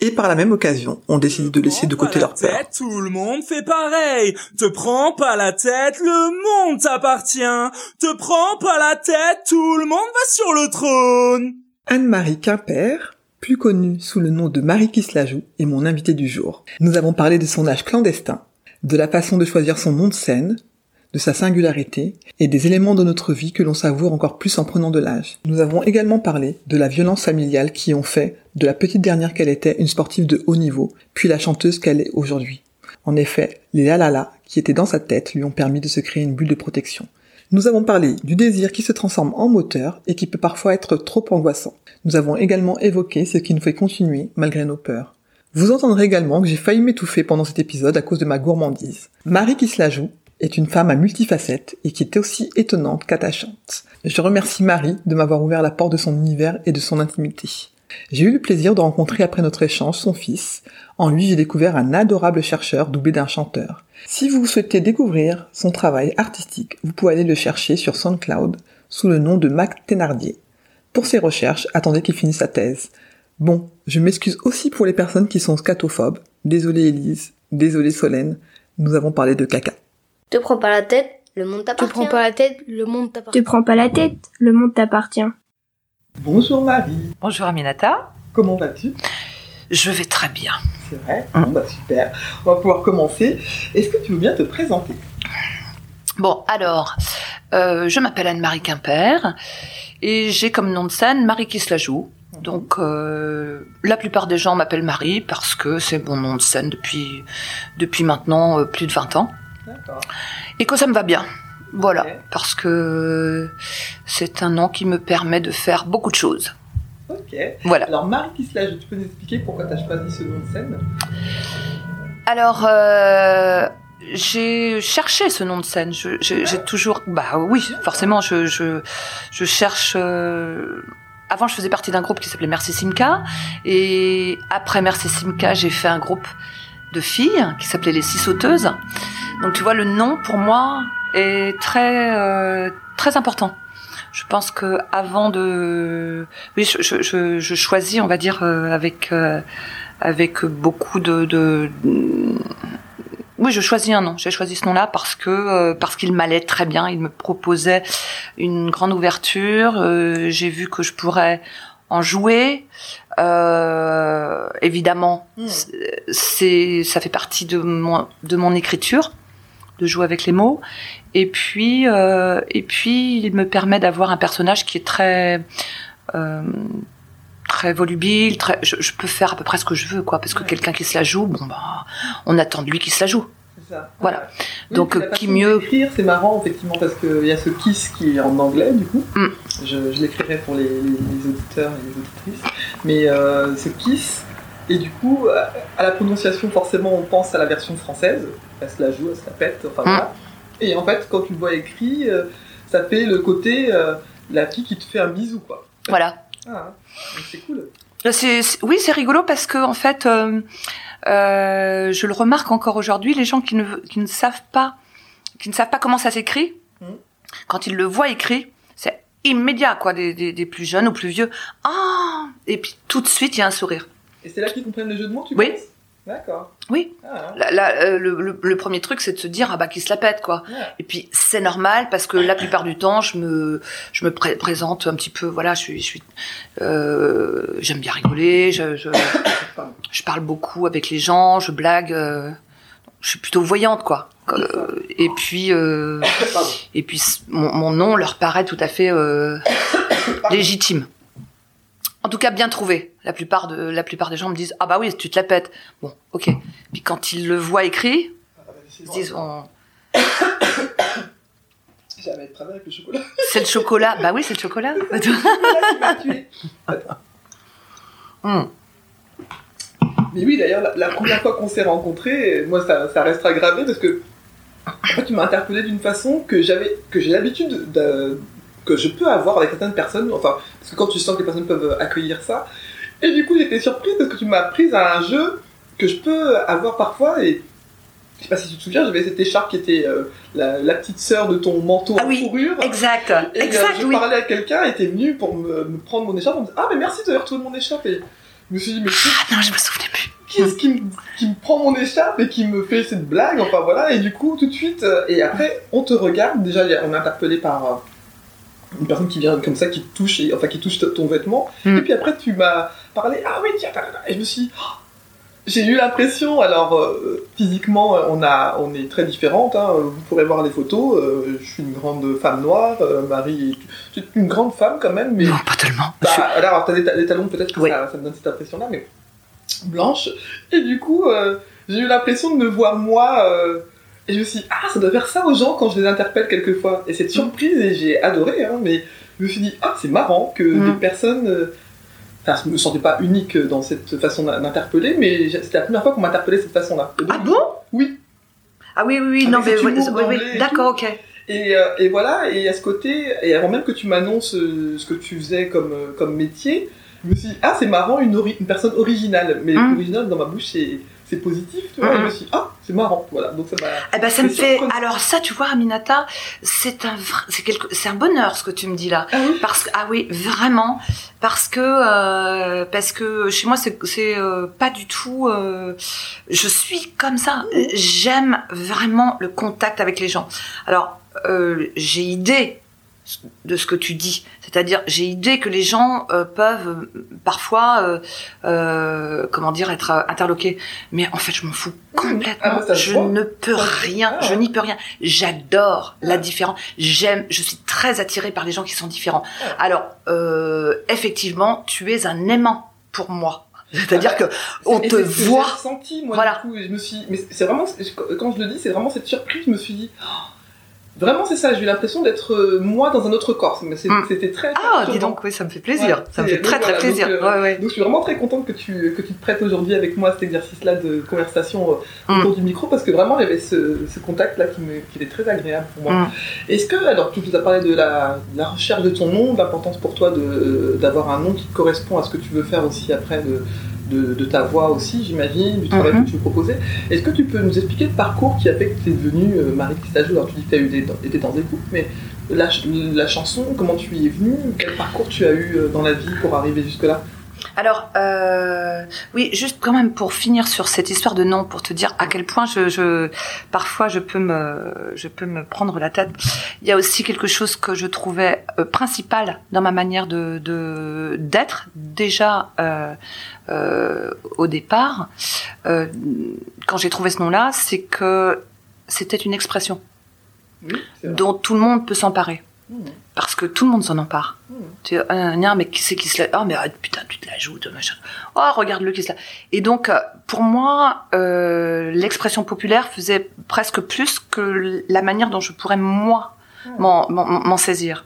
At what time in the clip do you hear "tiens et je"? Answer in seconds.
313.58-314.18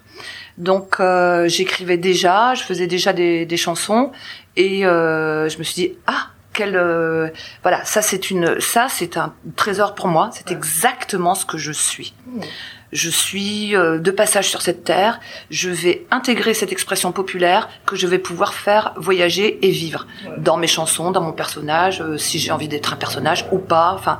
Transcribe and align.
Donc, 0.58 0.96
euh, 1.00 1.48
j'écrivais 1.48 1.96
déjà, 1.96 2.52
je 2.54 2.62
faisais 2.64 2.86
déjà 2.86 3.14
des, 3.14 3.46
des 3.46 3.56
chansons, 3.56 4.12
et 4.56 4.84
euh, 4.84 5.48
je 5.48 5.56
me 5.58 5.62
suis 5.62 5.74
dit, 5.74 5.92
ah, 6.06 6.26
quel... 6.52 6.76
euh, 6.76 7.28
voilà, 7.62 7.82
ça 7.86 8.02
c'est 8.02 8.30
une, 8.30 8.60
ça 8.60 8.88
c'est 8.90 9.16
un 9.16 9.32
trésor 9.56 9.94
pour 9.94 10.08
moi, 10.08 10.28
c'est 10.34 10.50
Ouais. 10.50 10.56
exactement 10.56 11.34
ce 11.34 11.46
que 11.46 11.56
je 11.56 11.72
suis. 11.72 12.12
Mmh. 12.26 12.40
Je 12.92 13.11
suis 13.11 13.76
euh, 13.76 13.99
de 13.99 14.11
passage 14.11 14.49
sur 14.49 14.62
cette 14.62 14.83
terre. 14.85 15.21
Je 15.50 15.68
vais 15.68 16.07
intégrer 16.11 16.54
cette 16.54 16.73
expression 16.73 17.12
populaire 17.12 17.68
que 17.85 17.97
je 17.97 18.07
vais 18.07 18.18
pouvoir 18.18 18.54
faire 18.54 18.95
voyager 18.97 19.59
et 19.66 19.71
vivre 19.71 20.07
dans 20.38 20.57
mes 20.57 20.66
chansons, 20.66 21.11
dans 21.11 21.21
mon 21.21 21.33
personnage, 21.33 22.00
euh, 22.00 22.16
si 22.16 22.38
j'ai 22.38 22.50
envie 22.50 22.68
d'être 22.68 22.95
un 22.95 22.97
personnage 22.97 23.47
ou 23.52 23.59
pas. 23.59 23.92
Enfin, 23.92 24.18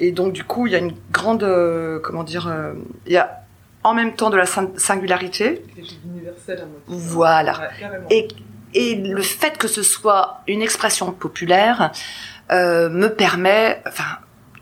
et 0.00 0.10
donc 0.10 0.32
du 0.32 0.42
coup, 0.42 0.66
il 0.66 0.72
y 0.72 0.76
a 0.76 0.80
une 0.80 0.94
grande, 1.12 1.44
euh, 1.44 2.00
comment 2.02 2.24
dire, 2.24 2.48
euh, 2.48 2.72
il 3.06 3.12
y 3.12 3.16
a 3.18 3.38
en 3.84 3.94
même 3.94 4.14
temps 4.14 4.30
de 4.30 4.36
la 4.36 4.46
sin- 4.46 4.70
singularité. 4.76 5.64
D'universel 5.76 6.58
à. 6.60 6.64
Voilà. 6.88 7.70
Ouais. 7.80 8.00
Et, 8.10 8.28
et 8.74 8.94
le 8.96 9.22
fait 9.22 9.58
que 9.58 9.68
ce 9.68 9.82
soit 9.82 10.40
une 10.48 10.62
expression 10.62 11.12
populaire 11.12 11.92
euh, 12.50 12.88
me 12.88 13.08
permet, 13.08 13.80
enfin 13.86 14.04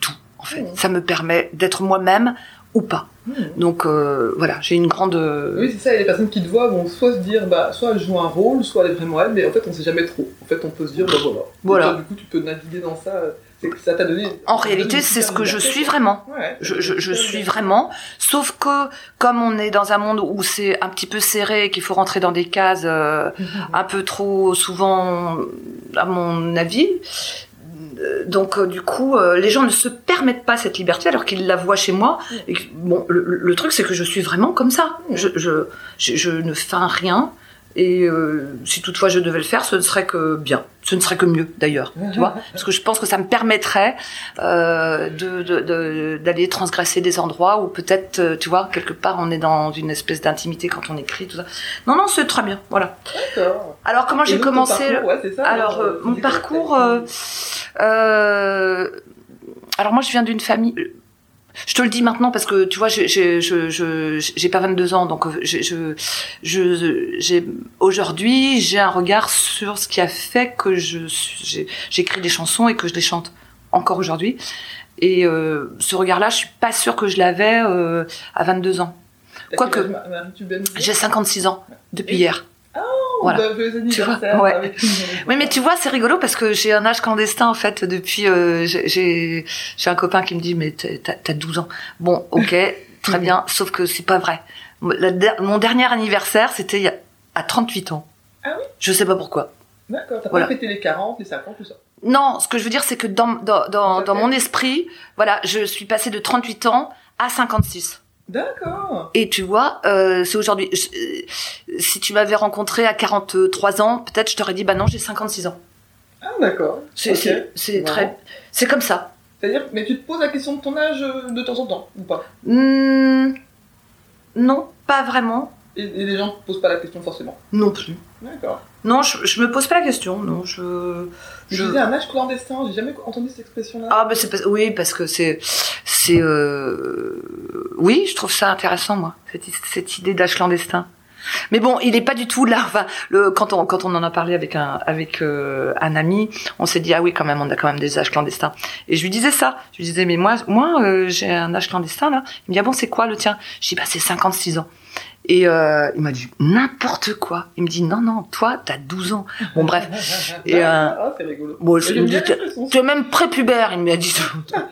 tout 0.01 0.13
en 0.39 0.45
fait, 0.45 0.67
ça 0.75 0.89
me 0.89 1.03
permet 1.03 1.49
d'être 1.55 1.83
moi-même 1.83 2.35
ou 2.75 2.83
pas. 2.83 3.07
Mmh. 3.27 3.33
Donc 3.59 3.85
euh, 3.87 4.33
voilà, 4.39 4.59
j'ai 4.61 4.77
une 4.77 4.87
grande. 4.87 5.15
euh, 5.15 5.57
Oui, 5.59 5.71
c'est 5.73 5.79
ça, 5.91 5.95
et 5.95 5.99
les 5.99 6.05
personnes 6.05 6.31
qui 6.31 6.43
te 6.43 6.49
voient 6.49 6.69
vont 6.69 6.87
soit 6.89 7.13
se 7.13 7.19
dire, 7.19 7.47
bah, 7.47 7.71
soit 7.73 7.91
elle 7.93 8.01
joue 8.01 8.19
un 8.19 8.29
rôle, 8.29 8.65
soit 8.65 8.85
elle 8.85 8.93
est 8.93 8.95
vraiment 8.95 9.21
elle, 9.21 9.33
mais 9.33 9.47
en 9.47 9.53
fait, 9.53 9.63
on 9.69 9.73
sait 9.73 9.83
jamais 9.83 10.07
trop. 10.07 10.29
En 10.43 10.47
fait, 10.47 10.61
on 10.65 10.71
peut 10.71 10.87
se 10.87 10.93
dire, 10.95 11.07
bah 11.07 11.13
voilà. 11.23 11.41
Voilà. 11.65 11.85
Toi, 11.91 11.95
du 11.99 12.03
coup, 12.05 12.15
tu 12.15 12.25
peux 12.27 12.41
naviguer 12.41 12.79
dans 12.79 12.97
ça. 12.97 13.11
euh, 13.11 13.31
C'est 13.61 13.69
que 13.69 13.79
ça 13.79 13.93
t'a 13.93 14.05
donné. 14.05 14.27
En 14.47 14.57
réalité, 14.57 15.03
c'est 15.03 15.21
ce 15.21 15.33
que 15.33 15.45
je 15.45 15.59
suis 15.59 15.85
vraiment. 15.85 16.25
Ouais, 16.31 16.57
Je, 16.63 16.81
je, 16.81 16.95
je 16.99 17.13
super 17.13 17.17
suis 17.29 17.43
vraiment, 17.43 17.91
sauf 18.19 18.57
que 18.59 18.89
comme 19.19 19.43
on 19.43 19.59
est 19.59 19.71
dans 19.71 19.93
un 19.93 19.99
monde 19.99 20.21
où 20.21 20.43
c'est 20.43 20.81
un 20.83 20.89
petit 20.89 21.07
peu 21.07 21.21
serré, 21.21 21.71
qu'il 21.71 21.83
faut 21.83 21.93
rentrer 21.95 22.21
dans 22.21 22.33
des 22.33 22.47
cases 22.47 22.83
euh, 22.87 23.29
un 23.75 23.85
peu 23.85 24.03
trop 24.03 24.55
souvent, 24.55 25.37
à 25.95 26.07
mon 26.07 26.57
avis, 26.57 26.89
euh, 26.89 27.50
donc 28.27 28.59
euh, 28.59 28.67
du 28.67 28.81
coup, 28.83 29.17
euh, 29.17 29.37
les 29.39 29.51
gens 29.51 29.63
ne 29.63 29.71
se 29.71 29.89
permettent 29.89 30.45
pas 30.45 30.57
cette 30.57 30.79
liberté 30.79 31.09
alors 31.09 31.25
qu'ils 31.25 31.47
la 31.47 31.57
voient 31.57 31.77
chez 31.77 31.93
moi. 31.93 32.19
Et 32.49 32.55
bon, 32.73 33.05
le, 33.09 33.23
le- 33.27 33.39
le 33.39 33.55
truc 33.55 33.73
c'est 33.73 33.83
que 33.85 33.95
je 33.95 34.05
suis 34.05 34.21
vraiment 34.23 34.53
comme 34.53 34.71
ça. 34.71 34.99
Je, 35.13 35.29
je, 35.37 35.67
je, 35.99 36.17
je 36.17 36.31
ne 36.31 36.55
feins 36.55 36.87
rien. 36.87 37.31
Et 37.77 38.03
euh, 38.09 38.49
si 38.65 38.83
toutefois 38.83 39.09
je 39.09 39.21
devais 39.21 39.39
le 39.39 39.45
faire, 39.45 39.65
ce 39.65 39.77
ne 39.77 39.81
serait 39.81 40.05
que 40.07 40.37
bien. 40.37 40.65
Ce 40.91 40.97
ne 40.97 41.01
serait 41.01 41.17
que 41.17 41.27
mieux 41.27 41.49
d'ailleurs, 41.59 41.93
tu 42.13 42.19
vois, 42.19 42.35
parce 42.53 42.65
que 42.65 42.73
je 42.73 42.81
pense 42.83 42.99
que 42.99 43.07
ça 43.07 43.17
me 43.17 43.25
permettrait 43.25 43.97
euh, 44.41 45.09
de 45.09 45.43
de- 45.43 45.61
de- 45.61 46.21
d'aller 46.23 46.49
transgresser 46.49 47.01
des 47.01 47.19
endroits 47.21 47.63
où 47.63 47.69
peut-être, 47.69 48.19
euh, 48.19 48.37
tu 48.37 48.49
vois, 48.49 48.69
quelque 48.73 48.93
part 48.93 49.17
on 49.21 49.31
est 49.31 49.39
dans 49.39 49.71
une 49.73 49.91
espèce 49.91 50.21
d'intimité 50.21 50.69
quand 50.69 50.91
on 50.91 50.97
écrit 50.97 51.27
tout 51.29 51.37
ça. 51.37 51.45
Non, 51.87 51.95
non, 51.97 52.07
c'est 52.09 52.27
très 52.27 52.43
bien, 52.43 52.59
voilà. 52.71 52.97
Alors 53.85 54.07
comment 54.07 54.25
j'ai 54.25 54.41
commencé 54.41 54.85
parcours, 54.93 55.09
ouais, 55.09 55.19
c'est 55.23 55.35
ça, 55.35 55.45
Alors 55.47 55.79
euh, 55.81 55.85
euh, 55.85 56.01
mon 56.05 56.15
parcours, 56.17 56.75
euh, 56.75 57.01
euh, 57.81 58.91
alors 59.79 59.93
moi 59.93 60.03
je 60.03 60.11
viens 60.11 60.23
d'une 60.23 60.41
famille. 60.41 60.75
Je 61.67 61.75
te 61.75 61.83
le 61.83 61.89
dis 61.89 62.03
maintenant 62.03 62.31
parce 62.31 62.47
que 62.47 62.65
tu 62.65 62.79
vois, 62.79 62.89
j'ai 62.89 63.07
j'ai 63.09 63.41
je- 63.41 63.69
je- 63.71 64.19
j'ai 64.37 64.49
pas 64.49 64.61
22 64.61 64.95
ans, 64.95 65.07
donc 65.07 65.27
j'ai 65.43 65.63
je, 65.63 65.95
je, 66.43 67.15
j'ai 67.19 67.45
aujourd'hui 67.79 68.61
j'ai 68.61 68.79
un 68.79 68.89
regard 68.91 69.31
sur 69.31 69.79
ce 69.79 69.89
qui 69.89 70.01
a 70.01 70.09
fait 70.09 70.55
que 70.57 70.75
je 70.75 70.99
j'écris 71.91 72.21
des 72.21 72.29
chansons 72.29 72.69
et 72.69 72.77
que 72.77 72.89
je 72.89 72.95
les 72.95 73.01
chante 73.01 73.33
encore 73.73 73.99
aujourd'hui. 73.99 74.37
Et 74.99 75.25
euh, 75.25 75.75
ce 75.79 75.97
regard-là, 75.97 76.29
je 76.29 76.37
suis 76.37 76.49
pas 76.61 76.73
sûre 76.73 76.95
que 76.97 77.07
je 77.09 77.17
l'avais 77.19 77.63
euh, 77.65 78.05
à 78.35 78.45
22 78.45 78.81
ans. 78.81 78.95
Quoique, 79.57 79.81
nous 79.81 80.47
dire 80.47 80.61
J'ai 80.77 80.93
56 80.93 81.47
ans 81.47 81.65
depuis 81.93 82.17
Et- 82.17 82.19
hier. 82.19 82.45
Oh, 82.77 82.81
voilà. 83.23 83.39
bah, 83.39 83.55
joyeux 83.55 83.71
Tu 83.91 84.01
vois, 84.03 84.15
anniversaire 84.15 84.41
ouais. 84.43 84.53
avec 84.55 84.77
Oui, 85.27 85.37
mais 85.37 85.49
tu 85.49 85.61
vois, 85.61 85.75
c'est 85.77 85.89
rigolo 85.89 86.19
parce 86.19 86.37
que 86.37 86.53
j'ai 86.53 86.73
un 86.73 86.87
âge 86.87 87.01
clandestin 87.01 87.49
en 87.49 87.55
fait 87.55 87.85
depuis. 87.85 88.27
euh, 88.29 88.65
j'ai- 88.67 89.45
un 89.87 89.95
copain 89.95 90.23
qui 90.23 90.35
me 90.37 90.41
dit 90.41 90.55
mais 90.55 90.71
t'as- 90.71 90.99
t'as 91.03 91.15
t'as 91.15 91.33
12 91.35 91.59
ans. 91.59 91.69
Bon, 91.99 92.27
ok, 92.31 92.55
très 93.03 93.19
bien, 93.19 93.45
sauf 93.49 93.71
que 93.73 93.87
c'est 93.87 94.05
pas 94.07 94.19
vrai. 94.19 94.41
La 94.83 95.11
mon 95.41 95.59
dernier 95.59 95.85
anniversaire, 95.93 96.53
c'était 96.53 97.01
à 97.35 97.43
38 97.43 97.93
ans. 97.93 98.07
Ah 98.45 98.55
oui? 98.59 98.65
Je 98.79 98.93
sais 98.93 99.05
pas 99.05 99.17
pourquoi. 99.17 99.53
D'accord, 99.89 100.21
t'as 100.23 100.31
Voilà. 100.31 100.47
pas 100.47 100.53
fêté 100.53 100.67
les 100.69 100.79
40, 100.81 101.19
les 101.19 101.25
50, 101.25 101.57
tout 101.59 101.65
ça? 101.65 101.75
Non, 102.05 102.39
ce 102.41 102.49
que 102.49 102.57
je 102.57 102.65
veux 102.65 102.71
dire, 102.71 102.85
c'est 102.85 102.97
que 102.97 103.07
dans, 103.09 103.35
dans, 103.43 103.69
dans, 103.69 104.01
dans 104.03 104.15
mon 104.15 104.31
esprit, 104.31 104.87
voilà, 105.17 105.41
je 105.45 105.65
suis 105.67 105.85
passée 105.85 106.09
de 106.11 106.19
38 106.19 106.65
ans 106.67 106.91
à 107.19 107.29
56. 107.29 108.01
D'accord. 108.31 109.11
Et 109.15 109.29
tu 109.29 109.43
vois, 109.43 109.81
euh, 109.87 110.25
c'est 110.25 110.37
aujourd'hui. 110.39 110.71
euh, 110.73 111.23
Si 111.81 111.99
tu 112.01 112.13
m'avais 112.13 112.37
rencontré 112.37 112.87
à 112.87 112.95
43 112.95 113.81
ans, 113.83 113.99
peut-être 113.99 114.31
je 114.31 114.37
t'aurais 114.37 114.55
dit, 114.55 114.65
bah 114.65 114.75
non, 114.75 114.87
j'ai 114.87 114.99
56 114.99 115.47
ans. 115.49 115.59
Ah, 116.23 116.29
d'accord. 116.41 116.81
C'est 116.95 117.11
Ok. 117.11 117.17
c'est- 117.17 117.51
c'est 117.55 117.81
Marrant. 117.81 117.93
très, 117.95 118.17
c'est 118.53 118.67
comme 118.67 118.81
ça. 118.81 119.13
C'est-à-dire, 119.41 119.63
mais 119.73 119.85
tu 119.85 119.99
te 119.99 120.07
poses 120.07 120.21
la 120.21 120.29
question 120.29 120.55
de 120.57 120.61
ton 120.61 120.77
âge 120.77 121.03
euh, 121.03 121.31
de 121.31 121.43
temps 121.43 121.59
en 121.59 121.67
temps, 121.67 121.89
ou 121.99 122.03
pas? 122.03 122.25
Hmm, 122.45 123.33
non, 124.37 124.67
pas 124.87 125.03
vraiment. 125.03 125.53
et, 125.77 125.83
et 125.85 126.05
les 126.05 126.17
gens 126.19 126.27
ne 126.27 126.33
te 126.33 126.47
posent 126.47 126.61
pas 126.61 126.69
la 126.69 126.77
question 126.77 127.01
forcément? 127.01 127.39
Non 127.53 127.71
plus. 127.71 127.95
D'accord. 128.23 128.61
Non, 128.85 129.03
je, 129.03 129.25
je 129.27 129.41
me 129.41 129.51
pose 129.51 129.67
pas 129.67 129.81
la 129.81 129.87
question. 129.87 130.19
Non, 130.19 130.45
je. 130.45 131.07
Je 131.51 131.57
je... 131.57 131.65
disais 131.65 131.79
un 131.79 131.93
âge 131.93 132.09
clandestin, 132.11 132.67
j'ai 132.69 132.75
jamais 132.75 132.95
entendu 133.07 133.29
cette 133.29 133.41
expression-là. 133.41 133.89
Ah, 133.91 134.05
bah 134.05 134.15
c'est 134.15 134.45
oui, 134.47 134.73
parce 134.73 134.93
que 134.93 135.07
c'est, 135.07 135.39
c'est, 136.03 136.19
euh... 136.19 137.21
oui, 137.77 138.07
je 138.09 138.15
trouve 138.15 138.33
ça 138.33 138.51
intéressant, 138.51 138.97
moi, 138.97 139.15
cette, 139.65 139.99
idée 139.99 140.15
d'âge 140.15 140.35
clandestin. 140.35 140.87
Mais 141.51 141.61
bon, 141.61 141.79
il 141.81 141.95
est 141.95 142.01
pas 142.01 142.15
du 142.15 142.27
tout 142.27 142.47
là. 142.47 142.65
Enfin, 142.65 142.87
quand 143.37 143.53
on 143.53 143.95
en 143.95 144.03
a 144.03 144.11
parlé 144.11 144.35
avec 144.35 145.21
euh, 145.21 145.75
un 145.79 145.97
ami, 145.97 146.31
on 146.59 146.65
s'est 146.65 146.81
dit 146.81 146.95
ah 146.95 147.03
oui 147.03 147.13
quand 147.13 147.27
même, 147.27 147.43
on 147.43 147.51
a 147.51 147.57
quand 147.57 147.67
même 147.67 147.79
des 147.79 147.99
âges 147.99 148.11
clandestins. 148.11 148.53
Et 148.89 148.97
je 148.97 149.03
lui 149.03 149.11
disais 149.11 149.31
ça. 149.31 149.59
Je 149.73 149.79
lui 149.79 149.85
disais 149.85 150.07
mais 150.07 150.17
moi 150.17 150.37
moi 150.49 150.81
euh, 150.81 151.09
j'ai 151.09 151.31
un 151.31 151.55
âge 151.55 151.69
clandestin 151.69 152.09
là. 152.09 152.25
Il 152.49 152.53
me 152.53 152.55
dit 152.55 152.59
ah 152.59 152.63
bon 152.63 152.73
c'est 152.73 152.89
quoi 152.89 153.07
le 153.07 153.17
tien? 153.17 153.37
Je 153.61 153.69
dis 153.69 153.75
bah 153.75 153.83
c'est 153.85 153.99
56 153.99 154.57
ans. 154.57 154.67
Et 155.33 155.47
euh, 155.47 155.91
il 155.95 156.03
m'a 156.03 156.11
dit 156.11 156.27
n'importe 156.41 157.15
quoi. 157.15 157.47
Il 157.57 157.63
me 157.63 157.69
dit 157.69 157.85
non 157.85 158.01
non 158.01 158.25
toi 158.33 158.61
t'as 158.67 158.79
12 158.79 159.13
ans. 159.13 159.27
Bon 159.55 159.63
bref. 159.63 160.35
Et 160.45 160.57
euh, 160.57 160.63
Ah, 160.67 161.15
c'est 161.17 161.25
rigolo. 161.25 161.57
bon 161.61 161.79
je 161.79 161.93
dis 161.93 162.01
l'expression. 162.13 162.67
tu 162.67 162.79
es 162.79 162.83
même 162.83 163.05
prépubère. 163.11 163.71
Il 163.73 163.79
m'a 163.85 163.97
dit. 163.97 164.13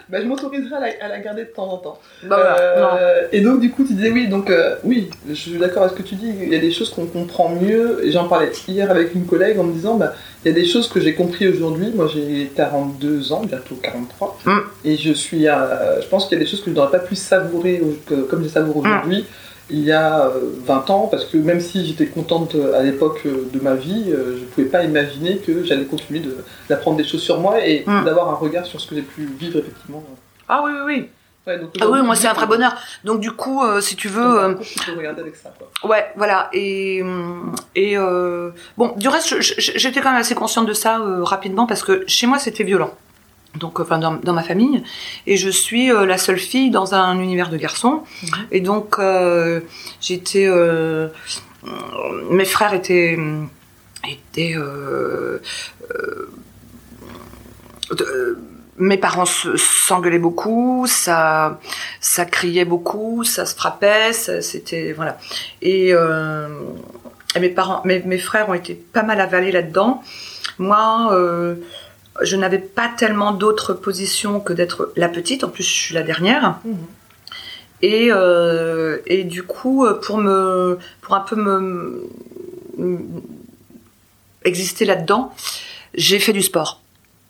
Bah, 0.08 0.18
je 0.20 0.26
m'autoriserai 0.26 0.74
à 0.76 0.80
la, 0.80 0.86
à 1.00 1.08
la 1.08 1.20
garder 1.20 1.44
de 1.44 1.50
temps 1.50 1.68
en 1.72 1.76
temps. 1.76 1.98
Bah 2.24 2.56
non. 2.76 2.88
Euh, 2.98 3.28
et 3.30 3.40
donc, 3.40 3.60
du 3.60 3.70
coup, 3.70 3.84
tu 3.84 3.94
disais 3.94 4.10
oui, 4.10 4.26
donc 4.26 4.52
oui, 4.82 5.08
je 5.28 5.34
suis 5.34 5.58
d'accord 5.58 5.84
avec 5.84 5.96
ce 5.96 6.02
que 6.02 6.08
tu 6.08 6.16
dis. 6.16 6.32
Il 6.42 6.48
y 6.48 6.56
a 6.56 6.58
des 6.58 6.72
choses 6.72 6.90
qu'on 6.90 7.06
comprend 7.06 7.50
mieux. 7.50 8.04
Et 8.04 8.10
j'en 8.10 8.26
parlais 8.26 8.50
hier 8.66 8.90
avec 8.90 9.14
une 9.14 9.26
collègue 9.26 9.60
en 9.60 9.64
me 9.64 9.72
disant, 9.72 9.94
bah, 9.96 10.12
il 10.44 10.48
y 10.48 10.50
a 10.50 10.54
des 10.54 10.66
choses 10.66 10.88
que 10.88 10.98
j'ai 10.98 11.14
compris 11.14 11.46
aujourd'hui. 11.46 11.92
Moi, 11.94 12.08
j'ai 12.12 12.50
42 12.56 13.32
ans, 13.32 13.42
bientôt 13.44 13.76
43. 13.80 14.38
Mm. 14.44 14.50
Et 14.84 14.96
je 14.96 15.12
suis, 15.12 15.44
je 15.44 16.08
pense 16.08 16.26
qu'il 16.26 16.36
y 16.36 16.40
a 16.40 16.44
des 16.44 16.50
choses 16.50 16.62
que 16.64 16.70
je 16.70 16.74
n'aurais 16.74 16.90
pas 16.90 16.98
pu 16.98 17.14
savourer 17.14 17.80
que- 18.06 18.22
comme 18.22 18.42
je 18.42 18.48
savoure 18.48 18.78
aujourd'hui. 18.78 19.24
Il 19.70 19.80
y 19.80 19.92
a 19.92 20.26
euh, 20.28 20.40
20 20.64 20.88
ans, 20.90 21.08
parce 21.10 21.26
que 21.26 21.36
même 21.36 21.60
si 21.60 21.84
j'étais 21.86 22.06
contente 22.06 22.54
euh, 22.54 22.78
à 22.78 22.82
l'époque 22.82 23.20
euh, 23.26 23.48
de 23.52 23.60
ma 23.60 23.74
vie, 23.74 24.06
euh, 24.08 24.36
je 24.36 24.40
ne 24.40 24.46
pouvais 24.46 24.66
pas 24.66 24.82
imaginer 24.84 25.36
que 25.38 25.62
j'allais 25.64 25.84
continuer 25.84 26.20
de- 26.20 26.36
d'apprendre 26.70 26.96
des 26.96 27.04
choses 27.04 27.20
sur 27.22 27.38
moi 27.38 27.64
et 27.66 27.84
Mm. 27.86 28.04
d'avoir 28.04 28.30
un 28.30 28.34
regard 28.34 28.64
sur 28.64 28.80
ce 28.80 28.86
que 28.86 28.94
j'ai 28.94 29.02
pu 29.02 29.26
vivre 29.38 29.58
effectivement. 29.58 30.02
Ah 30.48 30.62
oui 30.64 30.72
oui 30.74 30.80
oui. 30.86 31.08
Ouais, 31.46 31.58
donc 31.58 31.70
Ah 31.80 31.88
oui 31.88 32.02
moi 32.02 32.14
c'est 32.14 32.28
un 32.28 32.32
vrai 32.34 32.46
bonheur. 32.46 32.74
Donc 33.04 33.20
du 33.20 33.30
coup 33.32 33.62
euh, 33.62 33.80
si 33.80 33.94
tu 33.96 34.08
veux. 34.08 34.40
euh, 34.42 34.54
tu 34.54 34.78
peux 34.80 34.96
regarder 34.96 35.20
avec 35.22 35.36
ça. 35.36 35.52
Quoi. 35.58 35.90
Ouais, 35.90 36.06
voilà. 36.16 36.48
Et 36.52 37.02
et 37.74 37.96
euh, 37.98 38.50
bon, 38.76 38.92
du 38.96 39.08
reste, 39.08 39.34
j'étais 39.40 40.00
quand 40.00 40.10
même 40.10 40.20
assez 40.20 40.34
consciente 40.34 40.66
de 40.66 40.72
ça 40.74 41.00
euh, 41.00 41.22
rapidement 41.24 41.66
parce 41.66 41.82
que 41.82 42.04
chez 42.06 42.26
moi 42.26 42.38
c'était 42.38 42.64
violent. 42.64 42.92
Donc, 43.56 43.80
enfin, 43.80 43.98
dans, 43.98 44.12
dans 44.14 44.34
ma 44.34 44.42
famille, 44.42 44.82
et 45.26 45.36
je 45.36 45.48
suis 45.48 45.90
euh, 45.90 46.04
la 46.06 46.18
seule 46.18 46.38
fille 46.38 46.70
dans 46.70 46.94
un 46.94 47.18
univers 47.18 47.48
de 47.48 47.56
garçons. 47.56 48.02
Et 48.50 48.60
donc, 48.60 48.98
euh, 48.98 49.60
j'étais, 50.00 50.46
euh, 50.46 51.08
euh, 51.64 51.70
mes 52.30 52.44
frères 52.44 52.74
étaient 52.74 53.18
étaient 54.08 54.54
euh, 54.56 55.38
euh, 55.90 56.30
de- 57.90 58.38
mes 58.76 58.96
parents 58.96 59.24
se- 59.26 59.56
s'engueulaient 59.56 60.20
beaucoup, 60.20 60.86
ça, 60.86 61.58
ça 62.00 62.24
criait 62.24 62.64
beaucoup, 62.64 63.24
ça 63.24 63.44
se 63.44 63.56
frappait, 63.56 64.12
c'était 64.12 64.92
voilà. 64.92 65.18
Et, 65.62 65.92
euh, 65.92 66.48
et 67.34 67.40
mes 67.40 67.48
parents, 67.48 67.82
mes, 67.84 68.00
mes 68.04 68.18
frères 68.18 68.48
ont 68.48 68.54
été 68.54 68.74
pas 68.74 69.02
mal 69.02 69.20
avalés 69.20 69.50
là-dedans. 69.50 70.00
Moi, 70.58 71.08
euh, 71.12 71.56
je 72.22 72.36
n'avais 72.36 72.58
pas 72.58 72.88
tellement 72.96 73.32
d'autres 73.32 73.72
positions 73.74 74.40
que 74.40 74.52
d'être 74.52 74.92
la 74.96 75.08
petite. 75.08 75.44
En 75.44 75.48
plus, 75.48 75.62
je 75.64 75.72
suis 75.72 75.94
la 75.94 76.02
dernière. 76.02 76.58
Mhm. 76.64 76.76
Et, 77.82 78.08
euh, 78.10 78.98
et 79.06 79.22
du 79.24 79.44
coup, 79.44 79.86
pour 80.02 80.18
me, 80.18 80.78
pour 81.00 81.14
un 81.14 81.20
peu 81.20 81.36
me, 81.36 82.02
me- 82.76 82.98
exister 84.44 84.84
là-dedans, 84.84 85.32
j'ai 85.94 86.18
fait 86.18 86.32
du 86.32 86.42
sport. 86.42 86.80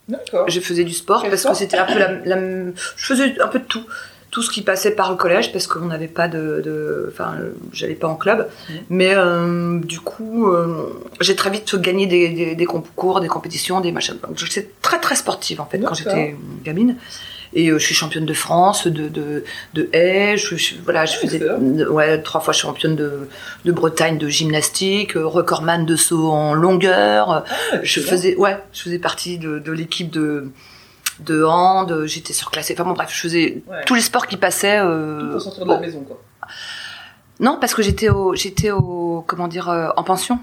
D'accord. 0.09 0.49
Je 0.49 0.61
faisais 0.61 0.85
du 0.85 0.95
sport 0.95 1.21
Quel 1.21 1.31
parce 1.31 1.43
sport 1.43 1.53
que 1.53 1.59
c'était 1.59 1.77
un 1.77 1.85
peu 1.85 1.99
la, 1.99 2.13
la- 2.25 2.73
je 2.97 3.05
faisais 3.07 3.39
un 3.41 3.49
peu 3.49 3.59
de 3.59 3.65
tout, 3.65 3.85
tout 4.31 4.43
ce 4.43 4.51
qui 4.51 4.63
passait 4.63 4.91
par 4.91 5.11
le 5.11 5.17
collège 5.17 5.53
parce 5.53 5.67
qu'on 5.67 5.87
n'avait 5.87 6.07
pas 6.09 6.29
de, 6.29 7.09
enfin, 7.13 7.35
j'allais 7.73 7.95
pas 7.95 8.09
en 8.09 8.15
club, 8.17 8.49
mais 8.91 9.15
euh, 9.15 9.79
du 9.81 10.01
coup, 10.01 10.49
euh, 10.51 10.89
j'ai 11.21 11.35
très 11.35 11.51
vite 11.51 11.75
gagné 11.77 12.07
des, 12.07 12.29
des, 12.29 12.55
des 12.55 12.65
concours, 12.67 13.21
des 13.21 13.29
compétitions, 13.29 13.81
des 13.81 13.93
machins. 13.93 14.17
Donc, 14.27 14.37
J'étais 14.39 14.71
très 14.83 15.01
très 15.01 15.17
sportive 15.17 15.61
en 15.61 15.67
fait 15.67 15.79
quand 15.79 15.95
j'étais 15.95 16.37
gamine. 16.65 16.97
Et 17.55 17.71
euh, 17.71 17.79
je 17.79 17.85
suis 17.87 17.95
championne 17.95 18.27
de 18.27 18.35
France 18.35 18.87
de 18.87 19.09
de, 19.09 19.43
de 19.73 19.89
haie. 19.95 20.37
Je, 20.37 20.57
je- 20.57 20.75
voilà, 20.85 21.07
je 21.07 21.15
Ah, 21.17 21.21
faisais 21.27 21.87
ouais 21.87 22.21
trois 22.21 22.43
fois 22.43 22.53
championne 22.53 22.95
de, 22.95 23.27
de 23.65 23.73
Bretagne 23.73 24.19
de 24.19 24.29
gymnastique, 24.29 25.17
euh, 25.17 25.27
recordman 25.27 25.87
de 25.87 25.97
saut 25.97 26.29
en 26.31 26.53
longueur. 26.53 27.31
Ah, 27.31 27.45
Je 27.83 28.01
faisais, 28.01 28.37
ouais, 28.37 28.59
je 28.75 28.83
faisais 28.83 28.99
partie 28.99 29.39
de, 29.39 29.59
de 29.61 29.73
l'équipe 29.73 30.11
de, 30.11 30.51
de 31.21 31.43
hand, 31.45 32.05
j'étais 32.07 32.33
surclassée. 32.33 32.75
Enfin 32.75 32.85
bon, 32.85 32.93
bref, 32.95 33.11
je 33.13 33.21
faisais 33.21 33.63
Ouais. 33.67 33.85
tous 33.87 33.95
les 33.95 34.01
sports 34.03 34.27
qui 34.27 34.37
passaient. 34.37 34.79
Tout 34.81 34.87
Euh, 34.87 35.33
pour 35.33 35.41
sortir 35.43 35.65
de 35.67 35.71
la 35.73 35.79
maison, 35.81 36.01
quoi. 36.01 36.21
Non, 37.41 37.59
parce 37.61 37.75
que 37.75 37.83
j'étais 37.83 38.09
au, 38.09 38.35
j'étais 38.35 38.71
au, 38.71 39.25
comment 39.27 39.49
dire, 39.49 39.69
euh, 39.69 39.89
en 39.97 40.03
pension. 40.03 40.39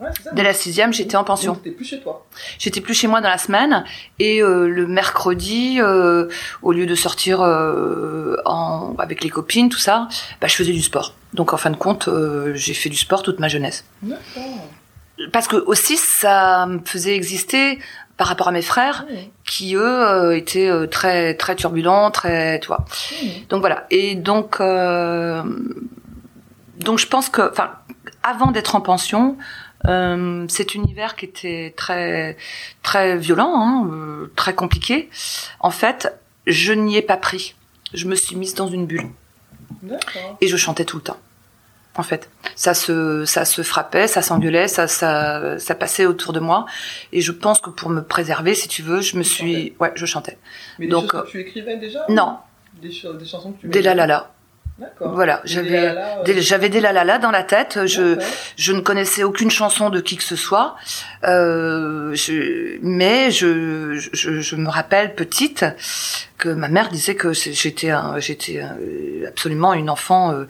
Ouais, 0.00 0.08
ça. 0.24 0.30
Dès 0.32 0.42
la 0.42 0.54
sixième, 0.54 0.92
j'étais 0.92 1.16
en 1.16 1.22
pension. 1.24 1.54
T'es 1.54 1.70
plus 1.70 1.84
chez 1.84 2.00
toi. 2.00 2.26
J'étais 2.58 2.80
plus 2.80 2.94
chez 2.94 3.06
moi 3.06 3.20
dans 3.20 3.28
la 3.28 3.38
semaine 3.38 3.84
et 4.18 4.42
euh, 4.42 4.66
le 4.66 4.86
mercredi, 4.86 5.78
euh, 5.80 6.28
au 6.62 6.72
lieu 6.72 6.86
de 6.86 6.94
sortir 6.94 7.40
euh, 7.42 8.36
en, 8.46 8.94
avec 8.98 9.22
les 9.22 9.30
copines, 9.30 9.68
tout 9.68 9.78
ça, 9.78 10.08
bah, 10.40 10.48
je 10.48 10.54
faisais 10.56 10.72
du 10.72 10.82
sport. 10.82 11.14
Donc 11.34 11.52
en 11.52 11.56
fin 11.56 11.70
de 11.70 11.76
compte, 11.76 12.08
euh, 12.08 12.52
j'ai 12.54 12.74
fait 12.74 12.88
du 12.88 12.96
sport 12.96 13.22
toute 13.22 13.38
ma 13.38 13.48
jeunesse. 13.48 13.84
D'accord. 14.02 14.42
Parce 15.32 15.46
que 15.46 15.56
aussi, 15.56 15.96
ça 15.98 16.66
me 16.66 16.80
faisait 16.84 17.14
exister 17.14 17.78
par 18.22 18.28
rapport 18.28 18.46
à 18.46 18.52
mes 18.52 18.62
frères 18.62 19.04
Ouais. 19.10 19.32
qui 19.44 19.74
eux 19.74 19.82
euh, 19.84 20.36
étaient 20.36 20.68
euh, 20.68 20.86
très 20.86 21.34
très 21.34 21.56
turbulents, 21.56 22.12
très 22.12 22.60
tu 22.60 22.68
vois. 22.68 22.84
Mmh. 23.10 23.26
Donc 23.48 23.60
voilà. 23.62 23.84
Et 23.90 24.14
donc 24.14 24.60
euh, 24.60 25.42
donc 26.78 27.00
je 27.00 27.08
pense 27.08 27.28
que 27.28 27.50
enfin 27.50 27.72
avant 28.22 28.52
d'être 28.52 28.76
en 28.76 28.80
pension, 28.80 29.36
euh, 29.88 30.44
cet 30.48 30.76
univers 30.76 31.16
qui 31.16 31.24
était 31.24 31.74
très 31.76 32.36
très 32.84 33.16
violent, 33.18 33.54
hein, 33.56 33.88
euh, 33.90 34.32
très 34.36 34.54
compliqué, 34.54 35.10
en 35.58 35.72
fait, 35.72 36.14
je 36.46 36.72
n'y 36.72 36.96
ai 36.96 37.02
pas 37.02 37.16
pris. 37.16 37.56
Je 37.92 38.06
me 38.06 38.14
suis 38.14 38.36
mise 38.36 38.54
dans 38.54 38.68
une 38.68 38.86
bulle 38.86 39.08
et 40.40 40.46
je 40.46 40.56
chantais 40.56 40.84
tout 40.84 40.98
le 40.98 41.02
temps. 41.02 41.18
En 41.96 42.02
fait. 42.02 42.30
Ça 42.56 42.74
se, 42.74 43.24
ça 43.24 43.44
se 43.44 43.62
frappait, 43.62 44.06
ça 44.06 44.22
s'engueulait, 44.22 44.68
ça, 44.68 44.88
ça, 44.88 45.58
ça 45.58 45.74
passait 45.74 46.06
autour 46.06 46.32
de 46.32 46.40
moi. 46.40 46.66
Et 47.12 47.20
je 47.20 47.32
pense 47.32 47.60
que 47.60 47.70
pour 47.70 47.90
me 47.90 48.02
préserver, 48.02 48.54
si 48.54 48.68
tu 48.68 48.82
veux, 48.82 49.00
je 49.00 49.16
me 49.16 49.22
suis, 49.22 49.74
ouais, 49.80 49.92
je 49.94 50.06
chantais. 50.06 50.38
Mais 50.78 50.86
Donc, 50.86 51.14
des 51.14 51.22
que 51.22 51.30
tu 51.30 51.40
écrivais 51.40 51.76
déjà 51.76 52.04
Non, 52.08 52.38
des 52.80 52.90
chansons 52.92 53.52
que 53.52 53.60
tu 53.60 53.68
des 53.68 53.82
la 53.82 53.94
la 53.94 54.06
la. 54.06 54.30
Voilà, 55.00 55.40
j'avais, 55.44 55.78
euh, 55.78 56.22
des- 56.24 56.40
j'avais 56.42 56.68
des 56.68 56.80
la 56.80 56.92
la 56.92 57.04
la 57.04 57.18
dans 57.18 57.30
la 57.30 57.42
tête. 57.42 57.80
Je, 57.86 58.16
je 58.56 58.72
ne 58.72 58.80
connaissais 58.80 59.22
aucune 59.22 59.50
chanson 59.50 59.90
de 59.90 60.00
qui 60.00 60.16
que 60.16 60.22
ce 60.22 60.36
soit, 60.36 60.76
euh, 61.24 62.14
je, 62.14 62.78
mais 62.82 63.30
je, 63.30 63.94
je, 64.12 64.40
je 64.40 64.56
me 64.56 64.68
rappelle 64.68 65.14
petite 65.14 65.64
que 66.38 66.48
ma 66.48 66.68
mère 66.68 66.88
disait 66.88 67.14
que 67.14 67.32
j'étais 67.32 67.90
un- 67.90 68.18
j'étais 68.18 68.60
euh, 68.62 69.28
absolument 69.28 69.74
une 69.74 69.88
enfant 69.90 70.32
euh, 70.32 70.44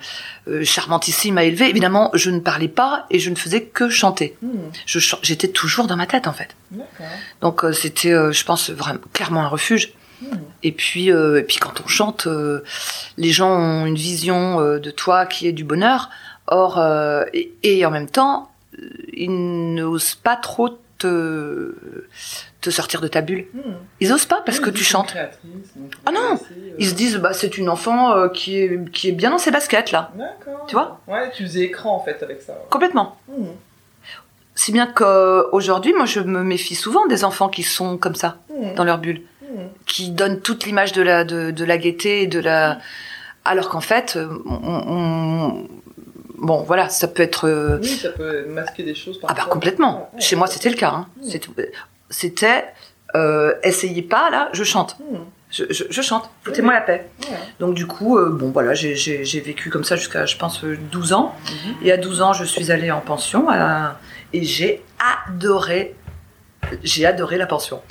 euh, 0.49 0.65
charmantissime 0.65 1.37
à 1.39 1.45
élever. 1.45 1.69
Évidemment, 1.69 2.11
je 2.15 2.31
ne 2.31 2.41
parlais 2.41 2.69
pas 2.69 3.07
et 3.11 3.19
je 3.19 3.29
ne 3.31 3.35
faisais 3.37 3.62
que 3.62 3.89
chanter. 3.91 4.37
Hmm, 4.43 4.49
Je 4.87 4.99
J'étais 5.23 5.49
toujours 5.49 5.87
dans 5.87 5.97
ma 5.97 6.07
tête 6.07 6.27
en 6.27 6.33
fait. 6.33 6.49
Donc 7.43 7.65
c'était, 7.75 8.11
je 8.33 8.45
pense, 8.45 8.71
vraiment 8.71 9.01
clairement 9.12 9.43
un 9.43 9.49
refuge. 9.49 9.93
Et 10.62 10.73
puis, 10.73 11.11
euh, 11.11 11.41
et 11.41 11.43
puis 11.43 11.57
quand 11.57 11.81
on 11.85 11.88
chante, 11.88 12.26
euh, 12.26 12.62
les 13.17 13.31
gens 13.31 13.50
ont 13.50 13.87
une 13.87 13.97
vision 13.97 14.61
euh, 14.61 14.79
de 14.79 14.91
toi 14.91 15.26
qui 15.26 15.47
est 15.49 15.52
du 15.52 15.64
bonheur. 15.64 16.11
Or, 16.49 16.83
et, 17.33 17.52
et 17.62 17.87
en 17.87 17.91
même 17.91 18.09
temps, 18.11 18.50
ils 19.12 19.75
n'osent 19.75 20.17
pas 20.17 20.35
trop 20.37 20.71
te, 20.99 21.75
te 22.61 22.71
sortir 22.71 23.00
de 23.00 23.09
ta 23.09 23.21
bulle. 23.23 23.47
Ils 24.00 24.12
osent 24.12 24.26
pas 24.26 24.43
parce 24.45 24.59
Oui, 24.59 24.64
que 24.64 24.71
tu 24.71 24.83
chantes. 24.85 25.14
Ah 26.05 26.11
non, 26.12 26.38
Ils 26.79 26.88
se 26.88 26.95
disent, 26.95 27.17
bah 27.19 27.33
c'est 27.33 27.59
une 27.59 27.69
enfant 27.69 28.29
qui 28.31 28.59
est 28.59 28.91
qui 28.91 29.09
est 29.09 29.12
bien 29.12 29.31
dans 29.31 29.38
ses 29.38 29.50
baskets 29.52 29.93
là, 29.93 30.11
D'accord. 30.17 30.67
Tu 30.67 30.75
vois? 30.75 31.00
Ouais, 31.07 31.31
tu 31.33 31.45
faisais 31.45 31.61
écran 31.62 31.95
en 31.97 32.00
fait 32.00 32.23
avec 32.23 32.43
ça. 32.43 32.55
complètement. 32.71 33.17
Hmm. 33.29 33.47
Si 34.55 34.71
bien 34.73 34.87
qu'aujourd'hui, 34.87 35.93
moi, 35.95 36.05
je 36.07 36.21
me 36.21 36.43
méfie 36.43 36.75
souvent 36.75 37.07
des 37.07 37.25
enfants 37.25 37.49
qui 37.49 37.62
sont 37.62 37.97
comme 37.97 38.14
ça 38.17 38.37
Hmm. 38.50 38.75
dans 38.75 38.85
leur 38.85 38.99
bulle. 38.99 39.23
Qui 39.87 40.11
donne 40.11 40.40
toute 40.40 40.64
l'image 40.64 40.92
de 40.92 41.02
la 41.02 41.25
de, 41.25 41.50
de 41.50 41.64
la 41.64 41.78
gaieté 41.78 42.23
et 42.23 42.26
de 42.26 42.40
la 42.40 42.78
alors 43.44 43.68
qu'en 43.68 43.80
fait 43.80 44.14
euh, 44.16 44.28
on, 44.47 44.82
on- 44.97 45.68
bon 46.38 46.62
voilà 46.62 46.88
ça 46.88 47.09
peut 47.09 47.23
être 47.23 47.49
euh, 47.49 47.78
Oui, 47.82 47.88
ça 47.88 48.11
peut 48.11 48.47
masquer 48.47 48.82
des 48.82 48.94
choses. 48.94 49.18
ah 49.28 49.35
bah 49.35 49.47
complètement 49.49 50.11
Ouais, 50.14 50.21
chez 50.21 50.37
moi 50.37 50.47
c'était 50.47 50.71
le 50.71 50.76
cas 50.76 50.90
hein. 50.90 51.06
Mm. 51.23 51.28
C'était- 52.11 52.73
euh, 53.14 53.54
essayez 53.62 54.02
pas 54.02 54.30
là 54.30 54.49
je 54.52 54.64
chante 54.64 54.97
Hmm. 55.00 55.18
je, 55.50 55.64
je, 55.71 55.85
je 55.90 56.02
chante 56.02 56.30
foutez-moi 56.44 56.73
la 56.73 56.80
paix 56.80 57.11
donc 57.61 57.75
du 57.75 57.87
coup 57.87 58.16
euh, 58.18 58.30
bon 58.30 58.50
voilà 58.50 58.73
j'ai- 58.75 58.94
vécu 59.40 59.68
comme 59.71 59.85
ça 59.85 59.97
jusqu'à 59.97 60.25
je 60.25 60.37
pense 60.37 60.62
euh, 60.64 60.78
12 60.90 61.12
ans 61.12 61.35
Mhm. 61.44 61.75
et 61.87 61.92
à 61.92 61.97
12 61.97 62.23
ans 62.23 62.32
je 62.32 62.44
suis 62.44 62.71
allée 62.73 62.90
en 62.90 63.00
pension 63.00 63.49
à- 63.50 63.99
et 64.32 64.44
j'ai 64.44 64.82
adoré 65.28 65.94
j'ai 66.83 67.04
adoré 67.07 67.37
la 67.37 67.47
pension 67.47 67.83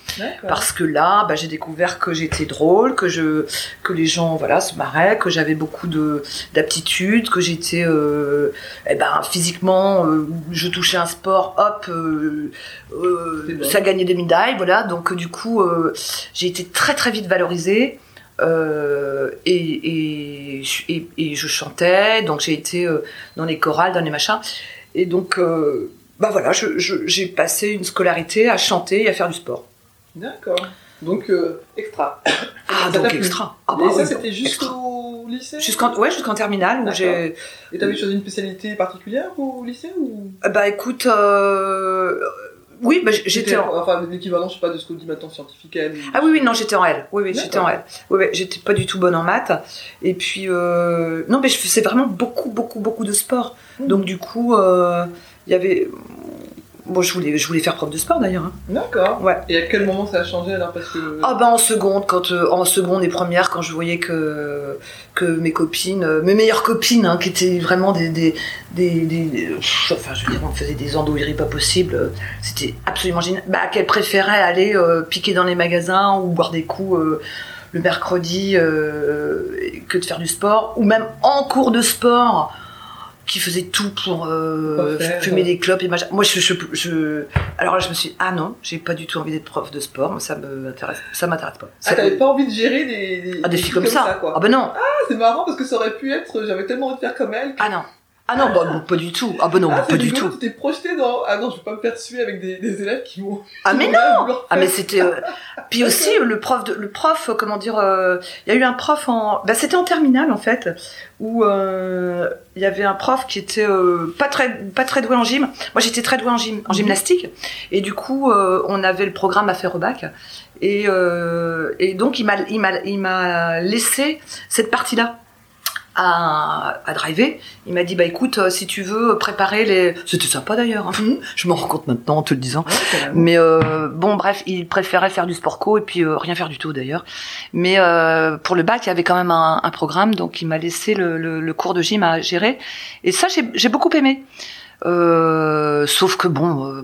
parce 0.48 0.72
que 0.72 0.84
là, 0.84 1.26
bah, 1.28 1.36
j'ai 1.36 1.48
découvert 1.48 2.00
que 2.00 2.14
j'étais 2.14 2.46
drôle, 2.46 2.96
que 2.96 3.08
je, 3.08 3.46
que 3.84 3.94
les 3.94 4.06
gens, 4.08 4.36
voilà, 4.38 4.60
se 4.60 4.76
marraient, 4.76 5.18
que 5.20 5.30
j'avais 5.30 5.54
beaucoup 5.56 5.88
de 5.88 6.24
d'aptitudes, 6.54 7.30
que 7.30 7.42
j'étais, 7.42 7.84
euh, 7.86 8.52
eh 8.90 8.96
ben, 8.96 9.22
physiquement, 9.30 10.06
euh, 10.06 10.28
je 10.52 10.68
touchais 10.68 10.98
un 10.98 11.06
sport, 11.06 11.56
hop, 11.58 11.86
euh, 11.90 12.52
euh, 12.94 13.64
ça 13.64 13.82
gagnait 13.82 14.06
des 14.06 14.16
médailles, 14.16 14.56
voilà. 14.58 14.84
Donc 14.84 15.12
euh, 15.12 15.16
du 15.16 15.28
coup, 15.28 15.62
euh, 15.62 15.94
j'ai 16.34 16.48
été 16.48 16.66
très 16.66 16.94
très 16.96 17.12
vite 17.12 17.28
valorisée. 17.28 18.00
euh, 18.42 19.30
et, 19.46 20.60
et, 20.60 20.64
je- 20.64 20.84
et, 20.90 21.08
et 21.18 21.36
je 21.36 21.48
chantais, 21.48 22.24
donc 22.24 22.40
j'ai 22.42 22.54
été 22.54 22.88
euh, 22.88 23.04
dans 23.36 23.46
les 23.46 23.60
chorales, 23.60 23.94
dans 23.94 24.02
les 24.02 24.10
machins. 24.10 24.40
Et 24.96 25.06
donc, 25.06 25.38
euh, 25.38 25.92
bah 26.22 26.30
voilà, 26.32 26.52
je- 26.54 26.78
je- 26.78 27.06
j'ai 27.08 27.26
passé 27.28 27.70
une 27.70 27.84
scolarité 27.84 28.50
à 28.50 28.58
chanter 28.58 29.04
et 29.04 29.10
à 29.10 29.14
faire 29.14 29.28
du 29.28 29.34
sport. 29.34 29.66
D'accord. 30.16 30.66
Donc, 31.02 31.30
euh, 31.30 31.62
extra. 31.78 32.22
Ah, 32.74 32.86
Ça 32.86 32.92
t'a 32.94 33.00
donc 33.00 33.14
extra. 33.16 33.58
Ah, 33.68 33.76
Et 33.78 33.84
bah 33.84 33.92
ça, 33.94 34.06
c'était 34.06 34.30
extra. 34.30 34.46
jusqu'au 34.46 35.26
lycée 35.28 35.60
Jusqu'en 35.60 35.94
ouais, 35.98 36.10
jusqu'en 36.10 36.34
terminale 36.34 36.88
où 36.88 36.92
j'ai 36.94 37.36
Et 37.74 37.78
t'avais 37.78 37.98
choisi 37.98 38.14
une 38.14 38.22
spécialité 38.22 38.76
particulière 38.76 39.30
au 39.38 39.64
lycée 39.66 39.92
ou? 40.00 40.32
Bah 40.54 40.68
écoute 40.70 41.06
euh, 41.06 42.18
oui, 42.84 43.02
bah, 43.06 43.12
j'étais 43.12 43.56
en 43.58 43.76
Enfin, 43.76 44.08
l'équivalent, 44.10 44.48
je 44.50 44.56
sais 44.56 44.60
pas, 44.60 44.70
de 44.70 44.78
ce 44.78 44.88
qu'on 44.88 44.96
dit 44.96 45.06
maintenant 45.06 45.30
scientifique 45.30 45.76
M. 45.76 45.94
Ah 46.16 46.22
oui 46.24 46.32
oui 46.32 46.42
non, 46.42 46.54
j'étais 46.54 46.76
en 46.76 46.84
L. 46.86 47.06
Oui 47.12 47.24
oui, 47.24 47.34
j'étais 47.36 47.60
en. 47.60 47.68
L. 47.70 47.84
Oui 48.10 48.20
oui, 48.22 48.26
j'étais 48.34 48.60
pas 48.60 48.74
du 48.74 48.86
tout 48.88 48.98
bonne 48.98 49.14
en 49.16 49.22
maths 49.24 49.52
et 50.02 50.14
puis 50.16 50.46
euh, 50.48 51.24
non 51.30 51.40
mais 51.42 51.50
je 51.50 51.58
faisais 51.58 51.82
vraiment 51.82 52.08
beaucoup 52.08 52.50
beaucoup 52.50 52.80
beaucoup 52.80 53.04
de 53.06 53.12
sport. 53.14 53.56
Mhm. 53.80 53.88
Donc 53.88 54.06
du 54.06 54.18
coup 54.18 54.56
euh, 54.56 55.06
il 55.48 55.52
y 55.52 55.56
avait 55.56 55.88
bon 56.88 57.02
je 57.02 57.14
voulais 57.14 57.38
je 57.38 57.48
voulais 57.48 57.60
faire 57.62 57.76
prof 57.76 57.90
de 57.90 57.98
sport 57.98 58.20
d'ailleurs 58.20 58.46
hein. 58.46 58.52
D'accord. 58.68 59.22
Ouais. 59.22 59.38
Et 59.50 59.58
à 59.58 59.62
quel 59.68 59.86
moment 59.86 60.06
ça 60.06 60.22
a 60.22 60.24
changé 60.24 60.54
alors 60.54 60.72
Parce 60.74 60.90
que. 60.90 61.20
Ah 61.24 61.36
bah 61.40 61.46
en 61.48 61.58
seconde, 61.58 62.06
quand 62.08 62.32
euh, 62.32 62.50
en 62.52 62.66
seconde 62.66 63.04
et 63.04 63.08
première, 63.08 63.50
quand 63.50 63.62
je 63.62 63.72
voyais 63.72 63.98
que 64.00 64.78
que 65.16 65.26
mes 65.26 65.52
copines, 65.54 66.04
euh, 66.04 66.22
mes 66.22 66.34
meilleures 66.36 66.64
copines, 66.64 67.06
hein, 67.06 67.18
qui 67.18 67.30
étaient 67.30 67.60
vraiment 67.60 67.92
des 67.94 68.10
des 68.10 68.34
des, 68.72 68.90
des- 69.02 69.26
des- 69.26 69.48
pff, 69.56 69.94
enfin 69.96 70.14
je 70.14 70.26
veux 70.26 70.32
dire, 70.34 70.42
on 70.44 70.54
faisait 70.54 70.74
des 70.74 70.98
andouilleries 70.98 71.34
pas 71.36 71.46
possibles. 71.46 71.96
euh, 71.96 72.08
C'était 72.42 72.74
absolument 72.86 73.22
génial. 73.22 73.44
Bah 73.48 73.68
qu'elles 73.72 73.86
préféraient 73.86 74.42
aller 74.42 74.76
piquer 75.10 75.34
dans 75.34 75.44
les 75.46 75.56
magasins 75.56 76.20
ou 76.20 76.28
boire 76.28 76.52
des 76.52 76.64
coups. 76.64 77.00
le 77.74 77.80
mercredi 77.80 78.54
que 79.88 79.98
de 79.98 80.04
faire 80.06 80.20
du 80.20 80.28
sport 80.28 80.74
ou 80.76 80.84
même 80.84 81.06
en 81.22 81.44
cours 81.46 81.72
de 81.72 81.82
sport 81.82 82.54
qui 83.32 83.40
faisait 83.40 83.64
tout 83.64 83.92
pour 84.04 84.26
euh, 84.26 84.98
faire, 84.98 85.24
fumer 85.24 85.42
euh. 85.42 85.46
des 85.46 85.58
clopes 85.58 85.82
et 85.84 85.88
machin. 85.88 86.06
Moi, 86.12 86.26
je, 86.26 86.42
je, 86.42 86.54
je- 86.74 87.24
alors 87.58 87.76
là, 87.76 87.80
je 87.80 87.88
me 87.88 87.94
suis 87.94 88.10
dit, 88.10 88.16
ah 88.20 88.34
non, 88.34 88.56
j'ai 88.62 88.78
pas 88.78 88.94
du 88.94 89.06
tout 89.06 89.20
envie 89.20 89.32
d'être 89.32 89.46
prof 89.46 89.72
de 89.72 89.80
sport. 89.80 90.20
Ça 90.20 90.36
me 90.36 90.68
intéresse, 90.68 90.98
ça 91.14 91.28
m'intéresse 91.28 91.58
pas. 91.58 91.70
Ah, 91.86 91.96
t'avais 91.96 92.18
pas 92.18 92.26
envie 92.26 92.46
de 92.46 92.52
gérer 92.52 92.84
des, 92.84 93.22
des, 93.22 93.40
ah, 93.42 93.48
des 93.48 93.56
filles 93.56 93.72
comme 93.72 93.86
ça. 93.88 94.18
quoi. 94.20 94.34
ah 94.36 94.40
ben 94.42 94.52
non. 94.52 94.72
Ah, 94.76 94.80
c'est 95.08 95.16
marrant 95.16 95.46
parce 95.46 95.58
que 95.58 95.64
ça 95.64 95.78
aurait 95.78 95.96
pu 95.98 96.12
être. 96.12 96.44
J'avais 96.46 96.66
tellement 96.66 96.88
envie 96.88 96.96
de 96.96 97.00
faire 97.00 97.16
comme 97.16 97.34
elle. 97.34 97.52
que- 97.56 97.62
Ah 97.62 97.70
non. 97.70 97.84
Ah 98.28 98.38
non, 98.38 98.50
bah, 98.54 98.86
pas 98.88 98.96
du 98.96 99.12
tout. 99.12 99.36
Ah 99.42 99.50
bah 99.50 99.60
non, 99.60 99.70
Ah, 99.72 99.78
bah, 99.78 99.86
pas 99.90 99.98
du 99.98 100.14
tout. 100.14 100.30
T'es 100.30 100.52
projeté 100.52 100.96
dans. 100.96 101.24
Ah 101.28 101.36
non, 101.38 101.50
je 101.50 101.58
vais 101.58 101.64
pas 101.64 101.74
me 101.76 101.82
faire 101.82 101.98
suer 101.98 102.22
avec 102.22 102.40
des, 102.40 102.58
des 102.58 102.82
élèves 102.82 103.04
qui 103.04 103.20
vont. 103.20 103.42
Ah 103.66 103.74
mais 103.74 103.88
non. 103.88 104.38
Ah 104.50 104.56
mais 104.56 104.68
c'était. 104.68 105.02
euh, 105.02 105.20
Puis 105.70 105.84
aussi 105.84 106.10
le 106.22 106.40
prof, 106.40 106.64
de... 106.64 106.74
le 106.74 106.90
prof, 106.90 107.28
euh, 107.30 107.34
comment 107.34 107.58
dire, 107.58 107.78
euh, 107.78 108.18
il 108.48 108.54
y 108.54 108.56
a 108.56 108.60
eu 108.60 108.64
un 108.64 108.72
prof 108.72 109.10
en, 109.10 109.42
bah, 109.46 109.54
c'était 109.54 109.76
en 109.76 109.84
terminale 109.84 110.32
en 110.32 110.38
fait, 110.38 110.70
où 111.20 111.44
euh, 111.44 112.30
il 112.56 112.62
y 112.62 112.66
avait 112.66 112.86
un 112.86 112.94
prof 112.94 113.28
qui 113.28 113.40
était 113.40 113.68
pas 114.18 114.28
très 114.30 114.50
pas 114.76 114.86
très 114.86 115.02
doué 115.02 115.16
en 115.18 115.26
gym. 115.26 115.50
Moi 115.74 115.82
j'étais 115.82 116.02
très 116.02 116.18
douée 116.18 116.30
en 116.32 116.38
gym, 116.38 116.62
en 116.68 116.72
Mhm. 116.72 116.78
gymnastique, 116.78 117.28
et 117.72 117.82
du 117.82 117.94
coup 117.94 118.32
on 118.32 118.84
avait 118.84 119.06
le 119.06 119.14
programme 119.14 119.50
à 119.50 119.54
faire 119.56 119.76
au 119.76 119.80
bac, 119.80 120.06
et 120.62 120.86
et 121.80 121.94
donc 121.96 122.18
il 122.20 122.26
m'a 122.26 122.36
il 122.50 122.60
m'a 122.62 122.80
il 122.86 123.00
m'a 123.00 123.60
laissé 123.60 124.22
cette 124.48 124.72
partie 124.72 124.96
là. 124.96 125.18
À, 125.94 126.80
à 126.86 126.94
driver, 126.94 127.38
il 127.68 127.74
m'a 127.74 127.84
dit 127.84 127.96
bah 127.96 128.06
écoute 128.06 128.38
euh, 128.38 128.50
si 128.50 128.66
tu 128.66 128.82
veux 128.82 129.18
préparer 129.18 129.66
les 129.66 129.94
c'était 130.06 130.26
sympa 130.26 130.56
d'ailleurs 130.56 130.88
hein. 130.88 130.92
je 131.36 131.50
m'en 131.50 131.56
rends 131.56 131.68
compte 131.68 131.86
maintenant 131.88 132.16
en 132.18 132.24
te 132.24 132.34
le 132.34 132.40
disant 132.40 132.64
Ouais, 132.66 133.12
mais 133.14 133.38
euh, 133.38 133.90
bon, 133.90 134.16
bref, 134.16 134.42
il 134.46 134.70
préférait 134.70 135.10
faire 135.10 135.28
du 135.28 135.34
sport 135.34 135.60
co 135.60 135.78
et 135.78 135.82
puis 135.82 136.06
euh, 136.06 136.16
rien 136.16 136.34
faire 136.34 136.48
du 136.48 136.58
tout 136.58 136.72
d'ailleurs. 136.72 137.04
Mais 137.52 137.76
euh, 137.78 138.38
pour 138.38 138.56
le 138.56 138.64
bac, 138.64 138.86
il 138.86 138.88
y 138.88 138.90
avait 138.90 139.04
quand 139.04 139.16
même 139.16 139.32
un, 139.32 139.60
un 139.62 139.70
programme, 139.70 140.16
donc 140.16 140.42
il 140.42 140.48
m'a 140.48 140.58
laissé 140.58 140.94
le, 140.94 141.18
le- 141.18 141.42
le 141.42 141.54
cours 141.54 141.74
de 141.74 141.82
gym 141.82 142.04
à 142.04 142.22
gérer. 142.22 142.58
Et 143.04 143.12
ça, 143.12 143.28
j'ai 143.28 143.44
j'ai 143.54 143.68
beaucoup 143.68 143.90
aimé. 143.90 144.24
Euh, 144.86 145.86
sauf 145.86 146.16
que 146.18 146.28
bon, 146.28 146.66
euh, 146.66 146.82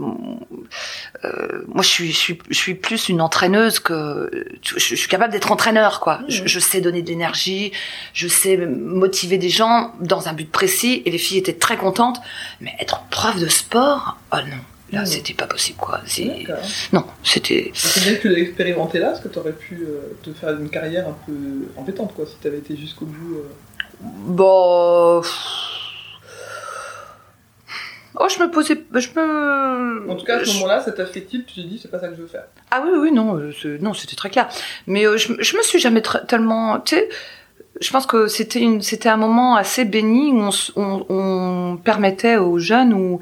euh, 1.25 1.63
moi 1.67 1.81
je 1.81 1.87
suis, 1.87 2.11
je 2.11 2.17
suis, 2.17 2.39
je 2.49 2.55
suis 2.55 2.75
plus 2.75 3.09
une 3.09 3.21
entraîneuse 3.21 3.79
que 3.79 4.29
je, 4.61 4.77
je 4.77 4.95
suis 4.95 5.07
capable 5.09 5.31
d'être 5.33 5.51
entraîneur 5.51 5.99
quoi. 5.99 6.19
Je, 6.27 6.45
je 6.45 6.59
sais 6.59 6.79
donner 6.81 7.01
de 7.01 7.07
l'énergie, 7.09 7.71
je 8.13 8.27
sais 8.27 8.57
motiver 8.57 9.37
des 9.39 9.49
gens 9.49 9.93
dans 9.99 10.27
un 10.27 10.33
but 10.33 10.49
précis. 10.51 11.01
Et 11.05 11.11
les 11.11 11.17
filles 11.17 11.39
étaient 11.39 11.53
très 11.53 11.77
contentes. 11.77 12.17
Mais 12.61 12.71
être 12.79 13.01
prof 13.09 13.39
de 13.39 13.47
sport, 13.47 14.17
oh 14.31 14.37
non, 14.47 14.57
là 14.91 14.99
Mhm. 15.01 15.05
c'était 15.07 15.33
pas 15.33 15.47
possible 15.47 15.77
quoi. 15.79 15.99
Non, 16.93 17.03
c'était. 17.23 17.71
C'est 17.73 18.01
bien 18.03 18.13
que 18.15 18.21
tu 18.21 18.29
l'aies 18.29 18.41
expérimenté 18.41 18.99
là, 18.99 19.07
parce 19.07 19.21
que 19.21 19.27
t'aurais 19.27 19.53
pu 19.53 19.75
euh, 19.81 20.15
te 20.23 20.31
faire 20.33 20.51
une 20.59 20.69
carrière 20.69 21.07
un 21.07 21.15
peu 21.25 21.33
embêtante, 21.77 22.13
quoi, 22.15 22.25
si 22.27 22.35
t'avais 22.43 22.59
été 22.59 22.77
jusqu'au 22.77 23.05
bout. 23.05 23.37
euh. 23.37 23.49
Bon. 24.27 25.21
Oh, 28.19 28.27
je 28.29 28.41
me 28.41 28.49
posais. 28.49 28.83
Je 28.93 29.07
me. 29.15 30.09
En 30.09 30.15
tout 30.15 30.25
cas, 30.25 30.37
à 30.37 30.39
ce 30.39 30.45
je- 30.45 30.53
moment-là, 30.55 30.81
ça 30.81 30.91
t'a 30.91 31.05
fait 31.05 31.21
tilt, 31.21 31.45
tu 31.45 31.61
t'es 31.61 31.67
dit, 31.67 31.79
c'est 31.81 31.91
pas 31.91 31.99
ça 31.99 32.07
que 32.07 32.15
je 32.15 32.21
veux 32.21 32.27
faire. 32.27 32.45
Ah 32.71 32.81
oui, 32.83 32.91
oui, 32.97 33.11
non, 33.11 33.37
euh, 33.37 33.77
non, 33.81 33.93
c'était 33.93 34.15
très 34.15 34.29
clair. 34.29 34.47
Mais 34.87 35.05
euh, 35.05 35.17
je, 35.17 35.33
je 35.39 35.57
me 35.57 35.61
suis 35.61 35.79
jamais 35.79 36.01
tellement. 36.27 36.79
Tu 36.79 36.95
sais, 36.95 37.09
je 37.79 37.91
pense 37.91 38.07
que 38.07 38.27
c'était 38.27 38.59
une, 38.59 38.81
c'était 38.81 39.09
un 39.09 39.17
moment 39.17 39.55
assez 39.55 39.85
béni 39.85 40.31
où 40.31 40.39
on, 40.41 40.49
on, 40.75 41.05
on 41.09 41.77
permettait 41.77 42.37
aux 42.37 42.57
jeunes 42.57 42.93
ou, 42.93 43.19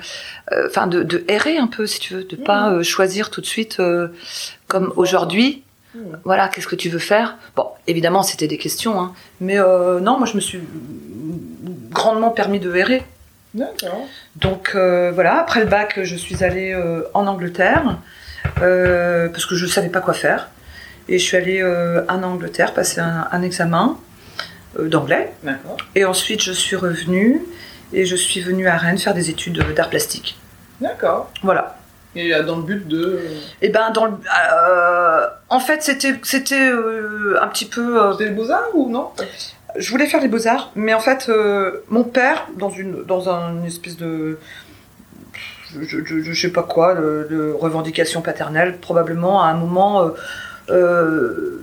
euh, 0.53 0.69
de, 0.87 1.03
de 1.03 1.25
errer 1.27 1.57
un 1.57 1.67
peu, 1.67 1.85
si 1.87 1.99
tu 1.99 2.13
veux, 2.13 2.23
de 2.23 2.37
pas 2.37 2.69
euh, 2.71 2.81
choisir 2.83 3.31
tout 3.31 3.41
de 3.41 3.45
suite 3.45 3.81
comme 4.67 4.93
aujourd'hui. 4.95 5.63
Mhm. 5.93 6.19
Voilà, 6.23 6.47
qu'est-ce 6.47 6.67
que 6.67 6.75
tu 6.77 6.87
veux 6.89 6.99
faire? 6.99 7.37
Bon, 7.57 7.67
évidemment, 7.87 8.23
c'était 8.23 8.47
des 8.47 8.57
questions, 8.57 8.99
hein, 9.01 9.13
mais 9.41 9.57
non, 9.57 10.17
moi, 10.17 10.25
je 10.25 10.35
me 10.35 10.41
suis 10.41 10.59
grandement 11.91 12.29
permis 12.31 12.59
de 12.59 12.73
errer. 12.75 13.03
D'accord. 13.55 14.05
Donc 14.35 14.73
euh, 14.75 15.11
voilà, 15.11 15.39
après 15.39 15.61
le 15.61 15.65
bac, 15.65 15.99
je 16.03 16.15
suis 16.15 16.43
allée 16.43 16.73
euh, 16.73 17.03
en 17.13 17.25
Angleterre 17.25 17.97
euh, 18.61 19.29
parce 19.29 19.45
que 19.45 19.55
je 19.55 19.65
ne 19.65 19.69
savais 19.71 19.89
pas 19.89 20.01
quoi 20.01 20.13
faire. 20.13 20.49
Et 21.07 21.17
je 21.19 21.23
suis 21.23 21.37
allée 21.37 21.63
en 22.09 22.23
Angleterre 22.23 22.73
passer 22.73 22.99
un, 22.99 23.27
un 23.31 23.41
examen 23.43 23.97
d'anglais. 24.79 25.31
D'accord. 25.43 25.77
Et 25.93 26.03
ensuite, 26.03 26.41
je 26.41 26.51
suis 26.51 26.75
revenue 26.75 27.41
et 27.93 28.05
je 28.05 28.15
suis 28.15 28.41
venue 28.41 28.67
à 28.67 28.75
Rennes 28.75 28.97
faire 28.97 29.13
des 29.13 29.29
études 29.29 29.57
d'art 29.75 29.89
plastique. 29.89 30.37
D'accord. 30.81 31.31
Voilà. 31.43 31.77
Et 32.15 32.31
dans 32.43 32.55
le 32.57 32.63
but 32.63 32.87
de. 32.87 33.19
Et 33.61 33.69
ben 33.69 33.91
dans 33.91 34.05
le, 34.05 34.13
euh, 34.13 35.27
en 35.49 35.59
fait, 35.59 35.83
c'était 35.83 36.15
c'était 36.23 36.69
euh, 36.69 37.37
un 37.41 37.47
petit 37.47 37.65
peu. 37.65 38.01
euh, 38.01 38.11
C'était 38.13 38.25
les 38.25 38.31
beaux-arts 38.31 38.69
ou 38.73 38.89
non? 38.89 39.11
Je 39.77 39.91
voulais 39.91 40.07
faire 40.07 40.21
les 40.21 40.27
beaux 40.27 40.47
arts, 40.47 40.71
mais 40.75 40.93
en 40.93 40.99
fait, 40.99 41.27
euh, 41.29 41.83
mon 41.89 42.03
père, 42.03 42.47
dans 42.57 42.69
une 42.69 43.03
dans 43.03 43.29
un 43.29 43.55
une 43.57 43.65
espèce 43.65 43.97
de 43.97 44.37
je, 45.81 46.33
sais 46.33 46.51
pas 46.51 46.63
quoi, 46.63 46.95
de, 46.95 47.53
revendication 47.57 48.21
paternelle, 48.21 48.77
probablement 48.77 49.43
à 49.43 49.47
un 49.47 49.55
moment. 49.55 50.01
euh, 50.01 50.09
euh, 50.71 51.61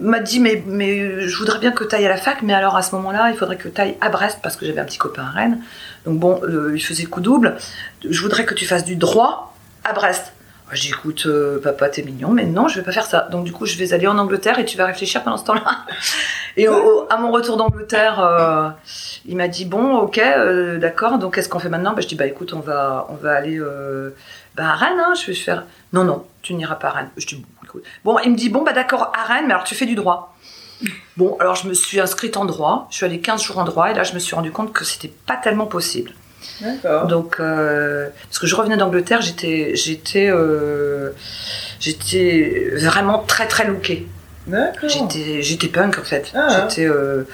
m'a 0.00 0.20
dit 0.20 0.38
mais, 0.38 0.62
je 1.26 1.36
voudrais 1.36 1.58
bien 1.58 1.72
que 1.72 1.82
tu 1.82 1.92
ailles 1.96 2.06
à 2.06 2.08
la 2.08 2.16
fac 2.16 2.42
mais 2.42 2.54
alors 2.54 2.76
à 2.76 2.82
ce 2.82 2.94
moment-là 2.94 3.30
il 3.32 3.36
faudrait 3.36 3.56
que 3.56 3.68
tu 3.68 3.80
ailles 3.80 3.96
à 4.00 4.10
Brest 4.10 4.38
parce 4.44 4.54
que 4.54 4.64
j'avais 4.64 4.78
un 4.78 4.84
petit 4.84 4.98
copain 4.98 5.22
à 5.22 5.30
Rennes 5.30 5.58
donc 6.06 6.20
bon 6.20 6.40
il 6.72 6.80
faisait 6.80 7.06
coup 7.06 7.20
double 7.20 7.56
je 8.08 8.22
voudrais 8.22 8.44
que 8.44 8.54
tu 8.54 8.64
fasses 8.64 8.84
du 8.84 8.94
droit 8.94 9.56
à 9.82 9.92
Brest 9.92 10.32
j'ai 10.72 10.88
dit 10.88 10.94
écoute 10.94 11.26
euh, 11.26 11.60
papa 11.60 11.88
t'es 11.88 12.02
mignon 12.02 12.30
mais 12.30 12.44
non 12.44 12.68
je 12.68 12.78
vais 12.78 12.84
pas 12.84 12.92
faire 12.92 13.04
ça. 13.04 13.28
Donc 13.30 13.44
du 13.44 13.52
coup 13.52 13.66
je 13.66 13.76
vais 13.76 13.92
aller 13.92 14.06
en 14.06 14.18
Angleterre 14.18 14.58
et 14.58 14.64
tu 14.64 14.76
vas 14.76 14.86
réfléchir 14.86 15.22
pendant 15.22 15.36
ce 15.36 15.44
temps-là. 15.44 15.84
Et 16.56 16.66
à 16.66 17.16
mon 17.18 17.30
retour 17.30 17.56
d'Angleterre 17.56 18.20
euh, 18.20 18.68
il 19.26 19.36
m'a 19.36 19.48
dit 19.48 19.64
bon 19.64 19.96
ok 19.96 20.18
euh, 20.18 20.78
d'accord 20.78 21.18
donc 21.18 21.34
qu'est-ce 21.34 21.48
qu'on 21.48 21.58
fait 21.58 21.68
maintenant? 21.68 21.92
Bah, 21.92 22.00
je 22.00 22.08
dis 22.08 22.14
bah 22.14 22.26
écoute 22.26 22.52
on 22.54 22.60
va 22.60 23.06
on 23.10 23.14
va 23.14 23.34
aller 23.34 23.58
euh, 23.58 24.10
bah, 24.54 24.70
à 24.70 24.74
Rennes 24.74 24.98
hein, 24.98 25.14
je 25.14 25.26
vais 25.26 25.34
faire. 25.34 25.64
Non 25.92 26.04
non 26.04 26.26
tu 26.42 26.54
n'iras 26.54 26.76
pas 26.76 26.88
à 26.88 26.92
Rennes. 26.92 27.10
Je 27.16 27.26
dis 27.26 27.36
bon 27.36 27.46
écoute. 27.64 27.84
Bon 28.04 28.18
il 28.24 28.32
me 28.32 28.36
dit 28.36 28.48
bon 28.48 28.62
bah 28.62 28.72
d'accord 28.72 29.12
à 29.14 29.24
Rennes 29.24 29.46
mais 29.46 29.52
alors 29.52 29.64
tu 29.64 29.74
fais 29.74 29.86
du 29.86 29.94
droit. 29.94 30.34
Bon 31.16 31.36
alors 31.38 31.54
je 31.54 31.68
me 31.68 31.74
suis 31.74 32.00
inscrite 32.00 32.36
en 32.36 32.44
droit. 32.44 32.86
Je 32.90 32.96
suis 32.96 33.06
allée 33.06 33.20
15 33.20 33.42
jours 33.42 33.58
en 33.58 33.64
droit 33.64 33.90
et 33.90 33.94
là 33.94 34.04
je 34.04 34.14
me 34.14 34.18
suis 34.18 34.34
rendu 34.34 34.52
compte 34.52 34.72
que 34.72 34.84
c'était 34.84 35.12
pas 35.26 35.36
tellement 35.36 35.66
possible 35.66 36.12
D'accord. 36.60 37.06
donc, 37.06 37.36
euh, 37.40 38.08
parce 38.24 38.38
que 38.38 38.46
je 38.46 38.54
revenais 38.54 38.76
d'Angleterre, 38.76 39.20
j'étais, 39.22 39.74
j'étais, 39.76 40.28
euh, 40.30 41.10
j'étais 41.80 42.70
vraiment 42.76 43.18
très 43.20 43.46
très 43.46 43.66
lookée. 43.66 44.06
D'accord. 44.46 44.88
J'étais, 44.88 45.42
j'étais 45.42 45.68
punk 45.68 45.98
en 45.98 46.02
fait. 46.04 46.32
Ah, 46.34 46.66
j'étais, 46.68 46.86
euh, 46.88 47.24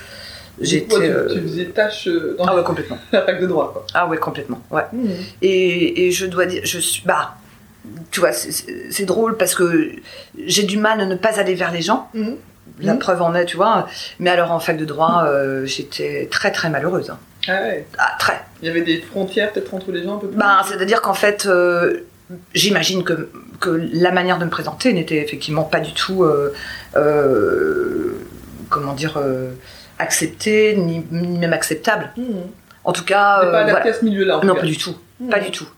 j'étais. 0.61 0.87
coup, 0.95 1.01
tu, 1.01 1.07
euh, 1.09 1.29
tu 1.35 1.41
faisais 1.43 1.65
tâche 1.67 2.09
euh, 2.09 2.37
dans 2.39 2.45
Ah 2.47 2.57
ouais, 2.57 2.63
complètement. 2.63 2.99
la 3.13 3.23
fac 3.23 3.41
de 3.41 3.47
droit, 3.47 3.73
quoi. 3.73 3.87
Ah 3.95 4.07
ouais, 4.07 4.19
complètement. 4.19 4.61
Ouais. 4.71 4.85
Mhm. 4.93 5.11
Et, 5.43 6.07
et 6.07 6.13
je 6.13 6.27
dois 6.27 6.47
dire, 6.47 6.63
je 6.65 6.79
suis, 6.79 7.03
bah, 7.07 7.35
tu 8.11 8.21
vois, 8.21 8.33
c'est- 8.33 8.67
c'est 8.91 9.05
drôle 9.07 9.37
parce 9.39 9.55
que 9.55 9.91
j'ai 10.47 10.65
du 10.65 10.77
mal 10.77 11.01
à 11.01 11.07
ne 11.07 11.15
pas 11.15 11.41
aller 11.41 11.55
vers 11.55 11.73
les 11.73 11.81
gens. 11.83 12.09
Mhm. 12.15 12.37
La 12.81 12.93
Mhm. 12.95 12.99
preuve 12.99 13.23
en 13.23 13.35
est, 13.35 13.45
tu 13.45 13.57
vois. 13.57 13.87
Mais 14.19 14.31
alors 14.31 14.53
en 14.53 14.61
fac 14.61 14.77
de 14.77 14.85
droit, 14.85 15.25
euh, 15.27 15.65
j'étais 15.67 16.29
très 16.31 16.51
très 16.53 16.71
malheureuse. 16.71 17.13
Ah 17.49 17.53
ouais. 17.63 17.87
Ah, 17.99 18.11
très. 18.19 18.41
Il 18.63 18.67
y 18.67 18.71
avait 18.71 18.83
des 18.83 19.01
frontières 19.01 19.53
peut-être 19.53 19.73
entre 19.75 19.91
les 19.93 20.03
gens 20.05 20.17
un 20.17 20.19
peu 20.19 20.29
plus. 20.29 20.37
Ben, 20.37 20.61
c'est-à-dire 20.67 21.01
qu'en 21.01 21.15
fait, 21.15 21.47
euh, 21.47 22.01
j'imagine 22.55 23.05
que, 23.05 23.29
que 23.61 23.71
la 23.93 24.11
manière 24.11 24.39
de 24.39 24.45
me 24.45 24.51
présenter 24.51 24.93
n'était 24.93 25.17
effectivement 25.19 25.65
pas 25.65 25.81
du 25.81 25.93
tout, 25.93 26.25
euh, 26.25 26.53
comment 28.69 28.93
dire, 28.93 29.19
acceptée, 29.99 30.77
ni, 30.77 31.05
ni 31.11 31.39
même 31.39 31.53
acceptable. 31.53 32.11
Mhm. 32.17 32.43
En 32.85 32.93
tout 32.93 33.05
cas, 33.05 33.41
pas 33.41 33.59
adapté 33.61 33.71
voilà. 33.83 33.87
à 33.87 33.93
ce 33.99 34.05
milieu-là. 34.05 34.41
non, 34.45 34.55
pas 34.55 34.63
du 34.63 34.77
tout, 34.77 34.97
pas 35.31 35.41
du 35.41 35.51
tout. 35.51 35.69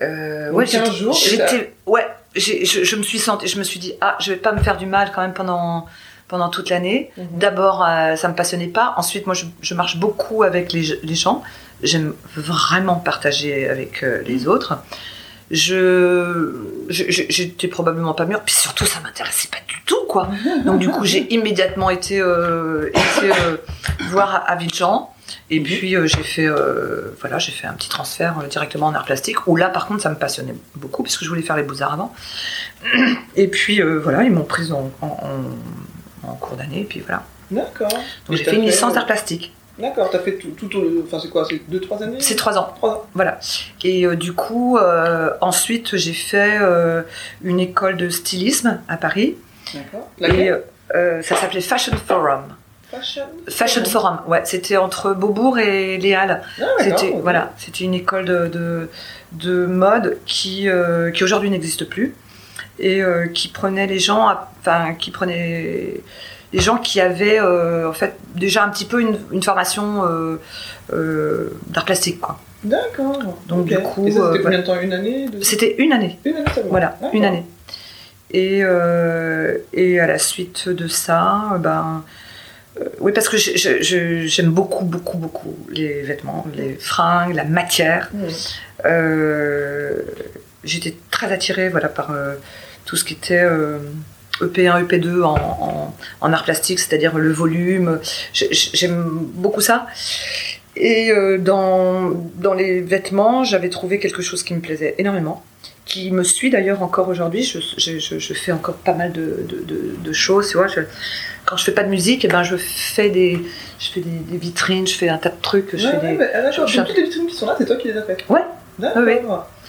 Ouais, 0.00 0.66
15 0.66 0.90
j'étais, 1.14 1.72
ouais, 1.86 2.06
je, 2.34 2.84
je 2.84 2.96
me 2.96 3.02
suis 3.02 3.18
sentie, 3.18 3.46
je 3.46 3.58
me 3.58 3.64
suis 3.64 3.78
dit, 3.78 3.94
ah, 4.00 4.16
je 4.20 4.32
vais 4.32 4.38
pas 4.38 4.52
me 4.52 4.62
faire 4.62 4.76
du 4.76 4.86
mal 4.86 5.12
quand 5.14 5.20
même 5.22 5.34
pendant 5.34 5.86
pendant 6.28 6.48
toute 6.48 6.70
l'année. 6.70 7.10
Mhm. 7.18 7.26
D'abord, 7.32 7.84
euh, 7.84 8.16
ça 8.16 8.26
me 8.28 8.34
passionnait 8.34 8.68
pas. 8.68 8.94
Ensuite, 8.96 9.26
moi, 9.26 9.34
je, 9.34 9.44
je 9.60 9.74
marche 9.74 9.98
beaucoup 9.98 10.42
avec 10.44 10.72
les, 10.72 10.98
les 11.02 11.14
gens. 11.14 11.42
J'aime 11.82 12.14
vraiment 12.34 12.96
partager 12.96 13.68
avec 13.68 14.02
euh, 14.02 14.22
les 14.24 14.46
autres. 14.46 14.78
Je, 15.50 16.54
j'étais 16.88 17.68
probablement 17.68 18.14
pas 18.14 18.24
mûre. 18.24 18.40
Puis 18.40 18.54
surtout, 18.54 18.86
ça 18.86 19.00
m'intéressait 19.00 19.48
pas 19.48 19.58
du 19.68 19.82
tout, 19.84 20.06
quoi. 20.08 20.30
Donc 20.64 20.78
du 20.78 20.88
coup, 20.88 21.04
j'ai 21.04 21.30
immédiatement 21.34 21.90
été, 21.90 22.18
euh, 22.18 22.88
été 22.88 23.30
euh, 23.30 23.58
voir 24.08 24.44
à, 24.46 24.56
Et 25.50 25.60
puis 25.60 25.96
euh, 25.96 26.06
j'ai 26.06 26.22
fait, 26.22 26.46
euh, 26.46 27.14
voilà, 27.20 27.38
j'ai 27.38 27.52
fait 27.52 27.66
un 27.66 27.72
petit 27.74 27.88
transfert 27.88 28.38
euh, 28.42 28.46
directement 28.46 28.86
en 28.86 28.94
art 28.94 29.04
plastique. 29.04 29.46
Où 29.46 29.56
là, 29.56 29.68
par 29.68 29.86
contre, 29.86 30.02
ça 30.02 30.10
me 30.10 30.16
passionnait 30.16 30.54
beaucoup 30.76 31.02
puisque 31.02 31.24
je 31.24 31.28
voulais 31.28 31.42
faire 31.42 31.56
les 31.56 31.62
beaux 31.62 31.82
arts 31.82 31.92
avant. 31.94 32.14
Et 33.36 33.48
puis 33.48 33.80
voilà, 33.80 34.22
ils 34.24 34.30
m'ont 34.32 34.44
prise 34.44 34.72
en, 34.72 34.90
en, 35.00 35.06
en- 35.06 36.28
en 36.28 36.34
cours 36.34 36.56
d'année. 36.56 36.80
Et 36.80 36.84
puis 36.84 37.00
voilà. 37.00 37.22
D'accord. 37.50 37.88
Donc 38.26 38.36
j'ai 38.36 38.44
fait 38.44 38.56
une 38.56 38.62
licence 38.64 38.94
d'art 38.94 39.06
plastique. 39.06 39.52
D'accord, 39.78 40.10
t'as 40.10 40.18
fait 40.18 40.34
tout, 40.36 40.50
tout 40.50 40.76
au- 40.78 41.02
Enfin, 41.06 41.18
c'est 41.20 41.30
quoi 41.30 41.46
C'est 41.48 41.62
2-3 41.70 42.02
années 42.02 42.16
C'est 42.20 42.36
trois 42.36 42.58
ans. 42.58 42.72
3 42.76 42.90
ans. 42.90 43.04
Voilà. 43.14 43.38
Et 43.82 44.06
euh, 44.06 44.16
du 44.16 44.34
coup, 44.34 44.76
euh, 44.76 45.30
ensuite, 45.40 45.96
j'ai 45.96 46.12
fait 46.12 46.58
euh, 46.60 47.02
une 47.42 47.58
école 47.58 47.96
de 47.96 48.08
stylisme 48.10 48.80
à 48.88 48.96
Paris. 48.98 49.36
D'accord. 49.72 50.10
Et 50.20 50.50
ça 51.22 51.36
s'appelait 51.36 51.62
Fashion 51.62 51.96
Forum. 52.06 52.42
Fashion 52.92 53.22
Fashion 53.48 53.84
Forum, 53.84 54.18
ouais, 54.28 54.42
c'était 54.44 54.76
entre 54.76 55.14
Beaubourg 55.14 55.58
et 55.58 55.96
Les 55.98 56.14
Halles. 56.14 56.42
Ah, 56.60 56.64
C'était 56.78 57.10
voilà, 57.22 57.52
c'était 57.56 57.84
une 57.84 57.94
école 57.94 58.26
de, 58.26 58.46
de, 58.48 58.88
de 59.32 59.66
mode 59.66 60.18
qui, 60.26 60.68
euh, 60.68 61.10
qui 61.10 61.24
aujourd'hui 61.24 61.48
n'existe 61.50 61.84
plus 61.88 62.14
et 62.78 63.02
euh, 63.02 63.26
qui 63.28 63.48
prenait 63.48 63.86
les 63.86 63.98
gens, 63.98 64.28
à- 64.28 64.50
enfin 64.60 64.94
qui 64.94 65.10
prenait 65.10 66.00
les 66.52 66.60
gens 66.60 66.76
qui 66.76 67.00
avaient 67.00 67.40
euh, 67.40 67.88
en 67.88 67.92
fait 67.94 68.14
déjà 68.34 68.62
un 68.62 68.68
petit 68.68 68.84
peu 68.84 69.00
une, 69.00 69.18
une 69.32 69.42
formation 69.42 70.02
d'art 70.90 71.84
plastique 71.84 72.20
quoi. 72.20 72.38
D'accord. 72.64 73.18
Donc, 73.48 73.64
du 73.66 73.76
coup, 73.78 74.06
Et 74.06 74.12
ça, 74.12 74.30
c'était 74.32 74.42
combien 74.44 74.58
de 74.60 74.64
temps 74.64 74.80
Une 74.80 74.92
année 74.92 75.26
C'était 75.40 75.74
une 75.78 75.92
année. 75.92 76.18
Une 76.24 76.36
année 76.36 76.46
seulement. 76.54 76.70
Voilà, 76.70 76.96
une 77.12 77.24
année. 77.24 77.44
Et, 78.30 78.62
et 79.72 79.98
à 80.00 80.06
la 80.06 80.18
suite 80.18 80.68
de 80.68 80.86
ça, 80.88 81.56
ben, 81.58 82.04
euh, 82.80 82.84
oui, 83.00 83.12
parce 83.12 83.28
que 83.28 83.36
j'aime 83.36 84.50
beaucoup, 84.50 84.84
beaucoup, 84.84 85.18
beaucoup 85.18 85.56
les 85.70 86.02
vêtements, 86.02 86.46
les 86.56 86.74
fringues, 86.76 87.34
la 87.34 87.44
matière. 87.44 88.10
Euh, 88.84 90.02
J'étais 90.64 90.94
très 91.10 91.32
attirée 91.32 91.68
voilà, 91.70 91.88
par 91.88 92.12
euh, 92.12 92.34
tout 92.84 92.94
ce 92.94 93.02
qui 93.04 93.14
était 93.14 93.40
euh, 93.42 93.78
EP1, 94.40 94.86
EP2 94.86 95.22
en, 95.24 95.34
en, 95.34 95.94
en 96.20 96.32
art 96.32 96.44
plastique, 96.44 96.78
c'est-à-dire 96.78 97.18
le 97.18 97.32
volume. 97.32 97.98
J'ai- 98.32 98.48
J'aime 98.52 99.08
beaucoup 99.34 99.60
ça. 99.60 99.86
Et 100.76 101.12
dans, 101.38 102.10
dans 102.36 102.54
les 102.54 102.80
vêtements, 102.80 103.44
j'avais 103.44 103.68
trouvé 103.68 103.98
quelque 103.98 104.22
chose 104.22 104.42
qui 104.42 104.54
me 104.54 104.60
plaisait 104.60 104.94
énormément, 104.98 105.44
qui 105.84 106.10
me 106.10 106.22
suit 106.22 106.50
d'ailleurs 106.50 106.82
encore 106.82 107.08
aujourd'hui. 107.08 107.42
Je, 107.42 107.58
je, 107.76 107.98
je, 107.98 108.18
je 108.18 108.34
fais 108.34 108.52
encore 108.52 108.76
pas 108.76 108.94
mal 108.94 109.12
de, 109.12 109.44
de, 109.48 109.64
de, 109.66 109.94
de 110.02 110.12
choses. 110.12 110.48
Tu 110.50 110.56
vois, 110.56 110.68
je- 110.68 110.80
quand 111.44 111.56
je 111.56 111.64
fais 111.64 111.72
pas 111.72 111.82
de 111.82 111.88
musique, 111.88 112.24
eh 112.24 112.28
ben, 112.28 112.42
je 112.44 112.56
fais, 112.56 113.10
des, 113.10 113.40
je 113.80 113.90
fais 113.90 114.00
des, 114.00 114.10
des 114.30 114.38
vitrines, 114.38 114.86
je 114.86 114.94
fais 114.94 115.08
un 115.08 115.18
tas 115.18 115.30
de 115.30 115.40
trucs. 115.42 115.76
Je 115.76 115.86
Ouais, 115.86 115.92
fais 115.92 115.98
ouais, 116.06 116.12
des... 116.12 116.18
mais, 116.18 116.30
ah, 116.34 116.50
je- 116.50 116.80
toutes 116.82 116.96
les 116.96 117.02
vitrines 117.04 117.26
qui 117.26 117.34
sont 117.34 117.46
là, 117.46 117.56
c'est 117.58 117.66
toi 117.66 117.76
qui 117.76 117.88
les 117.88 117.96
as 117.96 118.02
faites 118.02 118.24
Ouais. 118.28 118.40
D'accord. 118.78 119.02
Ouais. 119.02 119.22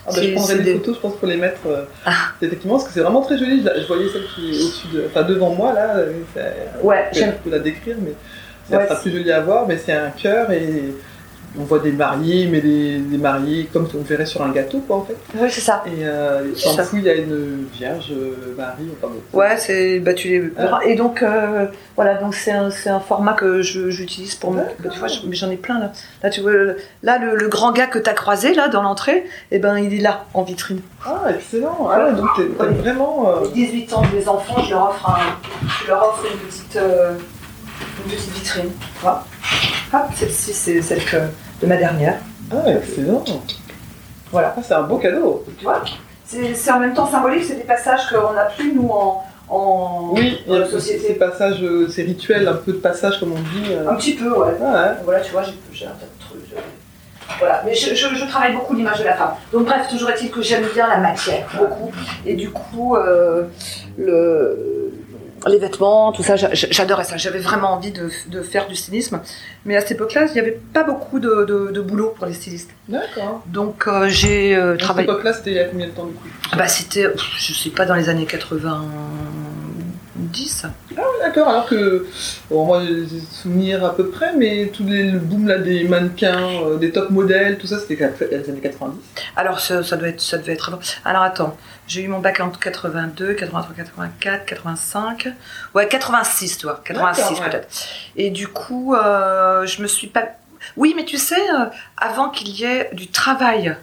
Ah, 0.06 0.12
bah, 0.14 0.22
je 0.22 0.34
prendrai 0.34 0.56
des, 0.58 0.64
des- 0.64 0.74
photos, 0.74 0.96
je 0.96 1.00
pense, 1.02 1.16
pour 1.16 1.28
les 1.28 1.38
mettre. 1.38 1.62
euh, 1.66 1.84
Ah. 2.06 2.12
Effectivement, 2.42 2.76
parce 2.76 2.88
que 2.88 2.94
c'est 2.94 3.00
vraiment 3.02 3.22
très 3.22 3.38
joli. 3.38 3.64
Je, 3.64 3.82
je 3.82 3.88
voyais 3.88 4.10
celle 4.12 4.26
qui 4.36 4.50
est 4.52 4.62
au-dessus 4.64 4.88
de. 4.94 5.06
Enfin, 5.08 5.24
devant 5.24 5.50
moi, 5.52 5.74
là. 5.74 5.96
euh, 5.98 6.12
Ouais, 6.82 7.06
je 7.14 7.20
j'aime. 7.20 7.36
peux 7.44 7.50
la 7.50 7.60
décrire, 7.60 7.96
mais 8.02 8.12
ça 8.70 8.78
Ouais, 8.78 8.88
sera 8.88 9.00
plus 9.00 9.12
joli 9.12 9.32
à 9.32 9.40
voir. 9.42 9.66
Mais 9.68 9.78
c'est 9.78 9.94
un 9.94 10.10
cœur 10.10 10.52
et 10.52 10.94
on 11.60 11.64
voit 11.64 11.80
des 11.80 11.92
mariés, 11.92 12.48
mais 12.52 12.62
des, 12.62 12.98
des 12.98 13.18
mariés 13.18 13.70
comme 13.72 13.88
on 13.98 14.02
verrait 14.04 14.26
sur 14.26 14.42
un 14.42 14.52
gâteau, 14.52 14.80
quoi, 14.88 14.98
en 14.98 15.04
fait. 15.06 15.16
Oui, 15.36 15.48
c'est 15.52 15.62
ça. 15.62 15.84
Et 15.86 16.06
euh, 16.06 16.54
C'est 16.56 16.70
en 16.70 16.74
ça. 16.74 16.84
dessous, 16.84 16.98
il 16.98 17.04
y 17.04 17.10
a 17.10 17.16
une 17.16 17.66
Vierge 17.74 18.12
euh, 18.12 18.56
Marie. 18.58 18.90
Enfin, 19.02 19.14
bon. 19.32 19.38
Ouais, 19.40 19.56
c'est 19.58 20.00
battu 20.00 20.28
les 20.30 20.52
Ah. 20.58 20.80
Et 20.86 20.96
donc, 20.96 21.22
euh, 21.22 21.66
voilà, 21.96 22.16
donc 22.16 22.34
c'est 22.36 22.52
un, 22.52 22.70
un 22.88 23.00
format 23.00 23.34
que 23.34 23.62
je- 23.62 23.90
j'utilise 23.90 24.36
pour. 24.36 24.54
D'accord. 24.54 24.74
bah, 24.80 24.90
tu 24.92 25.00
vois, 25.00 25.08
j'en 25.32 25.50
ai 25.52 25.58
plein 25.58 25.80
là. 25.80 25.92
Là, 26.24 26.30
tu 26.30 26.42
vois, 26.42 26.52
là, 27.04 27.18
le, 27.20 27.36
le 27.36 27.48
grand 27.50 27.72
gars 27.72 27.88
que 27.88 28.00
t'as 28.00 28.14
croisé 28.14 28.54
là 28.54 28.68
dans 28.68 28.82
l'entrée, 28.82 29.26
et 29.52 29.60
ben, 29.60 29.78
il 29.78 29.94
est 29.94 30.02
là 30.02 30.26
en 30.34 30.44
vitrine. 30.44 30.82
Ah, 31.06 31.24
excellent. 31.36 31.88
Ah, 31.92 32.12
donc 32.12 32.28
t'aimes 32.36 32.74
vraiment. 32.76 33.30
euh, 33.30 33.48
18 33.54 33.94
ans 33.94 34.02
des 34.12 34.28
enfants, 34.28 34.62
je 34.64 34.72
leur 34.72 34.90
offre, 34.90 35.10
un, 35.10 35.68
je 35.84 35.88
leur 35.88 36.04
offre 36.04 36.26
une 36.32 36.40
petite, 36.40 36.76
euh, 36.78 37.12
une 38.06 38.12
petite 38.12 38.32
vitrine. 38.34 38.70
Vois 39.02 39.26
Hop, 39.94 40.02
celle-ci, 40.16 40.54
c'est 40.54 40.82
celle 40.82 41.04
que, 41.06 41.18
de 41.62 41.68
ma 41.68 41.78
dernière. 41.78 42.16
Ah, 42.52 42.70
excellent. 42.72 43.24
Voilà. 44.32 44.54
Ah, 44.58 44.62
c'est 44.66 44.74
un 44.74 44.82
beau 44.84 44.98
cadeau. 44.98 45.46
Tu 45.58 45.64
vois 45.64 45.84
C'est 46.26 46.72
en 46.72 46.80
même 46.80 46.94
temps 46.94 47.10
symbolique, 47.10 47.44
c'est 47.44 47.56
des 47.56 47.64
passages 47.64 48.08
qu'on 48.10 48.34
n'a 48.34 48.46
plus, 48.46 48.74
nous, 48.74 48.90
en, 48.90 49.24
en 49.50 50.10
Oui, 50.14 50.40
dans 50.48 50.58
la 50.60 50.68
société. 50.68 51.08
ces 51.10 51.14
passages, 51.16 51.62
euh, 51.62 51.88
ces 51.90 52.04
rituels, 52.04 52.48
un 52.48 52.54
peu 52.56 52.72
de 52.74 52.78
passage, 52.78 53.20
comme 53.20 53.34
on 53.34 53.36
dit. 53.60 53.72
euh. 53.72 53.90
Un 53.90 53.96
petit 53.96 54.16
peu, 54.16 54.30
ouais. 54.36 54.54
Ah, 54.64 54.72
ouais. 54.74 54.96
Voilà, 55.04 55.20
tu 55.22 55.32
vois, 55.32 55.44
j'ai 55.72 55.86
un 55.86 55.90
tas 55.90 56.06
de 56.06 56.26
trucs. 56.26 56.50
j'ai- 56.50 56.56
Voilà, 57.40 57.62
mais 57.66 57.74
je, 57.76 57.94
je- 57.96 58.16
je 58.16 58.26
travaille 58.26 58.54
beaucoup 58.54 58.74
l'image 58.74 59.00
de 59.00 59.06
la 59.06 59.14
femme. 59.14 59.34
Donc 59.52 59.66
bref, 59.66 59.88
toujours 59.90 60.10
est-il 60.10 60.30
que 60.32 60.42
j'aime 60.42 60.66
bien 60.74 60.88
la 60.88 60.98
matière, 60.98 61.46
beaucoup. 61.58 61.92
Et 62.26 62.34
du 62.36 62.50
coup, 62.50 62.96
euh, 62.96 63.44
le, 63.98 64.73
les 65.50 65.60
vêtements, 65.60 66.12
tout 66.12 66.24
ça, 66.24 66.36
j'a- 66.36 66.50
j'adorais 66.54 67.04
ça. 67.04 67.18
J'avais 67.18 67.40
vraiment 67.40 67.74
envie 67.74 67.92
de, 67.92 68.10
de 68.28 68.42
faire 68.42 68.68
du 68.68 68.76
stylisme. 68.76 69.20
Mais 69.66 69.76
à 69.76 69.82
cette 69.82 69.92
époque-là, 69.92 70.26
il 70.28 70.34
n'y 70.34 70.40
avait 70.40 70.60
pas 70.74 70.84
beaucoup 70.84 71.20
de, 71.20 71.46
de- 71.46 71.72
de 71.72 71.82
boulot 71.82 72.14
pour 72.18 72.26
les 72.26 72.34
stylistes. 72.34 72.72
D'accord. 72.88 73.44
Donc 73.48 73.84
euh, 73.88 74.08
j'ai 74.10 74.56
euh, 74.56 74.70
À 74.70 74.72
cette 74.72 74.80
travaillé... 74.82 75.08
époque-là, 75.10 75.34
c'était 75.34 75.52
il 75.52 75.58
y 75.58 75.60
a 75.60 75.66
combien 75.66 75.88
de 75.88 75.92
temps 75.92 76.06
du 76.06 76.14
coup? 76.14 76.28
Bah 76.58 76.68
c'était, 76.68 77.08
je 77.38 77.54
sais 77.54 77.70
pas, 77.70 77.86
dans 77.86 77.96
les 77.96 78.10
années 78.10 78.26
90. 78.26 80.66
Ah 80.66 80.70
oui, 80.96 81.04
d'accord, 81.24 81.48
alors 81.50 81.66
que, 81.66 82.06
bon, 82.50 82.66
moi 82.66 82.82
j'ai 82.86 83.02
des 83.06 83.22
souvenirs 83.32 83.84
à 83.84 83.96
peu 83.96 84.08
près, 84.10 84.34
mais 84.38 84.68
tout 84.68 84.84
les, 84.86 85.04
le 85.04 85.20
boom 85.20 85.48
là 85.48 85.58
des 85.58 85.84
mannequins, 85.86 86.48
euh, 86.66 86.78
des 86.78 86.92
top 86.92 87.10
modèles, 87.10 87.58
tout 87.58 87.68
ça 87.68 87.78
c'était 87.80 88.10
les 88.32 88.50
années 88.50 88.60
90. 88.62 88.96
Alors 89.36 89.60
ça, 89.60 89.84
ça 89.84 89.98
doit 89.98 90.10
être, 90.10 90.22
ça 90.22 90.38
devait 90.38 90.54
être 90.54 90.70
avant. 90.70 90.80
Alors 91.04 91.24
attends, 91.24 91.58
j'ai 91.88 92.02
eu 92.02 92.08
mon 92.08 92.20
bac 92.20 92.40
en 92.40 92.50
82, 92.50 93.34
83, 93.34 93.76
84, 93.76 94.46
85, 94.46 95.28
ouais 95.76 95.88
86 95.88 96.58
toi, 96.58 96.82
86 96.84 97.22
D'accord, 97.22 97.40
ouais. 97.40 97.50
peut-être. 97.50 97.68
Et 98.16 98.30
du 98.30 98.48
coup, 98.48 98.96
euh, 98.96 99.66
je 99.66 99.82
me 99.82 99.88
suis 99.88 100.08
pas. 100.08 100.26
Oui, 100.78 100.94
mais 100.96 101.06
tu 101.06 101.18
sais, 101.18 101.42
euh, 101.52 101.66
avant 101.98 102.30
qu'il 102.30 102.50
y 102.50 102.64
ait 102.64 102.90
du 102.94 103.08
travail 103.08 103.76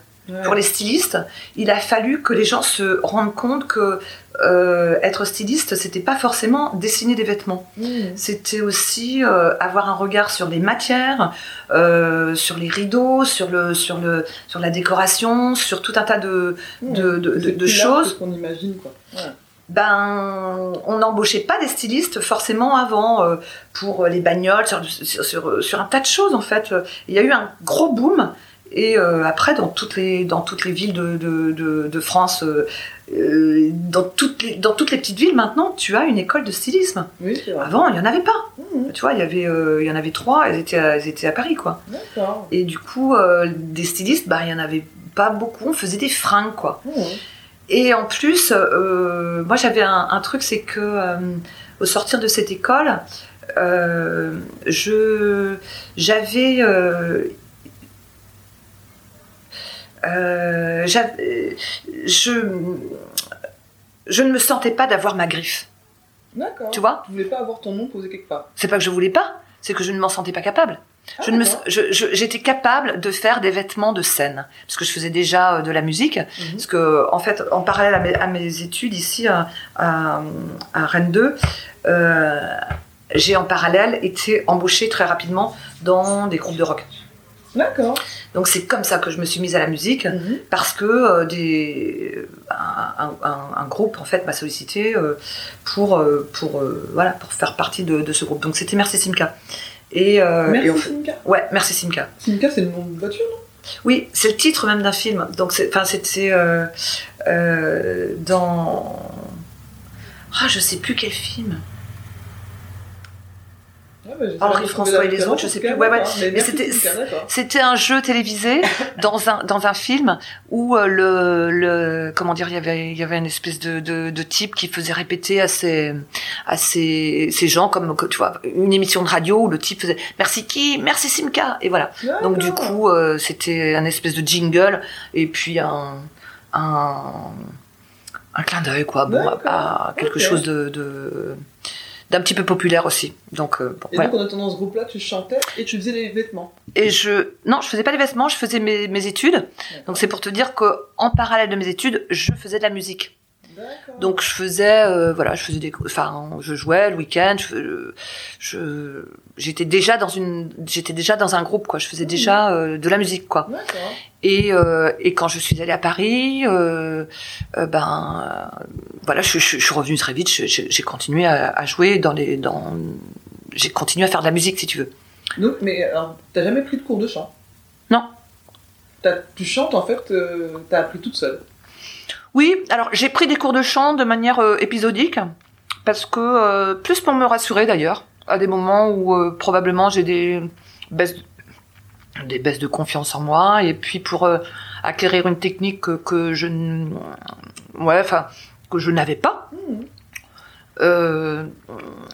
pour 0.44 0.54
les 0.54 0.62
stylistes, 0.62 1.18
il 1.56 1.70
a 1.70 1.76
fallu 1.76 2.22
que 2.22 2.32
les 2.32 2.44
gens 2.44 2.62
se 2.62 3.00
rendent 3.02 3.34
compte 3.34 3.66
que 3.66 4.00
euh, 4.42 4.96
être 5.02 5.24
styliste, 5.24 5.74
c'était 5.74 6.00
pas 6.00 6.16
forcément 6.16 6.74
dessiner 6.74 7.14
des 7.14 7.24
vêtements. 7.24 7.70
Mmh. 7.76 7.84
C'était 8.16 8.60
aussi 8.60 9.24
euh, 9.24 9.54
avoir 9.58 9.88
un 9.88 9.94
regard 9.94 10.30
sur 10.30 10.48
les 10.48 10.60
matières, 10.60 11.32
euh, 11.72 12.34
sur 12.34 12.56
les 12.56 12.68
rideaux, 12.68 13.24
sur 13.24 13.50
le, 13.50 13.74
sur 13.74 13.98
le, 13.98 14.24
sur 14.46 14.60
la 14.60 14.70
décoration, 14.70 15.54
sur 15.54 15.82
tout 15.82 15.92
un 15.96 16.02
tas 16.02 16.18
de, 16.18 16.56
de, 16.82 17.18
de, 17.18 17.40
C'est 17.40 17.52
de- 17.52 17.58
de 17.58 17.66
choses. 17.66 18.16
qu'on 18.18 18.32
imagine 18.32 18.76
quoi. 18.76 18.92
Ouais. 19.14 19.30
Ben, 19.68 20.72
on 20.86 20.98
n'embauchait 20.98 21.40
pas 21.40 21.58
des 21.60 21.68
stylistes 21.68 22.20
forcément 22.20 22.76
avant 22.76 23.24
pour 23.72 24.06
les 24.06 24.20
bagnoles, 24.20 24.66
sur, 24.66 24.84
sur, 24.84 25.24
sur, 25.24 25.62
sur 25.62 25.80
un 25.80 25.84
tas 25.84 26.00
de 26.00 26.06
choses 26.06 26.34
en 26.34 26.40
fait. 26.40 26.74
Il 27.06 27.14
y 27.14 27.18
a 27.18 27.22
eu 27.22 27.30
un 27.32 27.50
gros 27.64 27.92
boom. 27.92 28.32
Et 28.72 28.96
euh, 28.98 29.24
après, 29.24 29.54
dans 29.54 29.66
toutes 29.66 29.96
les, 29.96 30.24
dans 30.24 30.42
toutes 30.42 30.64
les 30.64 30.70
villes 30.70 30.92
de, 30.92 31.16
de, 31.16 31.50
de, 31.50 31.88
de 31.88 32.00
France, 32.00 32.44
euh, 32.44 32.68
euh, 33.12 33.70
dans, 33.72 34.04
toutes 34.04 34.42
les, 34.42 34.54
dans 34.56 34.72
toutes 34.72 34.92
les 34.92 34.98
petites 34.98 35.18
villes 35.18 35.34
maintenant, 35.34 35.74
tu 35.76 35.96
as 35.96 36.04
une 36.04 36.18
école 36.18 36.44
de 36.44 36.52
stylisme. 36.52 37.06
Oui, 37.20 37.40
c'est 37.44 37.52
vrai. 37.52 37.64
Avant, 37.64 37.88
il 37.88 37.94
n'y 37.94 38.00
en 38.00 38.04
avait 38.04 38.22
pas. 38.22 38.30
Mmh, 38.58 38.92
Tu 38.92 39.00
vois, 39.00 39.14
il 39.14 39.18
y, 39.18 39.22
avait, 39.22 39.46
euh, 39.46 39.82
il 39.82 39.88
y 39.88 39.90
en 39.90 39.96
avait 39.96 40.12
trois, 40.12 40.48
elles 40.48 40.60
étaient 40.60 40.78
à, 40.78 40.96
elles 40.96 41.08
étaient 41.08 41.26
à 41.26 41.32
Paris, 41.32 41.56
quoi. 41.56 41.82
Et 42.52 42.64
du 42.64 42.78
coup, 42.78 43.16
euh, 43.16 43.46
des 43.56 43.84
stylistes, 43.84 44.28
bah, 44.28 44.38
il 44.42 44.46
n'y 44.46 44.54
en 44.54 44.58
avait 44.58 44.84
pas 45.14 45.30
beaucoup, 45.30 45.70
on 45.70 45.72
faisait 45.72 45.98
des 45.98 46.08
fringues, 46.08 46.54
quoi. 46.54 46.82
Mmh. 46.84 46.90
Et 47.68 47.94
en 47.94 48.04
plus, 48.04 48.52
moi 48.52 49.54
j'avais 49.54 49.82
un, 49.82 50.08
un 50.10 50.20
truc, 50.20 50.42
c'est 50.42 50.60
que 50.60 51.16
au 51.78 51.84
sortir 51.86 52.18
de 52.18 52.26
cette 52.26 52.50
école, 52.50 52.98
je 54.66 55.54
j'avais 55.96 56.64
euh, 60.04 60.86
je 60.86 60.98
je 64.06 64.22
ne 64.22 64.30
me 64.32 64.38
sentais 64.38 64.70
pas 64.70 64.86
d'avoir 64.86 65.14
ma 65.14 65.26
griffe. 65.26 65.68
D'accord. 66.34 66.70
Tu 66.70 66.80
vois 66.80 67.02
Tu 67.06 67.12
voulais 67.12 67.24
pas 67.24 67.38
avoir 67.38 67.60
ton 67.60 67.72
nom 67.72 67.86
posé 67.86 68.08
quelque 68.08 68.28
part. 68.28 68.48
C'est 68.54 68.68
pas 68.68 68.78
que 68.78 68.84
je 68.84 68.90
voulais 68.90 69.10
pas, 69.10 69.40
c'est 69.60 69.74
que 69.74 69.82
je 69.84 69.92
ne 69.92 69.98
m'en 69.98 70.08
sentais 70.08 70.32
pas 70.32 70.42
capable. 70.42 70.78
Ah, 71.18 71.22
Je 71.26 71.30
ne 71.30 71.38
me, 71.38 71.44
d'accord. 71.44 71.62
je- 71.66 71.92
je- 71.92 72.12
j'étais 72.12 72.40
capable 72.40 73.00
de 73.00 73.10
faire 73.10 73.40
des 73.40 73.50
vêtements 73.50 73.92
de 73.92 74.02
scène 74.02 74.46
parce 74.66 74.76
que 74.76 74.84
je 74.84 74.92
faisais 74.92 75.10
déjà 75.10 75.56
euh, 75.56 75.62
de 75.62 75.70
la 75.70 75.80
musique. 75.80 76.18
Mhm. 76.18 76.50
Parce 76.52 76.66
que 76.66 77.06
en 77.12 77.18
fait, 77.18 77.42
en 77.52 77.62
parallèle 77.62 77.94
à 77.94 77.98
mes, 77.98 78.14
à 78.14 78.26
mes 78.26 78.62
études 78.62 78.94
ici 78.94 79.26
à, 79.26 79.48
à, 79.76 80.22
à 80.74 80.86
Rennes 80.86 81.10
2, 81.10 81.36
euh, 81.86 82.40
j'ai 83.14 83.34
en 83.36 83.44
parallèle 83.44 83.98
été 84.02 84.44
embauchée 84.46 84.88
très 84.88 85.04
rapidement 85.04 85.56
dans 85.82 86.26
des 86.28 86.36
groupes 86.36 86.56
de 86.56 86.62
rock. 86.62 86.84
D'accord. 87.56 87.94
Donc 88.34 88.46
c'est 88.46 88.62
comme 88.62 88.84
ça 88.84 88.98
que 88.98 89.10
je 89.10 89.18
me 89.18 89.24
suis 89.24 89.40
mise 89.40 89.56
à 89.56 89.58
la 89.58 89.66
musique 89.66 90.04
Mmh. 90.06 90.18
parce 90.50 90.72
que 90.72 90.84
euh, 90.84 91.24
des, 91.24 92.24
un, 92.48 93.04
un- 93.06 93.16
un- 93.28 93.48
un 93.56 93.64
groupe 93.66 93.98
en 94.00 94.04
fait 94.04 94.24
m'a 94.24 94.32
sollicité 94.32 94.96
euh, 94.96 95.14
pour 95.64 95.98
euh, 95.98 96.28
pour 96.32 96.62
voilà 96.92 97.10
pour 97.10 97.32
faire 97.32 97.56
partie 97.56 97.82
de, 97.82 98.02
de 98.02 98.12
ce 98.12 98.24
groupe. 98.24 98.42
Donc 98.42 98.56
c'était 98.56 98.76
Merci 98.76 98.98
Simca. 98.98 99.34
Et, 99.92 100.20
Merci 100.20 100.66
et 100.66 100.70
on- 100.70 100.76
Simca. 100.76 101.12
ouais 101.24 101.44
Merci 101.50 101.74
Simca. 101.74 102.08
Simca, 102.20 102.48
c'est 102.50 102.60
le 102.60 102.68
nom 102.68 102.84
de 102.84 102.98
voiture, 103.00 103.24
non? 103.32 103.38
Oui, 103.84 104.08
c'est 104.12 104.28
le 104.28 104.36
titre 104.36 104.66
même 104.66 104.82
d'un 104.82 104.92
film. 104.92 105.26
Donc, 105.36 105.52
c'est, 105.52 105.68
enfin, 105.68 105.84
c'était 105.84 106.32
dans. 108.18 109.10
Ah, 110.40 110.46
je 110.48 110.60
sais 110.60 110.76
plus 110.76 110.94
quel 110.94 111.10
film. 111.10 111.58
Ah, 114.08 114.12
bah, 114.18 114.26
Henri 114.40 114.62
de 114.62 114.68
François 114.68 115.04
et 115.04 115.08
les 115.08 115.26
autres, 115.26 115.42
je 115.42 115.46
sais 115.46 115.60
plus. 115.60 115.74
Ouais, 115.74 115.90
Mais 115.90 115.98
merci 116.32 116.52
c'était- 117.28 117.60
un 117.60 117.74
jeu 117.74 118.00
télévisé 118.00 118.62
dans 119.02 119.28
un 119.28 119.44
dans 119.44 119.66
un 119.66 119.74
film 119.74 120.18
où 120.48 120.74
euh, 120.74 120.86
le 120.86 121.50
le 121.50 122.12
comment 122.16 122.32
dire 122.32 122.48
il 122.48 122.54
y 122.54 122.56
avait 122.56 122.90
il 122.92 122.96
y 122.96 123.02
avait 123.02 123.18
une 123.18 123.26
espèce 123.26 123.58
de, 123.58 123.78
de, 123.78 124.08
de 124.08 124.22
type 124.22 124.54
qui 124.54 124.68
faisait 124.68 124.94
répéter 124.94 125.40
à 125.42 125.48
ces 125.48 125.94
à 126.46 126.56
ces, 126.56 127.28
ces 127.30 127.46
gens 127.48 127.68
comme 127.68 127.94
tu 128.10 128.16
vois 128.16 128.40
une 128.42 128.72
émission 128.72 129.02
de 129.02 129.08
radio 129.08 129.42
où 129.42 129.48
le 129.48 129.58
type 129.58 129.82
faisait 129.82 129.98
merci 130.18 130.46
qui? 130.46 130.78
Merci 130.78 131.10
Simca 131.10 131.58
et 131.60 131.68
voilà. 131.68 131.90
Donc 132.22 132.38
du 132.38 132.52
coup 132.52 132.88
euh, 132.88 133.18
c'était 133.18 133.74
un 133.74 133.84
espèce 133.84 134.14
de 134.14 134.26
jingle 134.26 134.80
et 135.12 135.26
puis 135.26 135.58
un 135.58 135.96
un 136.54 137.02
un 138.34 138.42
clin 138.44 138.62
d'œil 138.62 138.86
quoi. 138.86 139.04
Bon 139.04 139.28
à, 139.44 139.88
à 139.90 139.94
quelque 139.96 140.18
chose 140.18 140.42
de, 140.42 140.70
de 140.70 141.36
d'un 142.10 142.20
petit 142.20 142.34
peu 142.34 142.44
populaire 142.44 142.86
aussi 142.86 143.14
donc 143.32 143.60
euh, 143.60 143.76
bon, 143.80 143.88
Et 143.92 143.96
voilà. 143.96 144.10
donc, 144.10 144.32
en 144.32 144.36
dans 144.36 144.50
ce 144.50 144.56
groupe-là, 144.56 144.84
tu 144.84 144.98
chantais 144.98 145.38
et 145.56 145.64
tu 145.64 145.76
faisais 145.78 145.92
les 145.92 146.08
vêtements. 146.10 146.52
Et 146.74 146.90
je 146.90 147.34
non, 147.46 147.60
je 147.60 147.68
faisais 147.68 147.82
pas 147.84 147.92
les 147.92 147.98
vêtements, 147.98 148.28
je 148.28 148.36
faisais 148.36 148.58
mes, 148.58 148.88
mes 148.88 149.06
études. 149.06 149.46
Donc 149.86 149.96
c'est 149.98 150.08
pour 150.08 150.20
te 150.20 150.28
dire 150.28 150.54
que 150.54 150.64
en 150.96 151.10
parallèle 151.10 151.48
de 151.48 151.56
mes 151.56 151.68
études, 151.68 152.06
je 152.10 152.32
faisais 152.32 152.58
de 152.58 152.64
la 152.64 152.70
musique. 152.70 153.16
Donc 153.98 154.22
je 154.22 154.30
faisais 154.30 154.84
euh, 154.86 155.12
voilà, 155.12 155.34
je 155.34 155.44
faisais 155.44 155.58
des 155.58 155.72
enfin 155.84 156.30
je 156.40 156.54
jouais 156.54 156.90
le 156.90 156.96
week-end, 156.96 157.36
je 157.38 157.92
je 158.38 159.04
j'étais 159.36 159.66
déjà 159.66 159.98
dans 159.98 160.08
une 160.08 160.50
j'étais 160.66 160.94
déjà 160.94 161.16
dans 161.16 161.34
un 161.34 161.42
groupe 161.42 161.66
quoi, 161.66 161.78
je 161.78 161.86
faisais 161.86 162.06
déjà 162.06 162.52
euh, 162.52 162.78
de 162.78 162.88
la 162.88 162.96
musique 162.96 163.28
quoi. 163.28 163.48
Et 164.22 164.52
euh, 164.52 164.92
et 165.00 165.14
quand 165.14 165.28
je 165.28 165.38
suis 165.38 165.60
allée 165.62 165.72
à 165.72 165.78
Paris 165.78 166.44
euh, 166.46 167.04
euh, 167.56 167.66
ben 167.66 168.50
voilà, 169.04 169.22
je, 169.22 169.38
je, 169.38 169.58
je 169.58 169.64
suis 169.64 169.74
revenue 169.74 169.96
très 169.96 170.12
vite, 170.12 170.28
j'ai 170.28 170.82
continué 170.82 171.24
à, 171.26 171.48
à 171.50 171.64
jouer 171.64 171.98
dans 171.98 172.12
les 172.12 172.36
dans 172.36 172.76
j'ai 173.54 173.70
continué 173.70 174.04
à 174.04 174.08
faire 174.08 174.20
de 174.20 174.26
la 174.26 174.30
musique 174.30 174.58
si 174.60 174.66
tu 174.66 174.78
veux. 174.78 174.90
Donc, 175.38 175.56
mais 175.62 175.90
t'as 176.32 176.44
jamais 176.44 176.60
pris 176.62 176.76
de 176.76 176.82
cours 176.82 176.98
de 176.98 177.06
chant? 177.06 177.32
Non. 177.90 178.04
T'as- 179.02 179.18
Tu 179.36 179.44
chantes, 179.44 179.74
en 179.74 179.82
fait, 179.82 180.12
t'as 180.68 180.80
appris 180.80 180.98
toute 180.98 181.16
seule? 181.16 181.40
Oui, 182.34 182.54
alors 182.68 182.88
j'ai 182.92 183.08
pris 183.08 183.26
des 183.26 183.36
cours 183.36 183.52
de 183.54 183.62
chant 183.62 183.94
de 183.94 184.04
manière 184.04 184.38
épisodique, 184.60 185.18
parce 185.84 186.04
que, 186.04 186.74
plus 186.74 187.00
pour 187.00 187.14
me 187.14 187.24
rassurer 187.24 187.64
d'ailleurs, 187.66 188.04
à 188.26 188.38
des 188.38 188.46
moments 188.46 188.90
où 188.90 189.32
probablement 189.32 189.88
j'ai 189.88 190.02
des 190.04 190.42
baisses, 190.90 191.14
des 192.26 192.38
baisses 192.38 192.58
de 192.58 192.66
confiance 192.66 193.14
en 193.14 193.20
moi, 193.20 193.62
et 193.62 193.74
puis 193.74 193.98
pour 194.00 194.24
euh, 194.24 194.38
acquérir 194.82 195.26
une 195.26 195.38
technique 195.38 195.80
que, 195.80 195.92
que 195.96 196.32
je, 196.34 196.46
ouais, 197.78 198.00
enfin, 198.00 198.26
que 198.70 198.78
je 198.78 198.90
n'avais 198.90 199.16
pas. 199.16 199.50
Mhm. 199.52 199.84
Euh, 200.80 201.44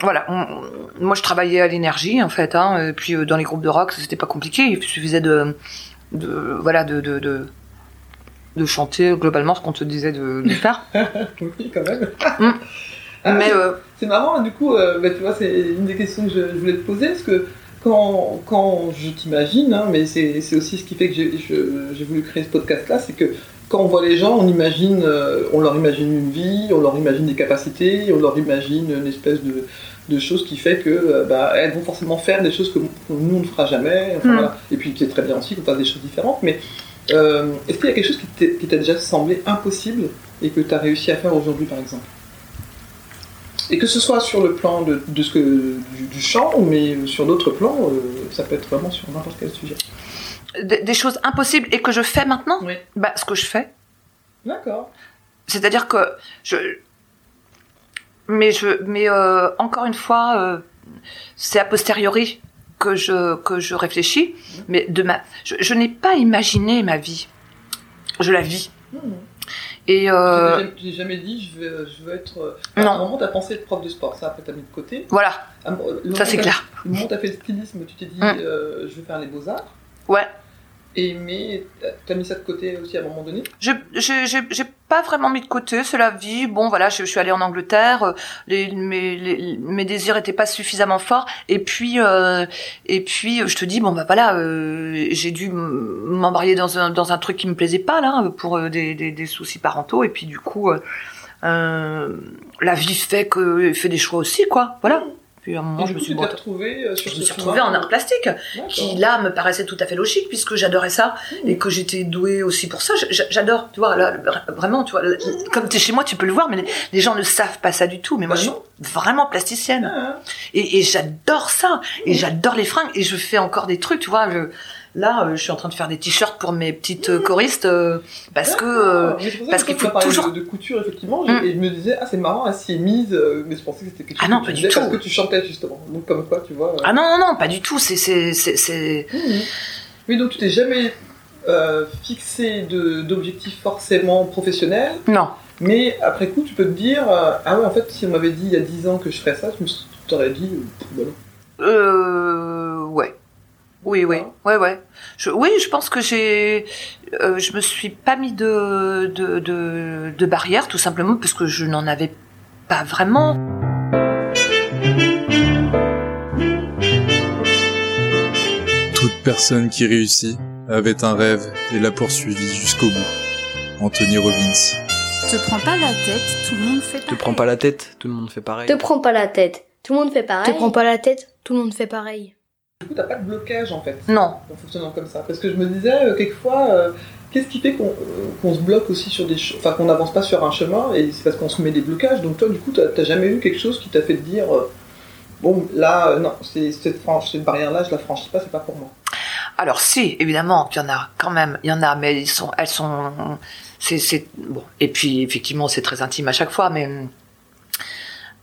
voilà, 0.01 0.25
on- 0.29 1.05
moi 1.05 1.14
je 1.14 1.23
travaillais 1.23 1.61
à 1.61 1.69
l'énergie 1.69 2.21
en 2.21 2.29
fait, 2.29 2.57
hein, 2.57 2.88
et 2.88 2.92
puis 2.92 3.14
euh, 3.14 3.25
dans 3.25 3.37
les 3.37 3.45
groupes 3.45 3.61
de 3.62 3.69
rock 3.69 3.92
c'était 3.92 4.16
pas 4.16 4.27
compliqué, 4.27 4.62
il 4.62 4.83
suffisait 4.83 5.21
de, 5.21 5.57
de 6.11 6.57
voilà, 6.61 6.83
de, 6.83 7.01
de, 7.01 7.21
de, 7.21 7.47
de 8.57 8.66
chanter 8.66 9.12
globalement 9.16 9.55
ce 9.55 9.61
qu'on 9.61 9.73
te 9.73 9.85
disait 9.85 10.11
de, 10.11 10.42
faire. 10.49 10.83
oui, 11.40 11.71
quand 11.73 11.85
même. 11.85 12.09
Mm. 12.40 12.53
Ah, 13.23 13.33
Mais 13.35 13.53
c'est- 13.99 14.07
marrant, 14.07 14.40
du 14.40 14.51
coup, 14.51 14.75
bah, 14.75 15.11
tu 15.11 15.21
vois, 15.21 15.35
c'est 15.35 15.61
une 15.61 15.85
des 15.87 15.95
questions 15.97 16.25
que 16.25 16.31
je, 16.31 16.40
je 16.49 16.57
voulais 16.59 16.73
te 16.75 16.87
poser, 16.87 17.09
parce 17.09 17.23
que 17.23 17.47
quand, 17.87 18.40
quand 18.46 18.90
je 19.01 19.11
t'imagine, 19.11 19.72
hein, 19.72 19.85
mais 19.88 20.07
c'est 20.07 20.57
aussi 20.57 20.77
ce 20.77 20.83
qui 20.83 20.96
fait 20.96 21.09
que 21.09 21.14
j'ai 21.14 22.05
voulu 22.05 22.22
créer 22.22 22.42
ce 22.42 22.49
podcast-là, 22.49 22.99
c'est 22.99 23.12
que 23.12 23.27
quand 23.68 23.79
on 23.81 23.87
voit 23.87 24.05
les 24.05 24.16
gens, 24.16 24.37
on 24.40 24.49
imagine, 24.49 25.05
euh, 25.05 25.44
on 25.53 25.61
leur 25.61 25.77
imagine 25.77 26.12
une 26.12 26.31
vie, 26.33 26.66
on 26.72 26.81
leur 26.81 26.99
imagine 26.99 27.27
des 27.27 27.35
capacités, 27.35 28.12
on 28.12 28.18
leur 28.18 28.37
imagine 28.38 28.90
une 28.90 29.07
espèce 29.07 29.40
de, 29.40 29.66
de 30.09 30.18
choses 30.18 30.44
qui 30.49 30.57
fait 30.57 30.79
que 30.79 30.90
euh, 30.90 31.25
bah, 31.27 31.53
elles 31.55 31.75
vont 31.75 31.83
forcément 31.83 32.16
faire 32.16 32.42
des 32.42 32.51
choses 32.51 32.72
que, 32.72 32.81
nous 32.81 33.37
on 33.37 33.38
ne 33.38 33.44
fera 33.44 33.66
jamais, 33.66 34.14
enfin, 34.16 34.31
Mm. 34.31 34.35
voilà. 34.35 34.59
et 34.72 34.77
puis 34.77 34.92
c'est 34.99 35.09
très 35.09 35.22
bien 35.22 35.38
aussi 35.38 35.55
qu'on 35.55 35.62
fasse 35.62 35.79
des 35.79 35.85
choses 35.85 36.03
différentes, 36.03 36.38
mais 36.42 36.59
euh, 37.12 37.53
est-ce 37.68 37.79
qu'il 37.79 37.88
y 37.88 37.92
a 37.92 37.94
quelque 37.94 38.09
chose 38.09 38.18
qui 38.37 38.66
t'a 38.66 38.77
déjà 38.79 38.99
semblé 38.99 39.42
impossible 39.46 40.09
et 40.42 40.51
que 40.51 40.61
tu 40.61 40.75
as 40.75 40.79
réussi 40.79 41.12
à 41.12 41.16
faire 41.16 41.37
aujourd'hui 41.37 41.66
par 41.66 41.79
exemple? 41.79 42.03
Et 43.70 43.79
que 43.79 43.87
ce 43.87 44.00
soit 44.00 44.20
sur 44.20 44.42
le 44.42 44.55
plan 44.55 44.83
de, 44.83 45.02
de 45.07 45.22
ce 45.22 45.33
que, 45.33 45.79
du, 45.96 46.05
du 46.11 46.20
chant, 46.20 46.61
mais 46.61 47.07
sur 47.07 47.26
d'autres 47.26 47.50
plans, 47.50 47.90
euh, 47.90 48.00
ça 48.31 48.44
peut 48.44 48.55
être 48.55 48.68
vraiment 48.68 48.90
sur 48.90 49.09
n'importe 49.11 49.37
quel 49.38 49.50
sujet. 49.50 49.76
des, 50.62 50.83
des 50.83 50.94
choses 50.94 51.18
impossibles 51.22 51.68
et 51.72 51.83
que 51.83 51.92
je 51.92 52.02
fais 52.02 52.24
maintenant. 52.24 52.61
Oui. 52.62 52.74
Bah, 52.94 53.12
ce 53.16 53.24
que 53.24 53.35
je 53.35 53.46
fais. 53.46 53.72
D'accord. 54.44 54.90
C'est-à-dire 55.46 55.88
que 55.88 55.98
je, 56.44 56.57
mais 58.29 58.52
je, 58.52 58.83
mais 58.85 59.09
euh, 59.09 59.50
encore 59.59 59.85
une 59.85 59.94
fois, 59.94 60.37
euh, 60.38 60.59
c'est 61.37 61.59
a 61.59 61.64
posteriori 61.64 62.40
que 62.79 62.94
je 62.94 63.37
que 63.37 63.59
je 63.61 63.74
réfléchis. 63.74 64.35
Mais 64.68 64.87
de 64.88 65.02
ma, 65.02 65.20
je, 65.44 65.55
je 65.61 65.74
n'ai 65.74 65.88
pas 65.88 66.14
imaginé 66.14 66.83
ma 66.83 66.96
vie. 66.96 67.29
Je 68.20 68.33
la 68.33 68.40
vis. 68.40 68.70
Hmm. 68.92 68.98
Et 69.88 70.11
euh, 70.11 70.59
J'ai 70.77 70.90
jamais- 70.92 71.16
dit 71.18 71.40
je 71.55 71.61
veux, 71.61 71.87
je 71.87 72.03
veux 72.05 72.14
être. 72.14 72.38
euh, 72.40 72.57
À 72.75 72.83
Non. 72.85 72.90
un 72.92 72.99
moment, 72.99 73.16
t'as 73.18 73.29
pensé 73.29 73.55
être 73.55 73.66
prof 73.66 73.83
de 73.83 73.88
sport, 73.88 74.16
ça 74.16 74.29
après 74.29 74.42
t'as 74.44 74.53
mis 74.53 74.62
de 74.62 74.75
côté. 74.75 75.07
voilà, 75.11 75.33
À 75.64 75.70
moment 75.70 76.16
ça 76.16 76.25
c'est 76.25 76.38
clair. 76.38 76.64
Le 76.85 76.90
moment 76.90 77.05
où 77.05 77.09
t'as 77.09 77.18
fait 77.18 77.29
le 77.29 77.35
stylisme, 77.35 77.85
tu 77.87 77.94
t'es 77.94 78.07
dit 78.07 78.18
Mm. 78.20 78.25
euh, 78.40 78.88
je 78.88 78.94
veux 78.96 79.03
faire 79.03 79.18
les 79.20 79.27
beaux-arts. 79.29 79.64
Ouais. 80.09 80.27
Et 80.99 81.13
mais 81.13 81.63
t'as- 82.07 82.15
mis 82.15 82.25
ça 82.25 82.35
de 82.37 82.41
côté 82.41 82.79
aussi 82.79 82.97
à 82.97 83.01
un 83.01 83.05
moment 83.05 83.23
donné? 83.23 83.43
J'ai 83.61 83.75
j'ai 83.93 84.27
j'ai 84.27 84.65
pas 84.89 85.03
vraiment 85.03 85.29
mis 85.29 85.43
de 85.43 85.47
côté, 85.47 85.85
c'est 85.85 85.99
la 85.99 86.11
vie. 86.11 86.47
Bon 86.47 86.69
voilà, 86.71 86.89
je, 86.89 86.99
je 87.05 87.05
suis 87.05 87.21
allée 87.21 87.33
en 87.33 87.41
Angleterre, 87.43 88.03
euh, 88.03 88.13
les, 88.47 88.71
mes 88.73 89.17
les- 89.17 89.59
mes 89.59 89.85
désirs 89.85 90.17
étaient 90.17 90.33
pas 90.33 90.47
suffisamment 90.47 90.99
forts 90.99 91.27
et 91.49 91.59
puis 91.59 92.01
euh, 92.01 92.47
et 92.87 93.03
puis 93.03 93.43
euh, 93.43 93.47
je 93.47 93.57
te 93.57 93.67
dis 93.67 93.81
bon 93.81 93.93
bah 93.93 94.05
voilà, 94.07 94.37
euh, 94.37 95.07
j'ai 95.11 95.33
dû 95.33 95.51
m'embrayer 95.51 96.55
dans 96.55 96.79
un 96.79 96.89
dans 96.91 97.13
un 97.13 97.19
truc 97.19 97.37
qui 97.37 97.47
me 97.47 97.55
plaisait 97.55 97.79
pas 97.79 98.01
là 98.01 98.31
pour 98.37 98.57
euh, 98.57 98.71
des, 98.71 98.95
des 98.95 99.13
des 99.13 99.27
soucis 99.27 99.59
parentaux 99.59 100.03
et 100.03 100.09
puis 100.09 100.25
du 100.27 100.39
coup 100.39 100.71
euh, 100.71 100.81
euh, 101.45 102.17
la 102.63 102.75
vie 102.75 102.95
fait 102.95 103.27
que 103.29 103.73
fait 103.75 103.91
des 103.91 103.99
choix 103.99 104.19
aussi 104.21 104.47
quoi. 104.49 104.79
Voilà. 104.81 105.03
Puis 105.47 105.55
à 105.55 105.61
un 105.61 105.63
moment 105.63 105.85
et 105.85 105.87
je 105.89 105.95
me 105.95 106.01
suis 106.01 106.13
euh, 106.13 106.97
sur 106.97 107.13
je 107.13 107.19
me 107.21 107.23
suis 107.23 107.33
retrouvée 107.35 107.61
en 107.61 107.73
art 107.73 107.87
plastique 107.87 108.29
qui 108.69 108.97
là 108.97 109.21
me 109.23 109.33
paraissait 109.33 109.65
tout 109.65 109.77
à 109.79 109.87
fait 109.87 109.95
logique 109.95 110.29
puisque 110.29 110.57
j'adorais 110.57 110.91
ça 110.91 111.15
Mmh. 111.45 111.49
et 111.49 111.57
que 111.57 111.71
j'étais 111.71 112.03
douée 112.03 112.43
aussi 112.43 112.69
pour 112.69 112.83
ça. 112.83 112.95
J'adore, 113.11 113.69
tu 113.73 113.79
vois, 113.79 113.95
là, 113.97 114.17
vraiment, 114.49 114.83
tu 114.83 114.91
vois, 114.91 115.03
là, 115.03 115.17
comme 115.53 115.69
tu 115.69 115.77
es 115.77 115.79
chez 115.81 115.93
moi, 115.93 116.03
tu 116.03 116.17
peux 116.17 116.27
le 116.27 116.33
voir, 116.33 116.49
mais 116.49 116.57
les, 116.57 116.65
les 116.93 117.01
gens 117.01 117.15
ne 117.15 117.23
savent 117.23 117.61
pas 117.61 117.71
ça 117.71 117.87
du 117.87 118.01
tout. 118.01 118.19
Mais 118.19 118.27
moi, 118.27 118.35
Bah 118.35 118.43
je 118.43 118.49
suis 118.51 118.93
vraiment 118.93 119.27
plasticienne 119.27 119.85
Ah, 119.95 120.19
et, 120.53 120.79
et 120.79 120.83
j'adore 120.83 121.49
ça 121.51 121.81
et 122.07 122.15
j'adore 122.15 122.57
les 122.57 122.65
fringues 122.65 122.91
et 122.97 123.05
je 123.05 123.17
fais 123.17 123.39
encore 123.39 123.69
des 123.69 123.79
trucs, 123.79 124.01
tu 124.01 124.11
vois. 124.11 124.29
je- 124.31 124.49
là, 124.99 125.27
euh, 125.27 125.37
je 125.37 125.43
suis 125.43 125.53
en 125.53 125.57
train 125.57 125.69
de 125.69 125.75
faire 125.75 125.87
des 125.89 125.99
t-shirts 125.99 126.41
pour 126.41 126.51
mes 126.53 126.73
petites 126.73 127.11
euh, 127.11 127.21
choristes 127.21 127.67
euh, 127.67 127.99
parce 128.35 128.57
que 128.57 129.13
parce 129.51 129.63
que 129.63 129.73
qu'il 129.73 129.79
faut 129.79 130.01
toujours- 130.01 130.33
de, 130.33 130.41
de 130.41 130.45
couture 130.45 130.81
effectivement, 130.81 131.23
Mm. 131.25 131.45
et 131.45 131.53
je 131.53 131.59
me 131.59 131.69
disais 131.71 131.97
ah 132.01 132.07
c'est 132.11 132.17
marrant, 132.17 132.47
elle 132.49 132.55
s'y 132.55 132.75
est 132.75 132.79
mise, 132.79 133.17
mais 133.47 133.55
je 133.57 133.63
pensais 133.63 133.85
que 133.85 133.91
c'était 133.93 134.05
quelque 134.05 134.19
chose 134.21 134.29
Ah 134.29 134.35
non, 134.35 134.41
que 134.41 134.47
pas 134.47 134.53
tu 134.53 134.57
du 134.57 134.63
disais 134.69 134.75
parce 134.81 134.87
tout. 134.91 134.97
que 134.97 135.03
tu 135.03 135.11
chantais 135.11 135.45
justement. 135.47 135.79
Donc 135.89 136.07
comme 136.07 136.27
quoi 136.27 136.43
tu 136.47 136.55
vois. 136.55 136.75
ah 136.83 136.93
non 136.93 137.03
non 137.03 137.19
non, 137.29 137.37
pas 137.37 137.47
du 137.49 137.61
tout. 137.61 137.79
C'est 137.79 137.97
c'est 137.97 139.07
Mhm. 139.13 139.41
Oui, 140.09 140.17
donc 140.17 140.31
tu 140.31 140.39
t'es 140.39 140.51
jamais 140.51 140.93
euh, 141.49 141.85
fixé 142.03 142.63
d'objectifs 142.63 143.61
forcément 143.63 144.25
professionnels, 144.25 144.93
non. 145.09 145.29
mais 145.61 145.97
après 146.03 146.29
coup, 146.29 146.43
tu 146.47 146.55
peux 146.55 146.65
te 146.65 146.71
dire 146.71 147.05
Ah 147.45 147.59
ouais, 147.59 147.65
en 147.67 147.71
fait, 147.71 147.91
si 147.91 148.07
on 148.07 148.11
m'avait 148.11 148.31
dit 148.31 148.47
il 148.47 148.53
y 148.53 148.57
a 148.57 148.61
10 148.61 148.89
ans 148.89 148.99
que 148.99 149.11
je 149.11 149.19
ferais 149.19 149.37
ça, 149.37 149.49
tu 149.57 149.65
t'aurais 150.09 150.31
dit 150.31 150.51
euh, 150.99 151.05
non. 151.05 151.13
Euh, 151.67 152.85
ouais. 152.87 153.15
Oui, 153.87 154.05
oui, 154.05 154.16
ouais, 154.44 154.57
ouais. 154.57 154.83
Je, 155.16 155.31
oui, 155.31 155.49
je 155.62 155.68
pense 155.68 155.88
que 155.88 156.01
j'ai, 156.01 156.64
euh, 157.20 157.38
je 157.38 157.53
me 157.53 157.61
suis 157.61 157.90
pas 157.90 158.16
mis 158.16 158.33
de, 158.33 159.07
de, 159.14 159.38
de, 159.38 160.12
de 160.18 160.27
barrière, 160.27 160.66
tout 160.66 160.77
simplement 160.77 161.14
parce 161.16 161.33
que 161.33 161.46
je 161.46 161.64
n'en 161.66 161.87
avais 161.87 162.12
pas 162.66 162.83
vraiment. 162.83 163.37
Toute 168.94 169.12
personne 169.22 169.68
qui 169.68 169.87
réussit 169.87 170.37
avait 170.68 171.05
un 171.05 171.14
rêve 171.14 171.46
et 171.72 171.79
l'a 171.79 171.92
poursuivi 171.92 172.55
jusqu'au 172.55 172.87
bout. 172.90 173.85
Anthony 173.85 174.18
Robbins. 174.18 174.53
Te 175.31 175.37
prends 175.46 175.61
pas 175.61 175.77
la 175.77 175.92
tête, 175.92 176.49
tout 176.49 176.55
le 176.57 176.61
monde 176.61 176.81
fait 176.83 177.01
Te 177.07 177.14
prends 177.14 177.35
pas 177.35 177.46
la 177.46 177.57
tête, 177.57 177.96
tout 178.01 178.09
le 178.09 178.14
monde 178.14 178.31
fait 178.31 178.40
pareil. 178.40 178.66
Te 178.66 178.75
prends 178.75 178.99
pas 178.99 179.12
la 179.12 179.29
tête. 179.29 179.64
Tout 179.85 179.92
le 179.92 180.01
monde 180.01 180.12
fait 180.12 180.25
pareil. 180.25 180.53
Te 180.53 180.57
prends 180.59 180.70
pas 180.72 180.83
la 180.83 180.99
tête, 180.99 181.29
tout 181.44 181.53
le 181.55 181.61
monde 181.61 181.72
fait 181.75 181.87
pareil. 181.87 182.36
Du 182.83 182.89
coup, 182.89 182.95
t'as 182.95 183.05
pas 183.05 183.15
de 183.15 183.25
blocage 183.25 183.73
en 183.73 183.81
fait 183.81 183.97
Non. 184.07 184.21
en 184.53 184.57
fonctionnant 184.61 184.91
comme 184.91 185.07
ça. 185.07 185.21
Parce 185.27 185.39
que 185.39 185.49
je 185.51 185.57
me 185.57 185.65
disais, 185.65 185.95
euh, 185.95 186.15
quelquefois, 186.15 186.69
euh, 186.73 186.91
qu'est-ce 187.31 187.49
qui 187.49 187.59
fait 187.61 187.73
qu'on 187.73 187.87
euh, 187.89 188.29
qu'on 188.43 188.55
se 188.55 188.61
bloque 188.61 188.91
aussi 188.91 189.09
sur 189.09 189.27
des 189.27 189.37
enfin 189.57 189.73
qu'on 189.73 189.87
n'avance 189.87 190.12
pas 190.12 190.21
sur 190.21 190.45
un 190.45 190.51
chemin, 190.51 190.93
et 190.93 191.11
c'est 191.11 191.25
parce 191.25 191.37
qu'on 191.37 191.49
se 191.49 191.62
met 191.62 191.71
des 191.71 191.81
blocages. 191.81 192.21
Donc 192.21 192.37
toi, 192.37 192.51
du 192.51 192.59
coup, 192.59 192.73
t'as 192.73 193.03
jamais 193.05 193.29
eu 193.29 193.41
quelque 193.41 193.59
chose 193.59 193.81
qui 193.81 193.89
t'a 193.89 194.03
fait 194.03 194.17
te 194.17 194.21
dire, 194.23 194.55
euh, 194.55 194.71
bon, 195.41 195.67
là, 195.73 196.09
euh, 196.11 196.19
non, 196.19 196.33
cette, 196.43 197.01
franche- 197.03 197.33
cette 197.33 197.45
barrière-là, 197.45 197.83
je 197.85 197.91
la 197.93 197.99
franchis 197.99 198.29
pas, 198.29 198.41
c'est 198.41 198.51
pas 198.53 198.61
pour 198.61 198.77
moi. 198.77 198.91
Alors 199.57 199.81
si, 199.81 200.15
évidemment, 200.21 200.67
qu'il 200.67 200.83
y 200.83 200.85
en 200.85 200.89
a 200.91 201.09
quand 201.17 201.31
même, 201.31 201.59
il 201.65 201.71
y 201.71 201.73
en 201.73 201.83
a, 201.83 201.97
mais 201.97 202.21
ils 202.21 202.27
sont, 202.29 202.51
elles 202.59 202.67
sont, 202.69 203.11
c'est 203.79 204.27
bon. 204.37 204.62
Et 204.81 204.89
puis 204.89 205.23
effectivement, 205.23 205.67
c'est 205.67 205.81
très 205.81 206.03
intime 206.03 206.29
à 206.29 206.33
chaque 206.33 206.51
fois, 206.51 206.69
mais 206.69 206.87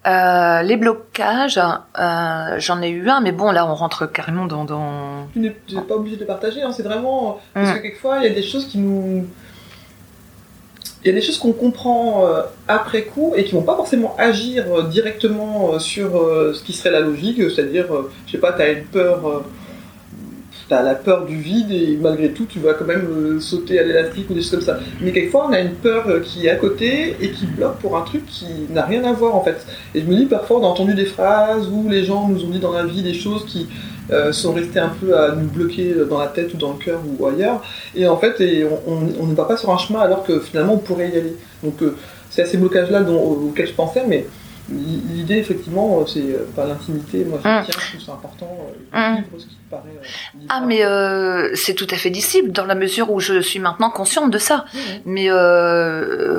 euh, 0.07 0.61
les 0.63 0.75
blocages, 0.77 1.57
euh, 1.99 2.55
j'en 2.59 2.81
ai 2.81 2.89
eu 2.89 3.09
un, 3.09 3.21
mais 3.21 3.31
bon, 3.31 3.51
là, 3.51 3.65
on 3.65 3.73
rentre 3.75 4.05
carrément 4.11 4.45
dans, 4.45 4.65
dans... 4.65 5.27
Tu 5.33 5.39
n'es 5.39 5.55
tu 5.67 5.75
pas 5.75 5.95
obligé 5.95 6.15
de 6.17 6.21
le 6.21 6.27
partager, 6.27 6.61
hein, 6.61 6.71
c'est 6.71 6.83
vraiment. 6.83 7.39
Parce 7.53 7.69
Mm. 7.69 7.73
que 7.75 7.79
quelquefois, 7.79 8.17
il 8.19 8.23
y 8.23 8.31
a 8.31 8.33
des 8.35 8.43
choses 8.43 8.67
qui 8.67 8.79
nous. 8.79 9.25
Il 11.03 11.07
y 11.07 11.11
a 11.11 11.13
des 11.13 11.21
choses 11.21 11.37
qu'on 11.37 11.51
comprend 11.51 12.25
euh, 12.25 12.43
après 12.69 13.03
coup 13.03 13.33
et 13.35 13.43
qui 13.43 13.53
vont 13.53 13.61
pas 13.63 13.75
forcément 13.75 14.15
agir 14.17 14.63
euh, 14.73 14.83
directement 14.83 15.73
euh, 15.73 15.79
sur 15.79 16.15
euh, 16.17 16.53
ce 16.53 16.63
qui 16.63 16.71
serait 16.71 16.91
la 16.91 17.01
logique, 17.01 17.41
c'est-à-dire, 17.53 17.93
euh, 17.93 18.09
je 18.25 18.31
sais 18.33 18.37
pas, 18.37 18.53
t'as 18.53 18.71
une 18.71 18.85
peur. 18.85 19.43
La 20.81 20.95
peur 20.95 21.25
du 21.25 21.37
vide 21.37 21.71
et 21.71 21.97
malgré 22.01 22.31
tout 22.31 22.45
tu 22.45 22.59
vas 22.59 22.73
quand 22.73 22.85
même 22.85 23.05
euh, 23.09 23.39
sauter 23.39 23.79
à 23.79 23.83
l'élastique 23.83 24.29
ou 24.29 24.33
des 24.33 24.41
choses 24.41 24.51
comme 24.51 24.61
ça. 24.61 24.79
Mais 25.01 25.11
quelquefois 25.11 25.47
on 25.49 25.53
a 25.53 25.59
une 25.59 25.73
peur 25.73 26.07
euh, 26.07 26.19
qui 26.19 26.47
est 26.47 26.49
à 26.49 26.55
côté 26.55 27.15
et 27.21 27.31
qui 27.31 27.45
bloque 27.45 27.77
pour 27.77 27.97
un 27.97 28.01
truc 28.01 28.25
qui 28.25 28.45
n'a 28.69 28.85
rien 28.85 29.03
à 29.03 29.13
voir 29.13 29.35
en 29.35 29.43
fait. 29.43 29.65
Et 29.93 30.01
je 30.01 30.05
me 30.05 30.15
dis 30.15 30.25
parfois 30.25 30.59
on 30.59 30.63
a 30.63 30.67
entendu 30.67 30.95
des 30.95 31.05
phrases 31.05 31.67
où 31.67 31.89
les 31.89 32.03
gens 32.03 32.27
nous 32.27 32.43
ont 32.45 32.49
dit 32.49 32.59
dans 32.59 32.71
la 32.71 32.85
vie 32.85 33.03
des 33.03 33.13
choses 33.13 33.45
qui 33.45 33.67
euh, 34.11 34.31
sont 34.31 34.53
restés 34.53 34.79
un 34.79 34.91
peu 34.99 35.17
à 35.17 35.35
nous 35.35 35.47
bloquer 35.47 35.93
dans 36.09 36.19
la 36.19 36.27
tête 36.27 36.53
ou 36.53 36.57
dans 36.57 36.73
le 36.73 36.83
cœur 36.83 36.99
ou 37.19 37.25
ailleurs. 37.25 37.63
Et 37.95 38.07
en 38.07 38.17
fait, 38.17 38.41
on, 38.87 39.25
ne 39.27 39.35
va 39.35 39.45
pas 39.45 39.57
sur 39.57 39.69
un 39.71 39.77
chemin 39.77 39.99
alors 39.99 40.23
que 40.23 40.39
finalement 40.39 40.73
on 40.73 40.79
pourrait 40.79 41.09
y 41.09 41.17
aller. 41.17 41.35
Donc 41.63 41.75
c'est 42.29 42.41
à 42.41 42.45
ces 42.45 42.57
blocages-là 42.57 43.03
auxquels 43.03 43.67
je 43.67 43.73
pensais, 43.73 44.03
mais 44.07 44.25
l'idée 44.69 45.37
effectivement, 45.37 45.99
euh, 45.99 46.05
c'est 46.05 46.19
euh, 46.21 46.47
par 46.55 46.65
l'intimité. 46.67 47.25
Moi, 47.25 47.39
je 47.43 47.47
Mm. 47.49 47.63
tiens, 47.65 47.79
je 47.79 47.89
trouve 47.97 48.01
ça 48.05 48.11
important. 48.13 48.57
euh, 48.93 48.97
Mm. 48.99 49.23
ce 49.37 49.45
qui 49.45 49.57
paraît. 49.69 49.83
euh. 49.95 50.39
Ah, 50.49 50.61
mais 50.65 50.83
euh, 50.85 51.51
c'est 51.55 51.73
tout 51.73 51.87
à 51.91 51.95
fait 51.95 52.09
dissible 52.09 52.51
dans 52.51 52.65
la 52.65 52.75
mesure 52.75 53.11
où 53.11 53.19
je 53.19 53.39
suis 53.41 53.59
maintenant 53.59 53.89
consciente 53.89 54.31
de 54.31 54.37
ça. 54.37 54.65
Mais 55.05 55.27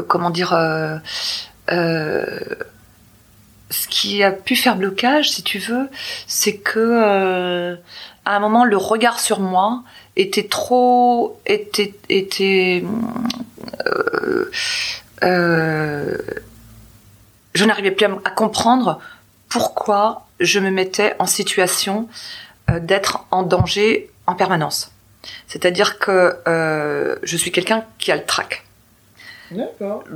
comment 0.09 0.31
dire 0.31 0.57
Ce 3.71 3.89
qui 3.89 4.23
a 4.23 4.31
pu 4.31 4.55
faire 4.57 4.77
blocage, 4.77 5.31
si 5.31 5.43
tu 5.43 5.59
veux, 5.59 5.89
c'est 6.27 6.57
que 6.59 7.77
à 8.27 8.37
un 8.37 8.39
moment 8.41 8.65
le 8.65 8.77
regard 8.77 9.19
sur 9.21 9.41
moi 9.41 9.83
était 10.17 10.47
trop 10.47 11.41
était 11.47 11.93
était 12.09 12.85
euh, 13.87 14.51
euh, 15.23 15.94
je 17.65 17.69
n'arrivais 17.69 17.93
plus 17.93 18.05
à, 18.05 18.31
comprendre 18.31 19.01
pourquoi 19.49 20.27
je 20.39 20.61
me 20.61 20.71
mettais 20.71 21.15
en 21.19 21.27
situation 21.27 22.09
euh, 22.71 22.79
d'être 22.79 23.25
en 23.31 23.43
danger 23.43 24.11
en 24.27 24.35
permanence. 24.35 24.93
C'est-à-dire 25.47 25.99
que 25.99 26.37
euh, 26.47 27.17
je 27.23 27.37
suis 27.39 27.51
quelqu'un 27.53 27.85
qui 27.99 28.13
a 28.13 28.17
le 28.17 28.25
trac. 28.25 28.67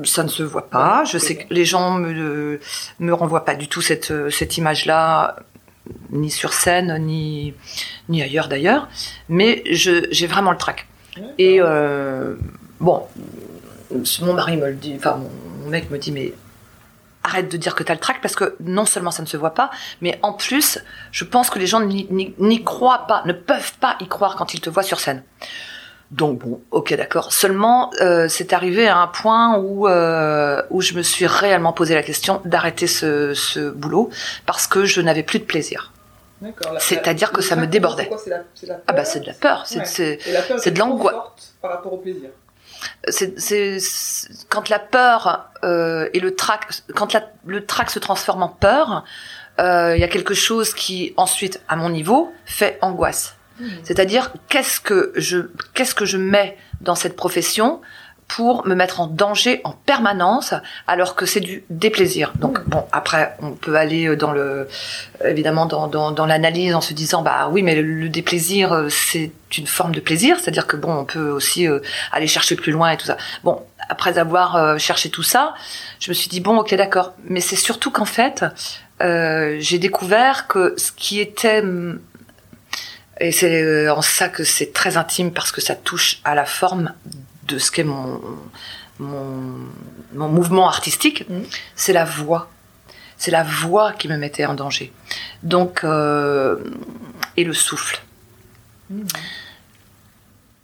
Ça 0.04 0.24
ne 0.24 0.28
se 0.28 0.42
voit 0.42 0.68
pas. 0.68 1.04
Je 1.04 1.16
sais 1.16 1.36
que 1.36 1.54
les 1.54 1.64
gens 1.64 1.92
me 1.92 2.60
me 2.98 3.12
renvoient 3.14 3.44
pas 3.44 3.54
du 3.54 3.68
tout 3.68 3.80
cette 3.80 4.12
cette 4.30 4.58
image-là, 4.58 5.36
ni 6.10 6.30
sur 6.30 6.52
scène, 6.52 6.98
ni 7.02 7.54
ni 8.08 8.22
ailleurs 8.22 8.48
d'ailleurs. 8.48 8.88
Mais 9.28 9.62
je 9.70 10.06
j'ai 10.10 10.26
vraiment 10.26 10.50
le 10.50 10.58
trac. 10.58 10.86
Et 11.38 11.60
euh, 11.60 12.36
bon, 12.80 13.06
mon 14.20 14.34
mari 14.34 14.56
me 14.56 14.68
le 14.68 14.74
dit, 14.74 14.94
enfin 14.96 15.20
mon 15.62 15.70
mec 15.70 15.90
me 15.90 15.98
dit 15.98 16.12
mais 16.12 16.32
arrête 17.28 17.50
de 17.50 17.56
dire 17.56 17.74
que 17.74 17.82
t'as 17.82 17.94
le 17.94 18.00
trac 18.00 18.20
parce 18.22 18.34
que 18.34 18.56
non 18.60 18.84
seulement 18.86 19.10
ça 19.10 19.22
ne 19.22 19.26
se 19.28 19.36
voit 19.36 19.54
pas, 19.54 19.70
mais 20.00 20.18
en 20.22 20.32
plus 20.32 20.78
je 21.12 21.24
pense 21.24 21.50
que 21.50 21.58
les 21.58 21.66
gens 21.66 21.80
n'y- 21.80 22.64
croient 22.64 23.06
pas, 23.06 23.22
ne 23.26 23.32
peuvent 23.32 23.74
pas 23.80 23.96
y 24.00 24.08
croire 24.08 24.36
quand 24.36 24.54
ils 24.54 24.60
te 24.60 24.70
voient 24.70 24.82
sur 24.82 25.00
scène. 25.00 25.22
Donc 26.10 26.38
bon, 26.38 26.60
ok 26.70 26.94
d'accord. 26.94 27.32
Seulement 27.32 27.90
euh, 28.00 28.28
c'est 28.28 28.54
arrivé 28.54 28.88
à 28.88 28.96
un 28.96 29.08
point 29.08 29.58
où 29.58 29.86
euh, 29.88 30.62
où 30.70 30.80
je 30.80 30.94
me 30.94 31.02
suis 31.02 31.26
réellement 31.26 31.74
posé 31.74 31.94
la 31.94 32.02
question 32.02 32.40
d'arrêter 32.46 32.86
ce, 32.86 33.34
ce 33.34 33.68
boulot 33.70 34.08
parce 34.46 34.66
que 34.66 34.86
je 34.86 35.00
n'avais 35.02 35.22
plus 35.22 35.38
de 35.38 35.44
plaisir. 35.44 35.92
C'est-à-dire 36.78 37.32
que 37.32 37.42
ça 37.42 37.56
me 37.56 37.66
débordait. 37.66 38.08
c'est 38.24 38.30
la- 38.30 38.44
la 38.74 38.80
Ah 38.86 38.92
bah 38.92 39.04
c'est 39.04 39.20
de 39.20 39.26
la 39.26 39.34
peur, 39.34 39.64
c'est 39.66 39.78
Ouais. 39.80 40.70
de 40.70 40.78
l'angoisse. 40.78 41.14
par 41.60 41.72
rapport 41.72 41.92
au 41.92 41.98
plaisir. 41.98 42.30
C'est 43.08 43.78
quand 44.48 44.68
la 44.68 44.78
peur 44.78 45.48
euh, 45.64 46.08
et 46.12 46.20
le 46.20 46.34
trac 46.34 46.68
quand 46.94 47.12
la- 47.12 47.30
le 47.46 47.64
trac 47.66 47.90
se 47.90 47.98
transforme 47.98 48.42
en 48.42 48.48
peur 48.48 49.04
euh, 49.58 49.94
il 49.96 50.00
y 50.00 50.04
a 50.04 50.08
quelque 50.08 50.34
chose 50.34 50.72
qui 50.74 51.14
ensuite 51.16 51.60
à 51.68 51.76
mon 51.76 51.90
niveau 51.90 52.32
fait 52.44 52.78
angoisse. 52.80 53.34
C'est-à-dire 53.82 54.32
qu'est-ce 54.48 54.78
que 54.80 55.12
je 55.16 55.38
qu'est-ce 55.74 55.94
que 55.94 56.04
je 56.04 56.16
mets 56.16 56.56
dans 56.80 56.94
cette 56.94 57.16
profession 57.16 57.80
pour 58.28 58.66
me 58.66 58.74
mettre 58.74 59.00
en 59.00 59.06
danger 59.06 59.62
en 59.64 59.72
permanence 59.72 60.54
alors 60.86 61.16
que 61.16 61.26
c'est 61.26 61.40
du 61.40 61.64
déplaisir. 61.70 62.32
Donc 62.36 62.62
bon, 62.68 62.84
après 62.92 63.34
on 63.40 63.52
peut 63.52 63.74
aller 63.74 64.14
dans 64.16 64.32
le 64.32 64.68
évidemment 65.24 65.66
dans, 65.66 65.88
dans, 65.88 66.12
dans 66.12 66.26
l'analyse 66.26 66.74
en 66.74 66.82
se 66.82 66.92
disant 66.92 67.22
bah 67.22 67.48
oui 67.50 67.62
mais 67.62 67.74
le, 67.80 68.08
déplaisir 68.08 68.72
euh, 68.72 68.88
c'est 68.90 69.32
une 69.56 69.66
forme 69.66 69.94
de 69.94 70.00
plaisir, 70.00 70.38
c'est-à-dire 70.38 70.66
que 70.66 70.76
bon 70.76 70.92
on 70.92 71.04
peut 71.04 71.30
aussi 71.30 71.66
euh, 71.66 71.80
aller 72.12 72.26
chercher 72.26 72.54
plus 72.54 72.70
loin 72.72 72.90
et 72.90 72.96
tout 72.98 73.06
ça. 73.06 73.16
Bon, 73.44 73.62
après 73.88 74.18
avoir 74.18 74.56
euh, 74.56 74.78
cherché 74.78 75.08
tout 75.08 75.22
ça, 75.22 75.54
je 75.98 76.10
me 76.10 76.14
suis 76.14 76.28
dit 76.28 76.40
bon 76.40 76.58
ok 76.58 76.74
d'accord, 76.74 77.14
mais 77.24 77.40
c'est 77.40 77.56
surtout 77.56 77.90
qu'en 77.90 78.04
fait 78.04 78.44
euh, 79.00 79.56
j'ai 79.58 79.78
découvert 79.78 80.48
que 80.48 80.74
ce 80.76 80.92
qui 80.92 81.18
était 81.20 81.62
et 83.20 83.32
c'est 83.32 83.88
en 83.88 84.02
ça 84.02 84.28
que 84.28 84.44
c'est 84.44 84.72
très 84.72 84.96
intime 84.96 85.32
parce 85.32 85.50
que 85.50 85.60
ça 85.60 85.74
touche 85.74 86.20
à 86.24 86.34
la 86.34 86.44
forme 86.44 86.92
de 87.48 87.58
ce 87.58 87.70
qu'est 87.70 87.84
mon, 87.84 88.20
mon, 88.98 89.66
mon, 90.14 90.28
mouvement 90.28 90.68
artistique, 90.68 91.28
mmh. 91.28 91.40
c'est 91.74 91.92
la 91.92 92.04
voix. 92.04 92.50
C'est 93.16 93.30
la 93.32 93.42
voix 93.42 93.92
qui 93.92 94.06
me 94.08 94.16
mettait 94.16 94.46
en 94.46 94.54
danger. 94.54 94.92
Donc, 95.42 95.82
euh, 95.82 96.56
et 97.36 97.44
le 97.44 97.52
souffle. 97.52 98.00
Mmh. 98.90 99.02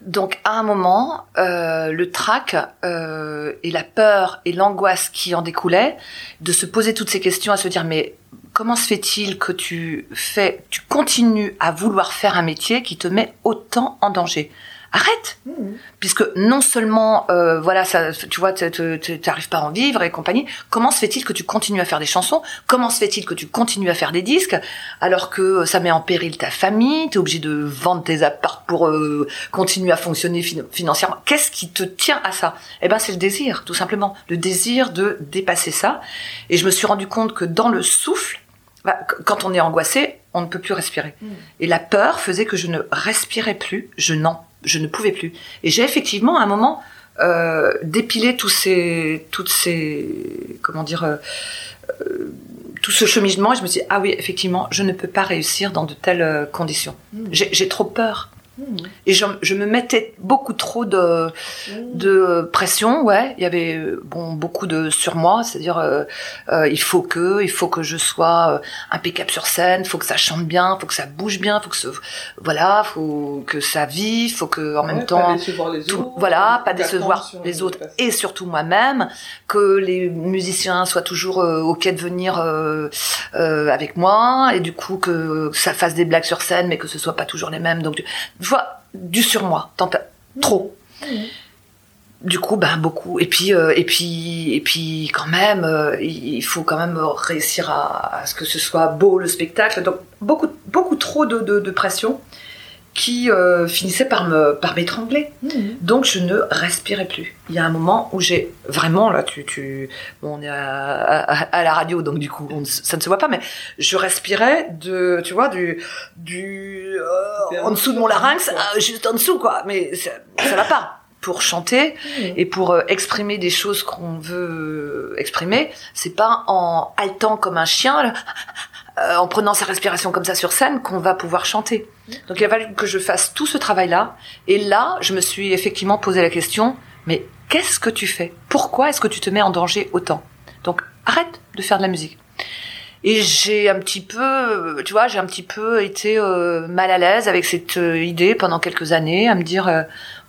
Donc 0.05 0.39
à 0.45 0.59
un 0.59 0.63
moment, 0.63 1.25
euh, 1.39 1.91
le 1.91 2.11
trac 2.11 2.57
euh, 2.85 3.55
et 3.63 3.71
la 3.71 3.83
peur 3.83 4.41
et 4.45 4.53
l'angoisse 4.53 5.09
qui 5.09 5.35
en 5.35 5.41
découlaient, 5.41 5.97
de 6.43 6.53
se 6.53 6.67
poser 6.67 6.93
toutes 6.93 7.09
ces 7.09 7.21
questions, 7.21 7.53
à 7.55 7.57
se 7.57 7.69
dire 7.69 7.85
mais 7.85 8.15
comment 8.53 8.77
se 8.77 8.87
fait-il 8.87 9.39
que 9.39 9.51
tu 9.51 10.07
fais, 10.13 10.65
tu 10.69 10.83
continues 10.83 11.57
à 11.59 11.73
vouloir 11.73 12.13
faire 12.13 12.37
un 12.37 12.43
métier 12.43 12.83
qui 12.83 12.99
te 12.99 13.09
met 13.09 13.33
autant 13.45 13.99
en 14.03 14.11
danger? 14.11 14.51
Arrête. 14.95 15.39
Mmh. 15.45 15.73
puisque 16.01 16.25
non 16.37 16.61
seulement 16.61 17.27
euh, 17.29 17.61
voilà 17.61 17.85
ça 17.85 18.13
tu 18.13 18.41
vois 18.41 18.53
tu 18.53 18.65
n'arrives 19.27 19.49
pas 19.49 19.59
à 19.59 19.63
en 19.63 19.73
vivre 19.73 20.03
et 20.03 20.11
compagnie 20.11 20.47
comment 20.71 20.91
se 20.91 21.01
fait-il 21.01 21.25
que 21.25 21.35
tu 21.35 21.45
continues 21.45 21.81
à 21.81 21.85
faire 21.85 21.99
des 21.99 22.07
chansons? 22.07 22.43
Comment 22.67 22.89
se 22.89 22.99
fait-il 22.99 23.27
que 23.27 23.35
tu 23.35 23.47
continues 23.47 23.91
à 23.91 23.95
faire 23.95 24.13
des 24.13 24.23
disques 24.23 24.57
alors 25.01 25.29
que 25.29 25.65
ça 25.65 25.81
met 25.81 25.91
en 25.91 26.01
péril 26.01 26.39
ta 26.39 26.51
famille 26.51 27.11
tu 27.11 27.17
es 27.17 27.19
obligé 27.19 27.41
de 27.41 27.65
vendre 27.65 28.05
tes 28.05 28.23
apparts 28.23 28.63
pour 28.67 28.87
euh, 28.87 29.27
continuer 29.51 29.91
à 29.91 29.97
fonctionner 29.97 30.43
financièrement? 30.43 31.17
Qu'est-ce 31.27 31.51
qui 31.51 31.69
te 31.69 31.83
tient 31.83 32.21
à 32.23 32.31
ça? 32.31 32.55
Eh 32.81 32.89
ben 32.89 32.99
c'est 32.99 33.13
le 33.13 33.19
désir 33.19 33.65
tout 33.65 33.75
simplement. 33.75 34.15
Le 34.29 34.37
désir 34.37 34.93
de 34.93 35.19
dépasser 35.21 35.73
ça. 35.73 36.01
Et 36.51 36.57
je 36.57 36.65
me 36.65 36.71
suis 36.71 36.87
rendu 36.87 37.09
compte 37.09 37.35
que 37.35 37.45
dans 37.45 37.69
le 37.69 37.83
souffle 37.83 38.41
bah, 38.85 38.99
quand 39.25 39.45
on 39.45 39.53
est 39.53 39.61
angoissé 39.61 40.21
on 40.35 40.43
ne 40.43 40.47
peut 40.47 40.59
plus 40.59 40.75
respirer. 40.75 41.15
Mmh. 41.21 41.29
et 41.61 41.67
la 41.67 41.79
peur 41.79 42.21
faisait 42.21 42.45
que 42.45 42.57
je 42.57 42.67
ne 42.69 42.81
respirais 42.91 43.55
plus 43.55 43.91
je 43.97 44.15
n'en 44.15 44.45
je 44.65 44.79
ne 44.79 44.87
pouvais 44.87 45.13
plus. 45.13 45.33
Et 45.63 45.71
j'ai 45.71 45.83
effectivement, 45.83 46.39
à 46.39 46.43
un 46.43 46.47
moment, 46.47 46.83
euh, 47.21 47.73
dépilé 47.83 48.37
tous 48.37 48.49
ces, 48.49 49.27
toutes 49.31 49.49
ces, 49.49 50.59
comment 50.63 50.83
dire, 50.83 51.05
euh, 51.05 51.17
euh, 52.01 52.33
tout 52.83 52.91
ce 52.91 53.05
cheminement. 53.05 53.53
Et 53.53 53.57
je 53.57 53.63
me 53.63 53.67
suis 53.67 53.81
dit, 53.81 53.87
ah 53.89 54.01
oui, 54.01 54.15
effectivement, 54.19 54.67
je 54.71 54.83
ne 54.83 54.93
peux 54.93 55.09
pas 55.09 55.23
réussir 55.23 55.71
dans 55.71 55.85
de 55.85 55.95
telles 55.95 56.23
euh, 56.23 56.45
conditions. 56.45 56.97
Mmh. 57.13 57.25
J'ai 57.31 57.69
trop 57.69 57.85
peur. 57.85 58.31
Et 59.07 59.15
je, 59.15 59.27
je, 59.43 59.55
me 59.55 59.67
mettais 59.67 60.15
beaucoup 60.19 60.53
trop 60.53 60.85
de, 60.85 61.29
de 61.95 62.49
pression, 62.53 63.03
ouais. 63.03 63.35
Il 63.37 63.43
y 63.43 63.47
avait 63.47 63.81
bon 64.05 64.33
beaucoup 64.33 64.67
de 64.67 64.91
sur 64.91 65.17
moi, 65.17 65.43
c'est-à-dire 65.43 65.79
euh, 65.79 66.05
euh, 66.51 66.69
il 66.69 66.81
faut 66.81 67.03
que, 67.03 67.43
il 67.43 67.51
faut 67.51 67.67
que 67.67 67.83
je 67.83 67.97
sois 67.97 68.49
euh, 68.51 68.59
impeccable 68.93 69.31
sur 69.31 69.47
scène, 69.47 69.83
il 69.85 69.89
faut 69.89 69.99
que 69.99 70.07
ça 70.07 70.17
chante 70.17 70.45
bien, 70.45 70.77
il 70.77 70.81
faut 70.81 70.87
que 70.87 70.95
ça 70.95 71.07
bouge 71.07 71.41
bien, 71.41 71.61
faut 71.61 71.71
que 71.71 71.77
ce, 71.77 71.89
voilà, 72.41 72.83
faut 72.85 73.43
que 73.47 73.61
ça 73.61 73.87
vive, 73.87 74.37
faut 74.37 74.47
que 74.47 74.77
en 74.77 74.85
même 74.85 75.05
temps, 75.05 75.37
les 75.73 75.85
tout, 75.85 76.13
voilà, 76.17 76.63
pas 76.65 76.75
décevoir 76.75 77.33
les 77.45 77.61
autres 77.61 77.79
et 77.99 78.13
surtout 78.13 78.47
moi-même, 78.47 79.09
que 79.49 79.77
les 79.79 80.09
musiciens 80.09 80.85
soient 80.85 81.03
toujours 81.03 81.41
euh, 81.41 81.61
ok 81.61 81.89
de 81.89 82.01
venir 82.01 82.39
euh, 82.39 82.89
avec 83.33 83.97
moi 83.97 84.53
et 84.55 84.61
du 84.61 84.73
coup 84.73 84.97
que 84.97 85.51
ça 85.55 85.75
fasse 85.75 85.95
des 85.95 86.05
blagues 86.05 86.25
sur 86.25 86.41
scène, 86.41 86.69
mais 86.69 86.79
que 86.79 86.87
ce 86.87 86.99
soit 86.99 87.17
pas 87.17 87.25
toujours 87.25 87.51
les 87.51 87.59
mêmes. 87.59 87.83
Donc 87.83 88.03
vois, 88.49 88.81
du 88.95 89.23
surmoi, 89.23 89.71
tant 89.77 89.91
trop. 90.41 90.75
Du 92.23 92.39
coup, 92.39 92.57
ben 92.57 92.79
beaucoup. 92.79 93.21
Et 93.21 93.27
puis, 93.27 93.53
euh, 93.53 93.75
et 93.77 93.85
puis, 93.85 94.55
et 94.55 94.61
puis, 94.61 95.11
quand 95.13 95.27
même, 95.27 95.65
euh, 95.65 96.01
il 96.01 96.43
faut 96.43 96.63
quand 96.63 96.79
même 96.79 96.97
réussir 96.97 97.69
à, 97.69 98.21
à, 98.21 98.27
ce 98.27 98.35
que 98.35 98.47
ce 98.47 98.59
soit 98.59 98.87
beau 98.87 99.19
le 99.19 99.27
spectacle. 99.27 99.83
Donc 99.83 99.97
beaucoup, 100.23 100.49
beaucoup 100.69 100.97
trop 100.97 101.27
de, 101.27 101.41
de, 101.41 101.61
de 101.61 101.71
pression 101.71 102.21
qui 102.95 103.29
euh, 103.29 103.67
finissait 103.67 104.05
par 104.05 104.29
me 104.29 104.53
par 104.53 104.77
m'étrangler. 104.77 105.33
Mmh. 105.43 105.49
Donc 105.81 106.05
je 106.05 106.21
ne 106.21 106.41
respirais 106.51 107.07
plus. 107.07 107.37
Il 107.49 107.57
y 107.57 107.59
a 107.59 107.65
un 107.65 107.71
moment 107.71 108.09
où 108.13 108.21
j'ai 108.21 108.53
vraiment 108.69 109.11
là, 109.11 109.25
tu 109.25 109.45
tu, 109.45 109.91
bon, 110.23 110.39
on 110.39 110.43
est 110.43 110.49
à, 110.49 111.21
à, 111.21 111.43
à, 111.57 111.65
la 111.65 111.75
radio 111.75 112.03
donc 112.03 112.19
du 112.19 112.31
coup 112.31 112.49
on, 112.51 112.65
ça 112.65 112.97
ne 112.97 113.03
se 113.03 113.09
voit 113.09 113.19
pas, 113.19 113.29
mais 113.29 113.41
je 113.79 113.97
respirais 113.97 114.69
de, 114.81 115.21
tu 115.25 115.35
vois, 115.35 115.49
du 115.49 115.83
du 116.17 116.97
euh, 116.97 117.63
en 117.63 117.73
dessous 117.73 117.93
de 117.93 117.99
mon 117.99 118.07
larynx, 118.07 118.49
euh, 118.49 118.81
juste 118.81 119.07
en 119.07 119.13
dessous 119.13 119.39
quoi. 119.39 119.63
Mais 119.67 119.95
ça, 119.95 120.11
ça 120.39 120.57
va 120.57 120.65
pas. 120.65 121.01
Pour 121.21 121.41
chanter 121.41 121.95
mmh. 121.95 122.23
et 122.37 122.45
pour 122.45 122.73
euh, 122.73 122.83
exprimer 122.89 123.39
des 123.39 123.49
choses 123.49 123.83
qu'on 123.83 124.19
veut 124.19 125.15
exprimer, 125.17 125.73
c'est 125.95 126.15
pas 126.15 126.45
en 126.47 126.93
haletant 126.99 127.39
comme 127.39 127.57
un 127.57 127.65
chien. 127.65 128.03
Là, 128.03 128.13
euh, 128.99 129.17
en 129.17 129.27
prenant 129.27 129.55
sa 129.55 129.65
respiration 129.65 130.13
comme 130.13 130.25
ça 130.25 130.35
sur 130.35 130.53
scène 130.53 130.81
qu'on 130.81 130.99
va 130.99 131.15
pouvoir 131.15 131.47
chanter. 131.47 131.89
Donc 132.29 132.39
il 132.39 132.45
a 132.45 132.49
fallu 132.49 132.73
que 132.75 132.87
je 132.87 132.99
fasse 132.99 133.35
tout 133.35 133.47
ce 133.47 133.59
travail-là. 133.59 134.17
Et 134.47 134.59
là, 134.59 134.97
je 135.01 135.15
me 135.15 135.21
suis 135.21 135.53
effectivement 135.53 135.99
posé 135.99 136.23
la 136.23 136.31
question, 136.31 136.77
mais 137.07 137.25
qu'est-ce 137.49 137.81
que 137.81 137.91
tu 137.91 138.07
fais? 138.07 138.33
Pourquoi 138.49 138.91
est-ce 138.91 139.01
que 139.01 139.09
tu 139.09 139.21
te 139.21 139.31
mets 139.31 139.43
en 139.43 139.51
danger 139.51 139.91
autant? 139.93 140.23
Donc 140.63 140.83
arrête 141.07 141.41
de 141.57 141.63
faire 141.63 141.79
de 141.79 141.83
la 141.83 141.89
musique. 141.89 142.19
Et 143.07 143.21
j'ai 143.21 143.69
un 143.69 143.79
petit 143.81 144.01
peu, 144.01 144.83
tu 144.83 144.95
vois, 144.95 145.09
j'ai 145.09 145.19
un 145.19 145.27
petit 145.27 145.43
peu 145.43 145.85
été 145.85 146.19
euh, 146.19 146.67
mal 146.69 146.91
à 146.91 146.97
l'aise 146.97 147.29
avec 147.29 147.45
cette 147.45 147.77
euh, 147.77 148.03
idée 148.03 148.35
pendant 148.35 148.59
quelques 148.59 148.93
années, 148.93 149.29
à 149.29 149.35
me 149.35 149.43
dire, 149.43 149.69
euh, 149.69 149.83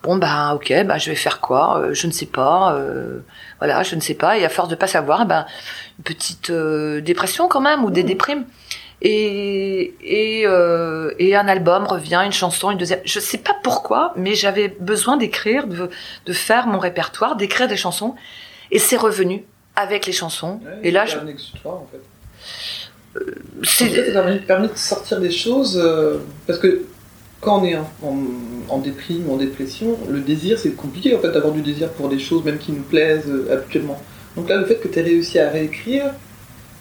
bon 0.05 0.17
bah 0.17 0.53
ok, 0.55 0.73
bah 0.85 0.97
je 0.97 1.09
vais 1.09 1.15
faire 1.15 1.41
quoi 1.41 1.79
euh, 1.79 1.93
Je 1.93 2.07
ne 2.07 2.11
sais 2.11 2.25
pas. 2.25 2.77
voilà, 3.59 3.83
je 3.83 3.95
ne 3.95 4.01
sais 4.01 4.13
pas. 4.13 4.37
Et 4.37 4.45
à 4.45 4.49
force 4.49 4.69
de 4.69 4.75
pas 4.75 4.87
savoir, 4.87 5.25
ben 5.25 5.45
une 5.97 6.03
petite 6.03 6.51
dépression 6.51 7.47
quand 7.47 7.61
même 7.61 7.83
ou 7.83 7.91
des 7.91 8.03
mmh. 8.03 8.07
déprimes. 8.07 8.45
Et 9.01 9.93
et, 10.01 10.45
et 11.19 11.35
un 11.35 11.47
album 11.47 11.85
revient, 11.85 12.21
une 12.25 12.31
chanson, 12.31 12.71
une 12.71 12.77
deuxième. 12.77 13.01
Je 13.03 13.19
sais 13.19 13.39
pas 13.39 13.55
pourquoi, 13.63 14.13
mais 14.15 14.35
j'avais 14.35 14.69
besoin 14.79 15.17
d'écrire, 15.17 15.67
de 15.67 15.89
de 16.25 16.33
faire 16.33 16.67
mon 16.67 16.79
répertoire, 16.79 17.35
d'écrire 17.35 17.67
des 17.67 17.77
chansons. 17.77 18.15
Et 18.71 18.79
c'est 18.79 18.97
revenu 18.97 19.45
avec 19.75 20.05
les 20.05 20.13
chansons. 20.13 20.59
Ouais, 20.63 20.79
et 20.83 20.91
là, 20.91 21.05
je... 21.05 21.17
un 21.17 21.27
exutoire, 21.27 21.75
en 21.75 21.87
fait. 21.91 22.01
Ça 23.63 23.85
t'a 23.87 24.23
permis 24.45 24.67
de 24.67 24.75
sortir 24.75 25.19
des 25.21 25.31
choses, 25.31 25.77
euh, 25.81 26.17
parce 26.47 26.59
que 26.59 26.85
quand 27.41 27.61
on 27.61 27.65
est 27.65 27.75
en, 27.75 27.87
en, 28.03 28.17
en, 28.69 28.77
déprime, 28.79 29.29
en 29.29 29.37
dépression, 29.37 29.97
le 30.09 30.19
désir, 30.19 30.57
c'est 30.57 30.71
compliqué 30.71 31.15
en 31.15 31.19
fait 31.19 31.31
d'avoir 31.31 31.53
du 31.53 31.61
désir 31.61 31.89
pour 31.91 32.09
des 32.09 32.19
choses 32.19 32.43
même 32.43 32.57
qui 32.57 32.71
nous 32.71 32.83
plaisent 32.83 33.27
euh, 33.27 33.53
habituellement. 33.53 34.01
Donc 34.35 34.49
là, 34.49 34.57
le 34.57 34.65
fait 34.65 34.75
que 34.75 34.87
tu 34.87 34.99
aies 34.99 35.03
réussi 35.03 35.39
à 35.39 35.49
réécrire, 35.49 36.13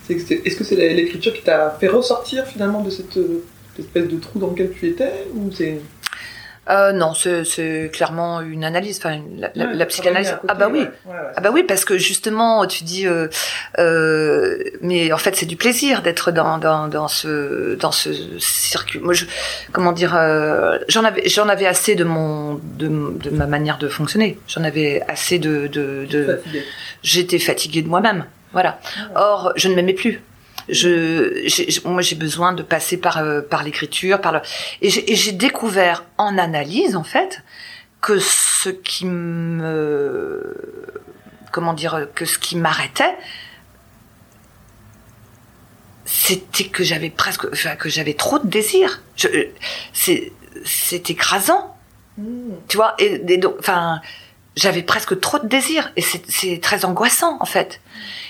est-ce 0.09 0.57
que 0.57 0.64
c'est 0.64 0.94
l'écriture 0.94 1.32
qui 1.32 1.42
t'a 1.42 1.76
fait 1.80 1.88
ressortir 1.88 2.46
finalement 2.46 2.82
de 2.82 2.90
cette, 2.90 3.16
euh, 3.16 3.44
cette 3.74 3.86
espèce 3.86 4.09
de 4.09 4.16
trou 4.16 4.38
dans 4.38 4.48
lequel 4.48 4.72
tu 4.72 4.88
étais 4.88 5.26
ou 5.34 5.50
c'est 5.52 5.80
euh, 6.71 6.93
non, 6.93 7.12
c'est 7.15 7.91
clairement 7.93 8.41
une 8.41 8.65
analyse, 8.65 8.99
enfin 8.99 9.21
la, 9.37 9.49
ouais, 9.49 9.75
la 9.75 9.87
psychanalyse. 9.87 10.31
Côté, 10.31 10.47
ah 10.49 10.55
bah 10.55 10.69
oui, 10.71 10.81
ouais, 10.81 10.87
ouais, 11.07 11.17
ah 11.37 11.41
bah 11.41 11.51
oui, 11.53 11.62
parce 11.62 11.85
que 11.85 11.99
justement, 11.99 12.67
tu 12.67 12.85
dis, 12.85 13.07
euh, 13.07 13.29
euh, 13.79 14.59
mais 14.81 15.12
en 15.12 15.19
fait, 15.19 15.37
c'est 15.37 15.47
du 15.47 15.57
plaisir 15.57 16.03
d'être 16.03 16.33
dans, 16.33 16.59
dans, 16.59 16.89
dans 16.89 17.09
ce 17.09 17.75
dans 17.75 17.93
ce 17.93 18.11
circuit. 18.39 18.99
Moi, 19.01 19.15
je, 19.15 19.27
comment 19.73 19.93
dire, 19.93 20.15
euh, 20.17 20.79
j'en 20.89 21.05
avais 21.05 21.29
j'en 21.29 21.49
avais 21.49 21.67
assez 21.67 21.95
de 21.95 22.05
mon 22.05 22.55
de, 22.55 22.89
de 22.89 23.31
ma 23.31 23.47
manière 23.47 23.79
de 23.79 23.89
fonctionner. 23.89 24.39
J'en 24.49 24.65
avais 24.65 25.03
assez 25.09 25.39
de 25.39 25.67
de. 25.67 26.07
de 26.11 26.41
J'étais 27.03 27.39
fatiguée 27.39 27.83
de 27.83 27.89
moi-même. 27.89 28.25
Voilà. 28.53 28.79
Or, 29.15 29.53
je 29.57 29.69
ne 29.69 29.75
m'aimais 29.75 29.93
plus 29.93 30.23
je, 30.69 31.87
moi 31.89 32.03
j'ai 32.03 32.17
besoin 32.17 32.53
de 32.53 32.62
passer 32.62 32.97
par 32.97 33.19
euh, 33.19 33.41
par 33.41 33.62
l'écriture, 33.62 34.21
par 34.21 34.33
le, 34.33 34.41
et 34.81 34.91
j'ai 34.91 35.33
découvert 35.33 36.05
en 36.19 36.39
analyse 36.39 36.97
en 36.97 37.05
fait 37.05 37.43
que 38.01 38.19
ce 38.19 38.69
qui 38.71 39.07
me 39.07 40.57
comment 41.53 41.75
dire 41.75 42.09
que 42.15 42.25
ce 42.25 42.39
qui 42.39 42.57
m'arrêtait 42.57 43.15
c'était 46.05 46.65
que 46.65 46.85
j'avais 46.85 47.11
presque 47.11 47.47
enfin 47.53 47.77
que 47.77 47.89
j'avais 47.89 48.15
trop 48.15 48.39
de 48.39 48.47
désir 48.47 49.03
c'est 49.93 50.33
c'est 50.65 51.11
écrasant 51.11 51.77
mmh. 52.19 52.25
tu 52.69 52.77
vois 52.77 52.95
et, 52.99 53.21
et 53.27 53.39
donc 53.39 53.57
enfin 53.59 54.01
j'avais 54.57 54.82
presque 54.82 55.18
trop 55.20 55.38
de 55.38 55.48
désir 55.48 55.90
et 55.96 56.02
c'est 56.02 56.61
très 56.61 56.84
angoissant 56.84 57.36
en 57.40 57.44
fait. 57.44 57.80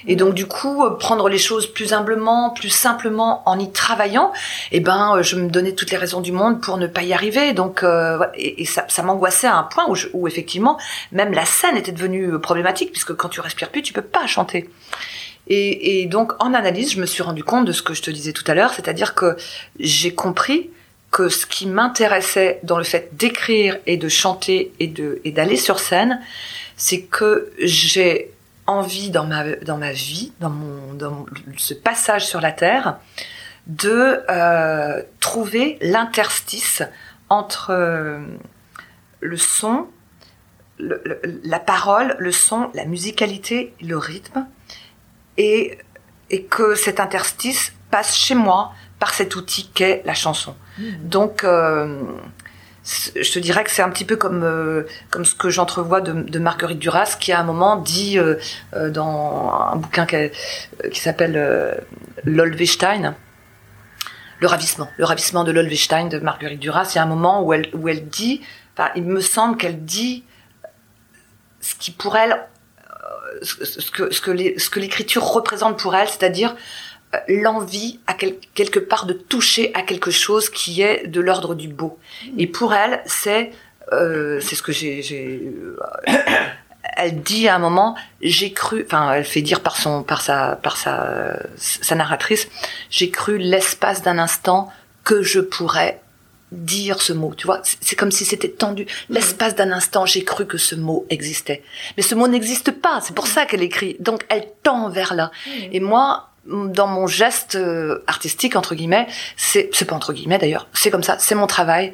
Et 0.06 0.16
donc 0.16 0.34
du 0.34 0.46
coup, 0.46 0.84
euh, 0.84 0.96
prendre 0.96 1.28
les 1.28 1.38
choses 1.38 1.66
plus 1.66 1.92
humblement, 1.92 2.50
plus 2.50 2.70
simplement, 2.70 3.42
en 3.46 3.58
y 3.58 3.70
travaillant, 3.70 4.32
eh 4.72 4.80
ben, 4.80 5.16
euh, 5.16 5.22
je 5.22 5.36
me 5.36 5.48
donnais 5.48 5.72
toutes 5.72 5.90
les 5.90 5.96
raisons 5.96 6.20
du 6.20 6.32
monde 6.32 6.60
pour 6.60 6.78
ne 6.78 6.86
pas 6.86 7.02
y 7.02 7.12
arriver. 7.12 7.52
Donc, 7.52 7.82
euh, 7.82 8.24
et, 8.34 8.64
ça, 8.64 8.84
ça 8.88 9.02
m'angoissait 9.02 9.46
à 9.46 9.56
un 9.56 9.64
point 9.64 9.86
où, 9.88 9.96
où 10.12 10.28
effectivement, 10.28 10.78
même 11.12 11.32
la 11.32 11.44
scène 11.44 11.76
était 11.76 11.92
devenue 11.92 12.38
problématique 12.38 12.90
puisque 12.90 13.14
quand 13.14 13.28
tu 13.28 13.40
respires 13.40 13.70
plus, 13.70 13.82
tu 13.82 13.92
peux 13.92 14.02
pas 14.02 14.26
chanter. 14.26 14.68
Et, 15.46 16.02
et 16.02 16.06
donc, 16.06 16.32
en 16.38 16.54
analyse, 16.54 16.92
je 16.92 17.00
me 17.00 17.06
suis 17.06 17.22
rendu 17.22 17.44
compte 17.44 17.66
de 17.66 17.72
ce 17.72 17.82
que 17.82 17.92
je 17.92 18.02
te 18.02 18.10
disais 18.10 18.32
tout 18.32 18.44
à 18.46 18.54
l'heure, 18.54 18.72
c'est-à-dire 18.72 19.14
que 19.14 19.36
j'ai 19.78 20.14
compris 20.14 20.70
que 21.14 21.28
ce 21.28 21.46
qui 21.46 21.68
m'intéressait 21.68 22.58
dans 22.64 22.76
le 22.76 22.82
fait 22.82 23.14
d'écrire 23.14 23.78
et 23.86 23.96
de 23.96 24.08
chanter 24.08 24.72
et 24.80 24.88
de 24.88 25.20
et 25.22 25.30
d'aller 25.30 25.56
sur 25.56 25.78
scène, 25.78 26.20
c'est 26.76 27.02
que 27.02 27.52
j'ai 27.60 28.32
envie 28.66 29.10
dans 29.10 29.24
ma 29.24 29.54
dans 29.54 29.78
ma 29.78 29.92
vie, 29.92 30.32
dans 30.40 30.50
mon 30.50 30.92
dans 30.94 31.24
ce 31.56 31.72
passage 31.72 32.26
sur 32.26 32.40
la 32.40 32.50
terre, 32.50 32.98
de 33.68 34.24
euh, 34.28 35.04
trouver 35.20 35.78
l'interstice 35.80 36.82
entre 37.28 37.70
euh, 37.70 38.18
le 39.20 39.36
son, 39.36 39.86
la 40.80 41.60
parole, 41.60 42.16
le 42.18 42.32
son, 42.32 42.70
la 42.74 42.86
musicalité, 42.86 43.72
le 43.80 43.96
rythme, 43.96 44.48
et 45.36 45.78
et 46.30 46.42
que 46.42 46.74
cet 46.74 46.98
interstice 46.98 47.72
passe 47.92 48.16
chez 48.16 48.34
moi 48.34 48.72
par 49.04 49.12
cet 49.12 49.36
outil 49.36 49.68
qu'est 49.74 50.00
la 50.06 50.14
chanson. 50.14 50.54
Mmh. 50.78 50.82
Donc, 51.02 51.44
euh, 51.44 52.00
je 52.82 53.30
te 53.30 53.38
dirais 53.38 53.62
que 53.62 53.70
c'est 53.70 53.82
un 53.82 53.90
petit 53.90 54.06
peu 54.06 54.16
comme 54.16 54.42
euh, 54.44 54.84
comme 55.10 55.26
ce 55.26 55.34
que 55.34 55.50
j'entrevois 55.50 56.00
de, 56.00 56.12
de, 56.14 56.38
Marguerite 56.38 56.78
Duras, 56.78 57.18
qui 57.20 57.30
à 57.30 57.38
un 57.38 57.42
moment 57.44 57.76
dit 57.76 58.18
euh, 58.18 58.36
dans 58.88 59.52
un 59.72 59.76
bouquin 59.76 60.06
qui, 60.06 60.30
qui 60.90 61.00
s'appelle 61.00 61.84
L'Olvestein, 62.24 63.14
le 64.38 64.46
ravissement, 64.46 64.88
le 64.96 65.04
ravissement 65.04 65.44
de 65.44 65.52
l'Olvestein 65.52 66.06
de 66.06 66.18
Marguerite 66.18 66.60
Duras. 66.60 66.90
Il 66.94 66.96
y 66.96 66.98
a 66.98 67.02
un 67.02 67.12
moment 67.16 67.42
où 67.42 67.52
elle 67.52 67.68
où 67.74 67.90
elle 67.90 68.08
dit, 68.08 68.40
enfin, 68.74 68.88
il 68.96 69.04
me 69.04 69.20
semble 69.20 69.58
qu'elle 69.58 69.84
dit 69.84 70.24
ce 71.60 71.74
qui 71.74 71.90
pour 71.90 72.16
elle, 72.16 72.40
ce 73.42 73.90
que 73.90 74.10
ce 74.10 74.70
que 74.70 74.80
l'écriture 74.80 75.24
représente 75.24 75.78
pour 75.78 75.94
elle, 75.94 76.08
c'est-à-dire 76.08 76.56
l'envie 77.28 78.00
à 78.06 78.14
quelque 78.14 78.78
part 78.78 79.06
de 79.06 79.12
toucher 79.12 79.70
à 79.74 79.82
quelque 79.82 80.10
chose 80.10 80.50
qui 80.50 80.82
est 80.82 81.06
de 81.06 81.20
l'ordre 81.20 81.54
du 81.54 81.68
beau. 81.68 81.98
Mm. 82.26 82.40
Et 82.40 82.46
pour 82.46 82.74
elle, 82.74 83.02
c'est 83.06 83.52
euh, 83.92 84.40
c'est 84.40 84.54
ce 84.54 84.62
que 84.62 84.72
j'ai 84.72 85.02
elle 86.96 87.22
dit 87.22 87.48
à 87.48 87.56
un 87.56 87.58
moment 87.58 87.96
j'ai 88.22 88.52
cru 88.52 88.82
enfin 88.86 89.12
elle 89.12 89.24
fait 89.24 89.42
dire 89.42 89.60
par 89.60 89.76
son 89.76 90.02
par 90.02 90.22
sa 90.22 90.56
par 90.56 90.76
sa 90.76 91.38
sa 91.56 91.94
narratrice 91.94 92.48
j'ai 92.88 93.10
cru 93.10 93.36
l'espace 93.36 94.02
d'un 94.02 94.18
instant 94.18 94.70
que 95.02 95.22
je 95.22 95.40
pourrais 95.40 96.00
dire 96.54 97.02
ce 97.02 97.12
mot, 97.12 97.34
tu 97.36 97.46
vois, 97.46 97.60
c'est 97.62 97.96
comme 97.96 98.10
si 98.10 98.24
c'était 98.24 98.48
tendu. 98.48 98.84
Mm. 98.84 99.14
L'espace 99.14 99.54
d'un 99.54 99.72
instant, 99.72 100.06
j'ai 100.06 100.24
cru 100.24 100.46
que 100.46 100.58
ce 100.58 100.74
mot 100.74 101.06
existait. 101.10 101.62
Mais 101.96 102.02
ce 102.02 102.14
mot 102.14 102.28
n'existe 102.28 102.70
pas, 102.70 103.00
c'est 103.02 103.14
pour 103.14 103.26
ça 103.26 103.44
qu'elle 103.46 103.62
écrit. 103.62 103.96
Donc 104.00 104.24
elle 104.28 104.46
tend 104.62 104.88
vers 104.88 105.14
là. 105.14 105.30
Mm. 105.46 105.50
Et 105.72 105.80
moi, 105.80 106.30
dans 106.46 106.86
mon 106.86 107.06
geste 107.06 107.54
euh, 107.54 108.02
artistique 108.06 108.56
entre 108.56 108.74
guillemets, 108.74 109.06
c'est 109.36 109.70
c'est 109.72 109.84
pas 109.84 109.94
entre 109.94 110.12
guillemets 110.12 110.38
d'ailleurs, 110.38 110.68
c'est 110.72 110.90
comme 110.90 111.02
ça, 111.02 111.18
c'est 111.18 111.34
mon 111.34 111.46
travail. 111.46 111.92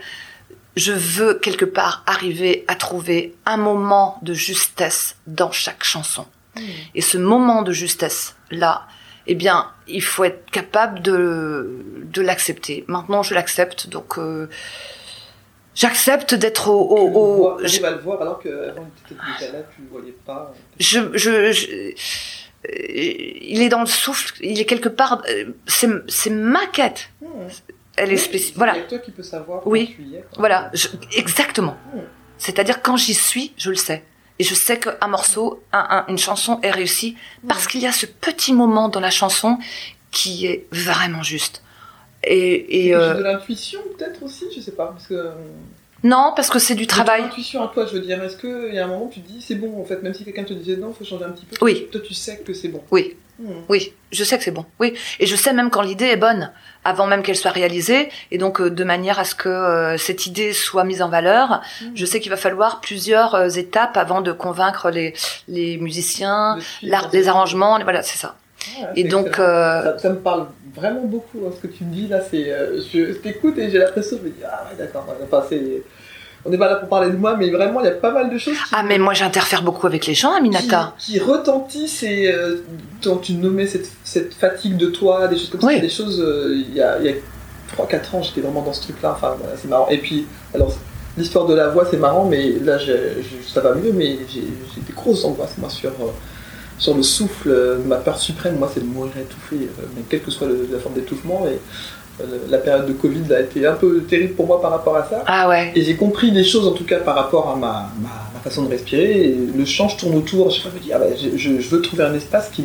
Je 0.77 0.93
veux 0.93 1.35
quelque 1.35 1.65
part 1.65 2.05
arriver 2.07 2.65
à 2.69 2.75
trouver 2.77 3.35
un 3.45 3.57
moment 3.57 4.19
de 4.23 4.35
justesse 4.35 5.17
dans 5.27 5.51
chaque 5.51 5.83
chanson. 5.83 6.27
Mmh. 6.57 6.61
Et 6.95 7.01
ce 7.01 7.19
moment 7.19 7.63
de 7.63 7.73
justesse 7.73 8.37
là, 8.51 8.87
eh 9.27 9.35
bien, 9.35 9.71
il 9.87 10.03
faut 10.03 10.25
être 10.25 10.51
capable 10.51 11.03
de 11.03 11.85
de 12.05 12.23
l'accepter. 12.23 12.85
Maintenant, 12.89 13.23
je 13.23 13.35
l'accepte, 13.35 13.89
donc 13.89 14.19
euh, 14.19 14.49
j'accepte 15.75 16.35
d'être 16.35 16.69
au. 16.69 16.81
au, 16.81 17.55
au 17.55 17.59
je... 17.63 17.81
le 17.81 17.99
voir 17.99 18.21
alors 18.23 18.41
qu'avant 18.41 18.89
tu 19.07 19.15
étais 19.15 19.53
là, 19.53 19.61
tu 19.75 19.83
le 19.83 19.89
voyais 19.89 20.17
pas. 20.25 20.53
je, 20.79 21.01
je, 21.15 21.53
je 21.53 21.95
il 22.69 23.63
est 23.63 23.69
dans 23.69 23.81
le 23.81 23.87
souffle, 23.87 24.35
il 24.41 24.61
est 24.61 24.65
quelque 24.65 24.89
part. 24.89 25.23
Euh, 25.29 25.53
c'est 25.67 26.31
ma 26.31 26.67
quête. 26.67 27.11
Hmm. 27.21 27.49
Elle 27.97 28.13
est 28.13 28.19
spécifique. 28.19 28.57
Voilà. 28.57 28.75
C'est 28.75 28.89
toi 28.89 28.99
qui 28.99 29.11
peux 29.11 29.23
savoir. 29.23 29.67
Oui. 29.67 29.95
Tu 29.97 30.03
y 30.03 30.17
es, 30.17 30.25
voilà. 30.37 30.71
exactement. 31.15 31.77
Hmm. 31.95 32.01
C'est-à-dire 32.39 32.83
quand 32.83 32.97
j'y 32.97 33.15
suis, 33.15 33.53
je 33.57 33.71
le 33.71 33.77
sais. 33.77 34.05
Et 34.39 34.45
je 34.45 34.55
sais 34.55 34.79
qu'un 34.79 35.09
morceau, 35.09 35.63
un, 35.73 36.05
une 36.09 36.17
chanson 36.17 36.61
est 36.63 36.71
réussie 36.71 37.17
parce 37.47 37.65
hmm. 37.65 37.69
qu'il 37.69 37.81
y 37.81 37.87
a 37.87 37.93
ce 37.93 38.07
petit 38.07 38.53
moment 38.53 38.89
dans 38.89 39.01
la 39.01 39.11
chanson 39.11 39.59
qui 40.11 40.47
est 40.47 40.67
vraiment 40.73 41.23
juste. 41.23 41.63
Et, 42.25 42.87
et 42.87 42.95
euh... 42.95 43.15
de 43.15 43.23
l'intuition 43.23 43.81
peut-être 43.97 44.23
aussi, 44.23 44.45
je 44.55 44.61
sais 44.61 44.73
pas, 44.73 44.89
parce 44.89 45.07
que 45.07 45.31
non, 46.03 46.33
parce 46.35 46.49
que 46.49 46.59
c'est 46.59 46.75
du 46.75 46.87
travail. 46.87 47.23
intuition 47.23 47.63
à 47.63 47.69
toi, 47.69 47.87
je 47.87 47.95
veux 47.95 48.01
dire. 48.01 48.23
Est-ce 48.23 48.37
qu'il 48.37 48.75
y 48.75 48.79
a 48.79 48.85
un 48.85 48.89
moment 48.89 49.07
où 49.07 49.11
tu 49.11 49.21
te 49.21 49.29
dis 49.29 49.43
c'est 49.43 49.55
bon, 49.55 49.81
en 49.81 49.85
fait, 49.85 50.03
même 50.03 50.15
si 50.15 50.25
quelqu'un 50.25 50.45
te 50.45 50.55
disait 50.55 50.77
non, 50.77 50.93
il 50.95 50.99
faut 50.99 51.05
changer 51.05 51.25
un 51.25 51.31
petit 51.31 51.47
peu 51.47 51.57
Oui. 51.61 51.89
Toi, 51.93 52.01
tu 52.01 52.15
sais 52.15 52.39
que 52.39 52.53
c'est 52.53 52.69
bon. 52.69 52.83
Oui. 52.91 53.17
Hmm. 53.39 53.63
Oui, 53.71 53.95
je 54.13 54.23
sais 54.23 54.37
que 54.37 54.45
c'est 54.45 54.51
bon. 54.51 54.67
Oui. 54.79 54.95
Et 55.19 55.27
je 55.27 55.35
sais 55.35 55.53
même 55.53 55.71
quand 55.71 55.81
l'idée 55.81 56.07
est 56.07 56.17
bonne, 56.17 56.53
avant 56.85 57.07
même 57.07 57.23
qu'elle 57.23 57.37
soit 57.37 57.51
réalisée. 57.51 58.11
Et 58.31 58.39
donc, 58.39 58.61
euh, 58.61 58.71
de 58.71 58.85
manière 58.85 59.19
à 59.19 59.25
ce 59.25 59.35
que 59.35 59.49
euh, 59.49 59.97
cette 59.97 60.27
idée 60.27 60.53
soit 60.53 60.85
mise 60.85 61.01
en 61.01 61.09
valeur, 61.09 61.63
hmm. 61.81 61.93
je 61.95 62.07
sais 62.07 62.21
qu'il 62.21 62.31
va 62.31 62.37
falloir 62.37 62.81
plusieurs 62.81 63.35
euh, 63.35 63.49
étapes 63.49 63.97
avant 63.97 64.21
de 64.21 64.33
convaitre 64.33 64.91
les, 64.91 65.15
les 65.49 65.79
musiciens, 65.79 66.59
les 66.83 67.29
arrangements. 67.29 67.79
Voilà, 67.83 68.03
c'est 68.03 68.19
ça. 68.19 68.37
Et 68.97 69.05
donc. 69.05 69.35
Ça, 69.37 69.99
ça, 69.99 70.11
me 70.11 70.17
parle 70.17 70.47
vraiment 70.75 71.05
beaucoup, 71.05 71.39
hein, 71.47 71.51
ce 71.55 71.67
que 71.67 71.73
tu 71.73 71.85
me 71.85 71.93
dis 71.93 72.09
là. 72.09 72.21
C'est, 72.31 72.45
je 72.93 73.13
t'écoute 73.15 73.59
et 73.59 73.71
j'ai 73.71 73.79
l'impression 73.79 74.17
de 74.17 74.23
me 74.23 74.31
dire, 74.31 74.49
ah 74.51 74.67
ouais, 74.71 74.77
d'accord. 74.79 75.07
Enfin, 75.23 75.45
c'est 75.49 75.83
on 76.45 76.51
n'est 76.51 76.59
pas 76.59 76.69
là 76.69 76.77
pour 76.77 76.89
parler 76.89 77.11
de 77.11 77.17
moi, 77.17 77.37
mais 77.37 77.51
vraiment, 77.51 77.81
il 77.81 77.85
y 77.85 77.89
a 77.89 77.93
pas 77.93 78.13
mal 78.13 78.31
de 78.31 78.39
choses. 78.39 78.57
ah, 78.73 78.83
mais 78.83 78.99
moi, 78.99 79.13
j'interfère 79.13 79.63
beaucoup 79.63 79.87
avec 79.87 80.07
les 80.07 80.15
gens, 80.15 80.33
Aminata. 80.33 80.95
Qui, 80.99 81.13
qui 81.13 81.19
retentissent 81.19 82.03
et 82.03 82.33
euh, 82.33 82.65
dont 83.03 83.19
tu 83.19 83.35
nommais 83.35 83.67
cette, 83.67 83.91
cette, 84.05 84.33
fatigue 84.33 84.77
de 84.77 84.87
toi, 84.87 85.29
des 85.29 85.37
choses 85.37 85.51
comme 85.51 85.61
ça, 85.61 85.79
des 85.79 85.89
choses. 85.91 86.21
Euh, 86.21 86.55
il 86.57 86.75
y 86.75 86.81
a, 86.81 86.93
a 86.93 87.77
3-4 87.77 88.17
ans, 88.17 88.23
j'étais 88.23 88.41
vraiment 88.41 88.63
dans 88.63 88.73
ce 88.73 88.83
truc-là. 88.83 89.13
Enfin, 89.17 89.37
voilà, 89.39 89.55
c'est 89.61 89.69
marrant. 89.69 89.89
Et 89.91 89.99
puis, 89.99 90.27
alors, 90.55 90.75
l'histoire 91.19 91.47
de 91.47 91.55
la 91.55 91.69
voix, 91.69 91.87
c'est 91.91 91.99
marrant, 91.99 92.25
mais 92.25 92.53
là, 92.65 92.79
ça 93.47 93.61
va 93.61 93.75
mieux, 93.75 93.93
mais 93.93 94.19
j'ai 94.33 94.41
des 94.41 94.93
grosses 94.95 95.25
angoisses, 95.25 95.59
moi, 95.59 95.69
sur. 95.69 95.93
Euh, 96.81 96.83
sur 96.83 96.95
le 96.95 97.03
souffle, 97.03 97.79
ma 97.87 97.97
peur 97.97 98.19
suprême, 98.19 98.57
moi, 98.59 98.71
c'est 98.73 98.81
de 98.81 98.87
mourir 98.87 99.13
étouffé, 99.19 99.69
mais 99.95 100.03
quelle 100.09 100.23
que 100.23 100.31
soit 100.31 100.49
la 100.49 100.79
forme 100.79 100.95
d'étouffement. 100.95 101.47
Et 101.47 101.59
la 102.49 102.59
période 102.59 102.87
de 102.87 102.93
Covid 102.93 103.33
a 103.33 103.41
été 103.41 103.67
un 103.67 103.75
peu 103.75 104.03
terrible 104.03 104.35
pour 104.35 104.47
moi 104.47 104.61
par 104.61 104.71
rapport 104.71 104.97
à 104.97 105.09
ça. 105.09 105.23
Ah 105.27 105.49
ouais. 105.49 105.73
Et 105.75 105.83
j'ai 105.83 105.97
compris 105.97 106.33
des 106.33 106.45
choses 106.45 106.67
en 106.67 106.73
tout 106.73 106.85
cas 106.85 106.99
par 106.99 107.15
rapport 107.15 107.49
à 107.49 107.57
ma, 107.57 107.91
ma, 108.03 108.41
façon 108.43 108.65
de 108.65 108.71
respirer. 108.71 109.25
Et 109.25 109.37
le 109.57 109.65
chant, 109.65 109.89
je 109.89 109.97
tourne 109.97 110.17
autour. 110.17 110.51
Je 110.51 110.67
me 110.69 110.79
dis, 110.81 110.93
ah 110.93 110.99
bah, 110.99 111.07
je, 111.17 111.37
je, 111.37 111.69
veux 111.69 111.81
trouver 111.83 112.05
un 112.05 112.15
espace 112.15 112.51
qui, 112.51 112.65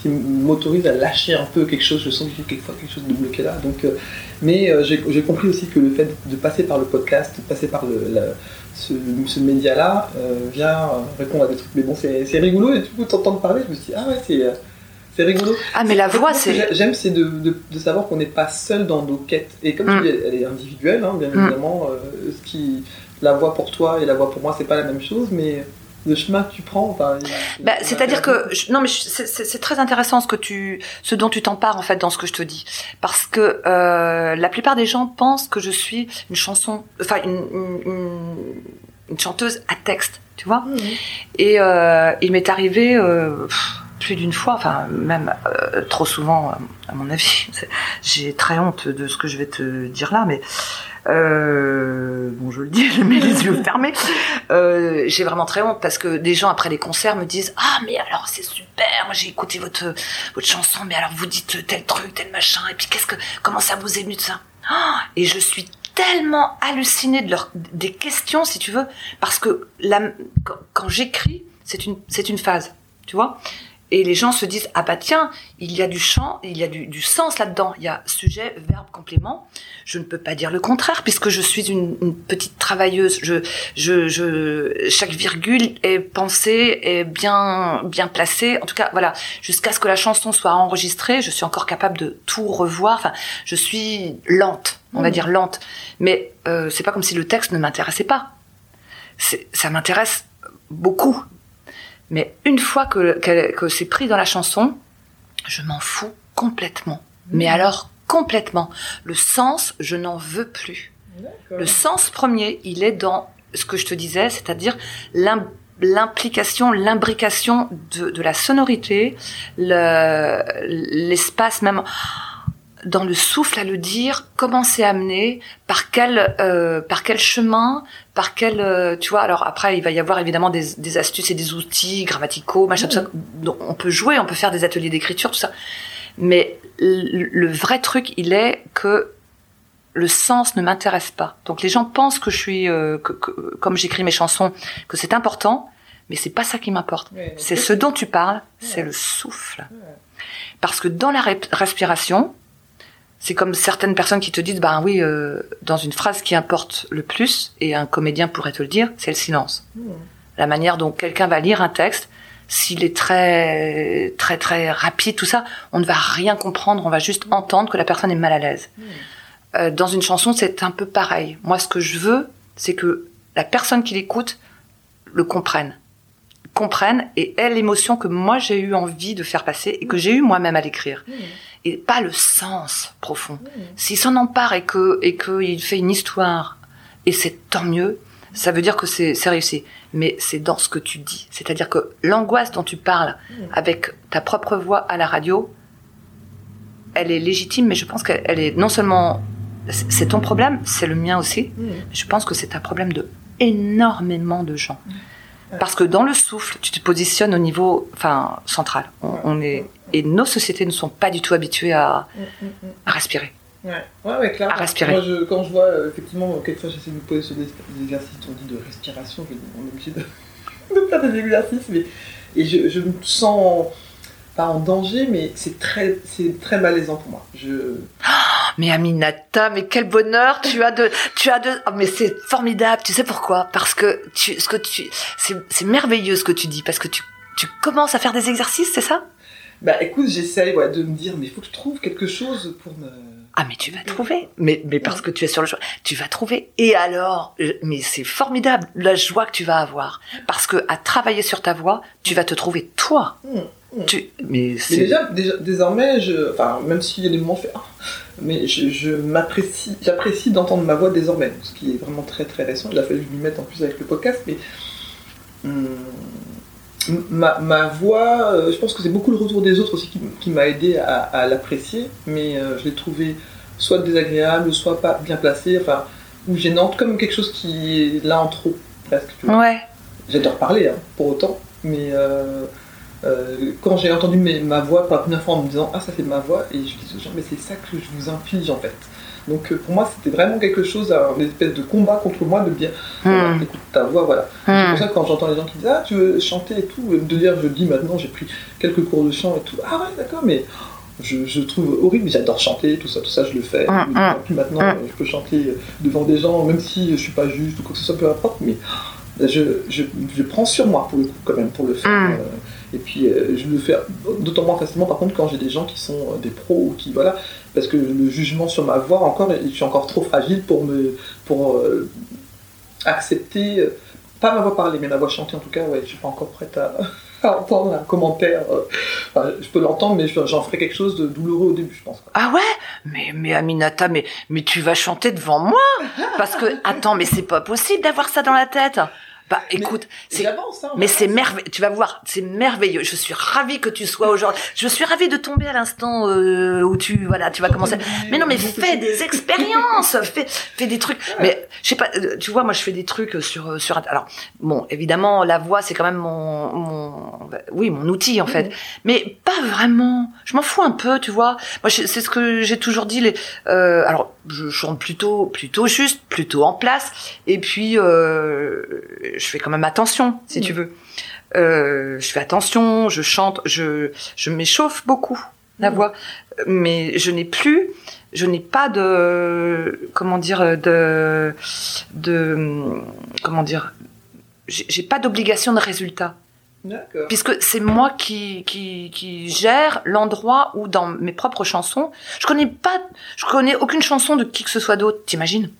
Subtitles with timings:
[0.00, 2.02] qui m'autorise à lâcher un peu quelque chose.
[2.04, 3.56] Je sens que quelquefois quelque chose de bloqué là.
[3.62, 3.96] Donc, euh,
[4.42, 7.68] mais euh, j'ai compris aussi que le fait de passer par le podcast, de passer
[7.68, 8.20] par le,
[8.78, 8.94] ce,
[9.26, 11.74] ce média-là, euh, vient répondre à des trucs.
[11.74, 14.18] Mais bon, c'est rigolo et du coup, t'entendre parler, je me suis dit, ah ouais,
[14.26, 14.42] c'est
[15.18, 15.52] c'est rigolo.
[15.74, 16.72] Ah, mais la voix, c'est.
[16.72, 19.50] J'aime, c'est de, de, savoir qu'on n'est pas seul dans nos quêtes.
[19.64, 20.02] Et comme tu mm.
[20.02, 21.40] dis, elle est individuelle, hein, bien mm.
[21.40, 21.90] évidemment.
[21.90, 22.84] Euh, ce qui,
[23.20, 25.66] la voix pour toi et la voix pour moi, c'est pas la même chose, mais
[26.06, 26.96] le chemin que tu prends.
[27.60, 31.76] Bah, c'est-à-dire que non, mais c'est très intéressant ce que tu, ce dont tu t'empares
[31.76, 32.64] en fait dans ce que je te dis,
[33.00, 37.44] parce que euh, la plupart des gens pensent que je suis une chanson, enfin une,
[37.84, 38.62] une,
[39.10, 40.60] une chanteuse à texte, tu vois.
[40.60, 40.76] Mm.
[41.38, 42.94] Et euh, il m'est arrivé.
[42.96, 43.46] Euh,
[43.98, 46.52] plus d'une fois, enfin même euh, trop souvent
[46.88, 47.48] à mon avis.
[48.02, 50.40] J'ai très honte de ce que je vais te dire là, mais
[51.08, 53.92] euh, bon, je le dis, je mets les yeux fermés.
[54.50, 57.78] Euh, j'ai vraiment très honte parce que des gens après les concerts me disent ah
[57.84, 59.94] mais alors c'est super, moi j'ai écouté votre
[60.34, 63.60] votre chanson, mais alors vous dites tel truc, tel machin, et puis qu'est-ce que comment
[63.60, 64.40] ça vous est venu de ça?
[65.16, 65.66] Et je suis
[65.98, 68.86] tellement hallucinée de leur, des questions, si tu veux,
[69.18, 70.00] parce que la,
[70.72, 72.74] quand j'écris, c'est une, c'est une phase,
[73.06, 73.40] tu vois?
[73.90, 76.64] Et les gens se disent ah bah tiens il y a du chant il y
[76.64, 77.72] a du, du sens là-dedans.
[77.78, 79.48] Il y a sujet verbe complément.
[79.84, 83.18] Je ne peux pas dire le contraire puisque je suis une, une petite travailleuse.
[83.22, 83.42] Je,
[83.76, 88.58] je je chaque virgule est pensée est bien bien placée.
[88.62, 89.12] En tout cas voilà.
[89.40, 92.98] Jusqu'à ce que la chanson soit enregistrée je suis encore capable de tout revoir.
[92.98, 93.12] Enfin
[93.44, 95.60] je suis lente on va dire lente.
[96.00, 98.32] Mais euh, c'est pas comme si le texte ne m'intéressait pas.
[99.16, 100.26] C'est ça m'intéresse
[100.70, 101.22] beaucoup
[102.10, 104.76] mais une fois que, que, que c'est pris dans la chanson,
[105.46, 107.02] je m'en fous complètement.
[107.30, 108.70] Mais alors complètement.
[109.04, 110.92] Le sens, je n'en veux plus.
[111.50, 114.76] Le sens premier, il est dans ce que je te disais, c'est-à-dire
[115.14, 115.46] l'im-
[115.80, 119.16] l'implication, l'imbrication de, de la sonorité,
[119.58, 120.42] le-
[121.08, 121.82] l'espace même
[122.84, 127.84] dans le souffle à le dire, comment c'est amené, par quel euh, par quel chemin,
[128.14, 129.22] par quel euh, tu vois.
[129.22, 132.86] Alors après, il va y avoir évidemment des, des astuces et des outils grammaticaux, machin,
[132.86, 133.04] tout ça.
[133.34, 135.50] dont on peut jouer, on peut faire des ateliers d'écriture, tout ça.
[136.18, 139.12] Mais le, vrai truc, il est que
[139.94, 141.36] le sens ne m'intéresse pas.
[141.44, 144.52] Donc les gens pensent que je suis, euh, que, que- comme j'écris mes chansons,
[144.86, 145.70] que c'est important,
[146.10, 147.10] mais c'est pas ça qui m'importe.
[147.36, 149.66] C'est ce dont tu parles, c'est le souffle.
[150.60, 151.22] Parce que dans la
[151.52, 152.34] respiration,
[153.20, 156.86] c'est comme certaines personnes qui te disent, ben oui, euh, dans une phrase qui importe
[156.90, 159.66] le plus, et un comédien pourrait te le dire, c'est le silence.
[160.36, 162.08] La manière dont quelqu'un va lire un texte,
[162.46, 167.00] s'il est très, très, très rapide, tout ça, on ne va rien comprendre, on va
[167.00, 168.70] juste entendre que la personne est mal à l'aise.
[169.56, 171.38] Euh, dans une chanson, c'est un peu pareil.
[171.42, 174.38] Moi, ce que je veux, c'est que la personne qui l'écoute
[175.12, 175.74] le comprenne
[176.54, 180.12] comprenne et ait l'émotion que moi j'ai eu envie de faire passer et que j'ai
[180.12, 181.04] eu moi-même à l'écrire
[181.64, 183.38] et pas le sens profond.
[183.76, 186.58] S'il s'en empare et que et qu'il fait une histoire
[187.06, 187.98] et c'est tant mieux,
[188.32, 189.64] ça veut dire que c'est réussi.
[189.92, 193.16] Mais c'est dans ce que tu dis, c'est-à-dire que l'angoisse dont tu parles
[193.52, 195.52] avec ta propre voix à la radio,
[196.94, 199.22] elle est légitime, mais je pense qu'elle elle est non seulement
[199.70, 201.50] c'est ton problème, c'est le mien aussi.
[201.92, 203.08] Je pense que c'est un problème de
[203.40, 204.80] énormément de gens.
[205.58, 208.90] Parce que dans le souffle, tu te positionnes au niveau, enfin, central.
[209.02, 212.06] On, on est et nos sociétés ne sont pas du tout habituées à,
[212.84, 213.32] à respirer.
[213.64, 213.72] Ouais,
[214.04, 214.54] ouais, ouais, clairement.
[214.54, 214.92] À respirer.
[214.92, 217.84] Moi, je, quand je vois, euh, effectivement, quelquefois j'essaie de me poser sur des, des
[217.84, 220.00] exercices, on dit de respiration, je on est obligé de,
[220.74, 221.86] de faire des exercices, mais,
[222.36, 223.66] et je, je me sens
[224.36, 225.96] pas en danger, mais c'est très,
[226.40, 227.26] très malaisant pour moi.
[227.34, 227.74] Je,
[228.58, 232.82] Mais Aminata, mais quel bonheur tu as de, tu as de, oh, mais c'est formidable.
[232.84, 233.48] Tu sais pourquoi?
[233.52, 237.02] Parce que tu, ce que tu, c'est, merveilleux ce que tu dis, parce que tu,
[237.36, 239.04] tu commences à faire des exercices, c'est ça?
[239.62, 242.56] Bah écoute, j'essaye ouais, de me dire, mais il faut que je trouve quelque chose
[242.62, 242.88] pour me.
[243.34, 244.28] Ah mais tu vas trouver.
[244.36, 246.50] Mais mais parce que tu es sur le choix, tu vas trouver.
[246.58, 251.22] Et alors, mais c'est formidable la joie que tu vas avoir parce que à travailler
[251.22, 253.18] sur ta voix, tu vas te trouver toi.
[253.22, 253.38] Mmh,
[253.78, 253.84] mmh.
[253.86, 257.36] Tu, mais Mais c'est déjà, déjà, désormais, je, enfin, même s'il y a des moments
[257.36, 257.52] faits,
[258.22, 262.44] mais je, je m'apprécie, j'apprécie d'entendre ma voix désormais, ce qui est vraiment très très
[262.44, 262.68] récent.
[262.72, 264.36] Il a fallu que je m'y mette en plus avec le podcast, mais
[265.44, 265.66] hum,
[267.10, 270.00] ma, ma voix, euh, je pense que c'est beaucoup le retour des autres aussi qui,
[270.20, 273.16] qui m'a aidé à, à l'apprécier, mais euh, je l'ai trouvé
[273.58, 275.84] soit désagréable, soit pas bien placée, enfin,
[276.28, 278.54] ou gênante, comme quelque chose qui est là en trop,
[278.86, 279.08] presque.
[279.18, 279.40] tu vois.
[279.40, 279.58] ouais.
[280.08, 282.44] J'adore parler, hein, pour autant, mais euh,
[283.04, 285.80] euh, quand j'ai entendu mes- ma voix pour la première fois en me disant Ah,
[285.80, 288.08] ça c'est ma voix, et je dis aux gens, mais c'est ça que je vous
[288.10, 288.74] inflige en fait.
[289.28, 292.50] Donc euh, pour moi, c'était vraiment quelque chose, un espèce de combat contre moi de
[292.50, 292.70] dire
[293.04, 293.42] Hmm.
[293.42, 294.28] écoute ta voix, voilà.
[294.46, 294.70] C'est Hmm.
[294.70, 296.82] pour ça que quand j'entends les gens qui disent Ah, tu veux chanter et tout,
[296.90, 298.26] de dire Je dis maintenant, j'ai pris
[298.58, 300.44] quelques cours de chant et tout, ah ouais, d'accord, mais.
[301.00, 303.68] Je, je trouve horrible, mais j'adore chanter, tout ça, tout ça, je le fais.
[303.68, 304.14] Mm, mm.
[304.24, 307.62] Puis maintenant, je peux chanter devant des gens, même si je suis pas juste ou
[307.62, 308.56] quoi que ce soit, peu importe, mais
[309.20, 309.84] je, je,
[310.16, 311.88] je prends sur moi pour le coup, quand même, pour le faire.
[311.92, 312.16] Euh,
[312.74, 313.76] et puis, euh, je le fais
[314.20, 316.74] d'autant moins facilement, par contre, quand j'ai des gens qui sont euh, des pros ou
[316.76, 317.16] qui, voilà,
[317.54, 320.96] parce que le jugement sur ma voix, encore, je suis encore trop fragile pour me,
[321.24, 321.88] pour euh,
[322.84, 323.68] accepter,
[324.20, 326.08] pas ma voix parler, mais ma voix chanter en tout cas, ouais, je suis pas
[326.08, 326.74] encore prête à,
[327.40, 328.42] entendre un commentaire.
[329.16, 332.02] je peux l'entendre, mais je- j'en ferai quelque chose de douloureux au début, je pense.
[332.14, 332.40] Ah ouais?
[332.84, 335.58] Mais mais Aminata, mais mais tu vas chanter devant moi?
[336.16, 338.80] Parce que attends, mais c'est pas possible d'avoir ça dans la tête.
[339.30, 341.50] Bah écoute, c'est j'avance, hein, mais c'est merveilleux.
[341.50, 342.82] Tu vas voir, c'est merveilleux.
[342.82, 344.40] Je suis ravie que tu sois aujourd'hui.
[344.54, 347.76] Je suis ravie de tomber à l'instant euh, où tu voilà, tu vas commencer.
[348.10, 350.98] Mais non, mais fais des expériences, fais fais des trucs.
[351.20, 353.76] Mais je sais pas, euh, tu vois, moi je fais des trucs sur euh, sur
[353.88, 354.06] alors
[354.40, 357.07] bon, évidemment la voix c'est quand même mon mon
[357.52, 358.52] oui mon outil en fait,
[358.84, 360.12] mais pas vraiment.
[360.24, 361.36] Je m'en fous un peu, tu vois.
[361.62, 363.00] Moi c'est ce que j'ai toujours dit.
[363.00, 363.14] Les
[363.46, 366.92] euh, alors je chante plutôt plutôt juste, plutôt en place,
[367.26, 368.62] et puis euh,
[369.16, 370.74] je fais quand même attention si tu veux.
[371.36, 375.20] Euh, je fais attention, je chante, je je m'échauffe beaucoup
[375.58, 375.92] la voix,
[376.46, 377.68] mais je n'ai plus,
[378.12, 381.34] je n'ai pas de comment dire de
[381.94, 382.80] de
[383.22, 383.74] comment dire,
[384.46, 386.14] j'ai pas d'obligation de résultat.
[387.08, 392.46] Puisque c'est moi qui, qui, qui gère l'endroit où dans mes propres chansons, je connais
[392.46, 392.82] pas,
[393.16, 395.50] je connais aucune chanson de qui que ce soit d'autre, t'imagines?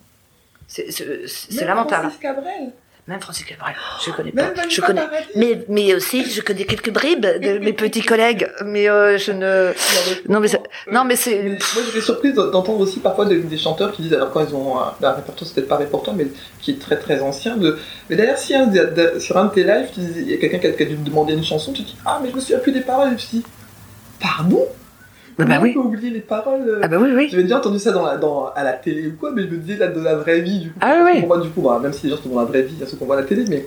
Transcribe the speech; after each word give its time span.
C'est 0.66 1.64
lamentable. 1.64 2.03
Francis 2.03 2.20
Cabrel. 2.20 2.72
Même 3.09 3.21
Francis 3.21 3.47
Cabrel, 3.47 3.75
je 4.05 4.11
connais 4.11 4.33
pas. 4.33 4.53
Je 4.69 4.81
connais. 4.83 5.01
Mais, 5.35 5.65
mais 5.69 5.95
aussi, 5.95 6.31
je 6.31 6.43
connais 6.43 6.65
quelques 6.65 6.91
bribes 6.91 7.25
de 7.25 7.57
mes 7.59 7.73
petits 7.73 8.03
collègues, 8.03 8.47
mais 8.67 8.87
euh, 8.91 9.17
je 9.17 9.33
ne. 9.33 9.73
Non, 10.29 10.41
mais 10.41 10.49
c'est- 10.49 10.61
non, 10.93 11.05
mais 11.05 11.17
c'est- 11.17 11.43
Mais 11.43 11.49
Moi, 11.75 11.83
j'étais 11.87 12.03
surprise 12.03 12.35
d'entendre 12.35 12.81
aussi 12.81 13.01
parfois 13.01 13.25
des, 13.25 13.39
des 13.39 13.57
chanteurs 13.57 13.93
qui 13.93 14.03
disent, 14.03 14.13
alors 14.13 14.31
quand 14.31 14.47
ils 14.47 14.55
ont 14.55 14.79
un, 14.79 14.95
un 15.03 15.13
répertoire, 15.13 15.49
c'est 15.49 15.55
peut-être 15.55 15.69
pas 15.69 15.79
répertoire, 15.79 16.15
mais 16.15 16.27
qui 16.61 16.73
est 16.73 16.79
très 16.79 16.99
très 16.99 17.21
ancien. 17.21 17.57
De... 17.57 17.79
Mais 18.11 18.17
d'ailleurs, 18.17 18.37
si 18.37 18.53
sur 19.21 19.39
un 19.39 19.47
de 19.47 19.55
tes 19.55 19.65
lives, 19.65 19.89
tu 19.95 20.01
dis- 20.01 20.21
il 20.21 20.31
y 20.31 20.35
a 20.35 20.37
quelqu'un 20.37 20.59
qui 20.59 20.83
a, 20.83 20.87
dû 20.87 20.99
me 20.99 21.05
demander 21.07 21.33
une 21.33 21.45
chanson, 21.45 21.73
tu 21.73 21.81
dis, 21.83 21.97
ah, 22.05 22.21
mais 22.23 22.29
je 22.31 22.35
me 22.37 22.41
souviens 22.41 22.59
plus 22.59 22.73
des 22.73 22.83
paroles. 22.83 23.09
Et 23.09 23.13
me 23.13 23.17
suis 23.17 23.39
dit, 23.39 23.45
pardon? 24.21 24.67
Ah 25.41 25.45
bah 25.45 25.59
Comment 25.59 25.62
oui. 25.62 25.76
oublier 25.76 26.11
les 26.11 26.20
paroles 26.20 26.68
euh 26.68 26.80
Ah 26.82 26.89
bah 26.89 26.97
oui, 26.99 27.11
oui. 27.14 27.28
J'avais 27.30 27.45
déjà 27.45 27.59
entendu 27.59 27.78
ça 27.78 27.93
dans 27.93 28.05
la, 28.05 28.16
dans, 28.16 28.47
à 28.55 28.64
la 28.64 28.72
télé 28.72 29.07
ou 29.07 29.16
quoi, 29.16 29.30
mais 29.32 29.43
je 29.43 29.49
me 29.49 29.57
disais 29.59 29.76
là 29.76 29.89
de 29.89 30.01
la 30.01 30.16
vraie 30.16 30.41
vie, 30.41 30.59
du 30.61 30.70
coup. 30.72 30.78
Ah 30.80 30.97
oui, 31.05 31.11
oui. 31.14 31.18
Pour 31.20 31.28
moi, 31.28 31.39
du 31.39 31.51
coup, 31.51 31.62
bah, 31.62 31.78
même 31.82 31.93
si 31.93 32.07
les 32.09 32.16
gens 32.16 32.22
sont 32.22 32.28
dans 32.30 32.41
la 32.41 32.47
vraie 32.47 32.62
vie, 32.62 32.74
il 32.74 32.80
y 32.80 32.82
a 32.82 32.86
ceux 32.86 32.97
qu'on 32.97 33.07
voit 33.07 33.16
à 33.16 33.20
la 33.20 33.26
télé, 33.26 33.45
mais 33.49 33.64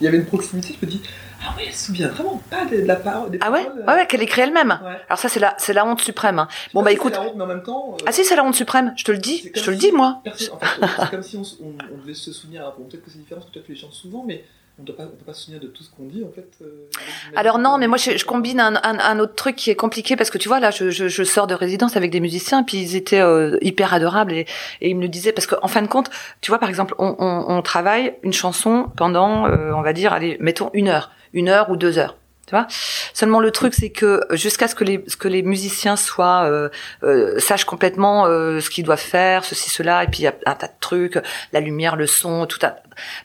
il 0.00 0.04
y 0.04 0.08
avait 0.08 0.16
une 0.18 0.26
proximité, 0.26 0.74
je 0.80 0.84
me 0.86 0.90
dis, 0.90 1.00
ah 1.46 1.52
oui, 1.56 1.64
elle 1.66 1.72
se 1.72 1.86
souvient 1.86 2.08
vraiment 2.08 2.40
pas 2.50 2.64
de, 2.66 2.80
de 2.80 2.86
la 2.86 2.96
parole. 2.96 3.30
Des 3.30 3.38
Ah 3.40 3.50
ouais? 3.50 3.64
paroles, 3.64 3.80
euh. 3.80 3.86
Ouais, 3.86 3.94
ouais, 4.00 4.06
qu'elle 4.06 4.22
écrit 4.22 4.40
elle-même. 4.42 4.78
Ouais. 4.84 4.96
Alors 5.08 5.18
ça, 5.18 5.28
c'est 5.28 5.40
la, 5.40 5.54
c'est 5.58 5.72
la 5.72 5.86
honte 5.86 6.00
suprême. 6.00 6.38
hein. 6.38 6.48
Bon 6.74 6.82
bah 6.82 6.90
si 6.90 6.96
écoute. 6.96 7.12
c'est 7.14 7.20
la 7.20 7.26
honte, 7.26 7.36
mais 7.36 7.44
en 7.44 7.46
même 7.46 7.62
temps. 7.62 7.94
euh, 8.00 8.04
Ah 8.06 8.12
si, 8.12 8.24
c'est 8.24 8.36
la 8.36 8.44
honte 8.44 8.54
suprême. 8.54 8.92
Je 8.96 9.04
te 9.04 9.12
le 9.12 9.18
dis, 9.18 9.50
je 9.54 9.62
te 9.62 9.70
le 9.70 9.76
dis 9.76 9.92
moi. 9.92 10.20
En 10.26 10.30
fait, 10.30 10.50
c'est 10.98 11.10
comme 11.10 11.22
si 11.22 11.36
on, 11.38 11.42
s- 11.42 11.56
on- 11.62 11.72
on 11.94 11.98
devait 12.02 12.14
se 12.14 12.32
souvenir, 12.32 12.60
alors, 12.62 12.74
bon, 12.78 12.84
peut-être 12.84 13.04
que 13.04 13.10
c'est 13.10 13.18
différent 13.18 13.40
parce 13.40 13.50
que 13.50 13.54
toi 13.58 13.62
tu 13.64 13.72
les 13.72 13.78
chantes 13.78 13.92
souvent, 13.92 14.24
mais 14.26 14.44
on 14.78 14.82
ne 14.82 14.86
peut 14.86 15.24
pas 15.24 15.32
se 15.34 15.42
souvenir 15.44 15.60
de 15.60 15.68
tout 15.68 15.84
ce 15.84 15.90
qu'on 15.90 16.04
dit 16.06 16.24
en 16.28 16.32
fait. 16.32 16.48
euh, 16.62 16.88
Alors 17.36 17.58
non, 17.58 17.78
mais 17.78 17.86
moi 17.86 17.96
je, 17.96 18.16
je 18.16 18.24
combine 18.24 18.58
un, 18.58 18.74
un, 18.82 18.98
un 18.98 19.18
autre 19.20 19.34
truc 19.34 19.54
qui 19.56 19.70
est 19.70 19.76
compliqué 19.76 20.16
parce 20.16 20.30
que 20.30 20.38
tu 20.38 20.48
vois 20.48 20.58
là, 20.58 20.70
je, 20.72 20.90
je, 20.90 21.06
je 21.08 21.22
sors 21.22 21.46
de 21.46 21.54
résidence 21.54 21.96
avec 21.96 22.10
des 22.10 22.20
musiciens 22.20 22.62
et 22.62 22.64
puis 22.64 22.78
ils 22.78 22.96
étaient 22.96 23.20
euh, 23.20 23.56
hyper 23.62 23.94
adorables 23.94 24.32
et, 24.32 24.46
et 24.80 24.90
ils 24.90 24.96
me 24.96 25.02
le 25.02 25.08
disaient 25.08 25.32
parce 25.32 25.46
qu'en 25.46 25.68
fin 25.68 25.82
de 25.82 25.86
compte, 25.86 26.10
tu 26.40 26.50
vois 26.50 26.58
par 26.58 26.68
exemple, 26.68 26.94
on, 26.98 27.14
on, 27.18 27.44
on 27.56 27.62
travaille 27.62 28.14
une 28.24 28.32
chanson 28.32 28.90
pendant, 28.96 29.46
euh, 29.46 29.72
on 29.74 29.82
va 29.82 29.92
dire, 29.92 30.12
allez, 30.12 30.36
mettons 30.40 30.70
une 30.74 30.88
heure, 30.88 31.10
une 31.32 31.48
heure 31.48 31.70
ou 31.70 31.76
deux 31.76 31.98
heures. 31.98 32.16
Tu 32.54 32.60
vois. 32.60 32.66
Seulement 33.14 33.40
le 33.40 33.50
truc 33.50 33.74
c'est 33.74 33.90
que 33.90 34.20
jusqu'à 34.30 34.68
ce 34.68 34.76
que 34.76 34.84
les 34.84 35.04
ce 35.08 35.16
que 35.16 35.26
les 35.26 35.42
musiciens 35.42 35.96
soient 35.96 36.44
euh, 36.44 36.68
euh, 37.02 37.40
sachent 37.40 37.64
complètement 37.64 38.26
euh, 38.26 38.60
ce 38.60 38.70
qu'ils 38.70 38.84
doivent 38.84 38.98
faire, 39.00 39.44
ceci 39.44 39.70
cela 39.70 40.04
et 40.04 40.06
puis 40.06 40.20
il 40.20 40.24
y 40.24 40.28
a 40.28 40.34
un 40.46 40.54
tas 40.54 40.68
de 40.68 40.72
trucs, 40.78 41.18
la 41.52 41.60
lumière, 41.60 41.96
le 41.96 42.06
son, 42.06 42.46
tout 42.46 42.60
un 42.62 42.74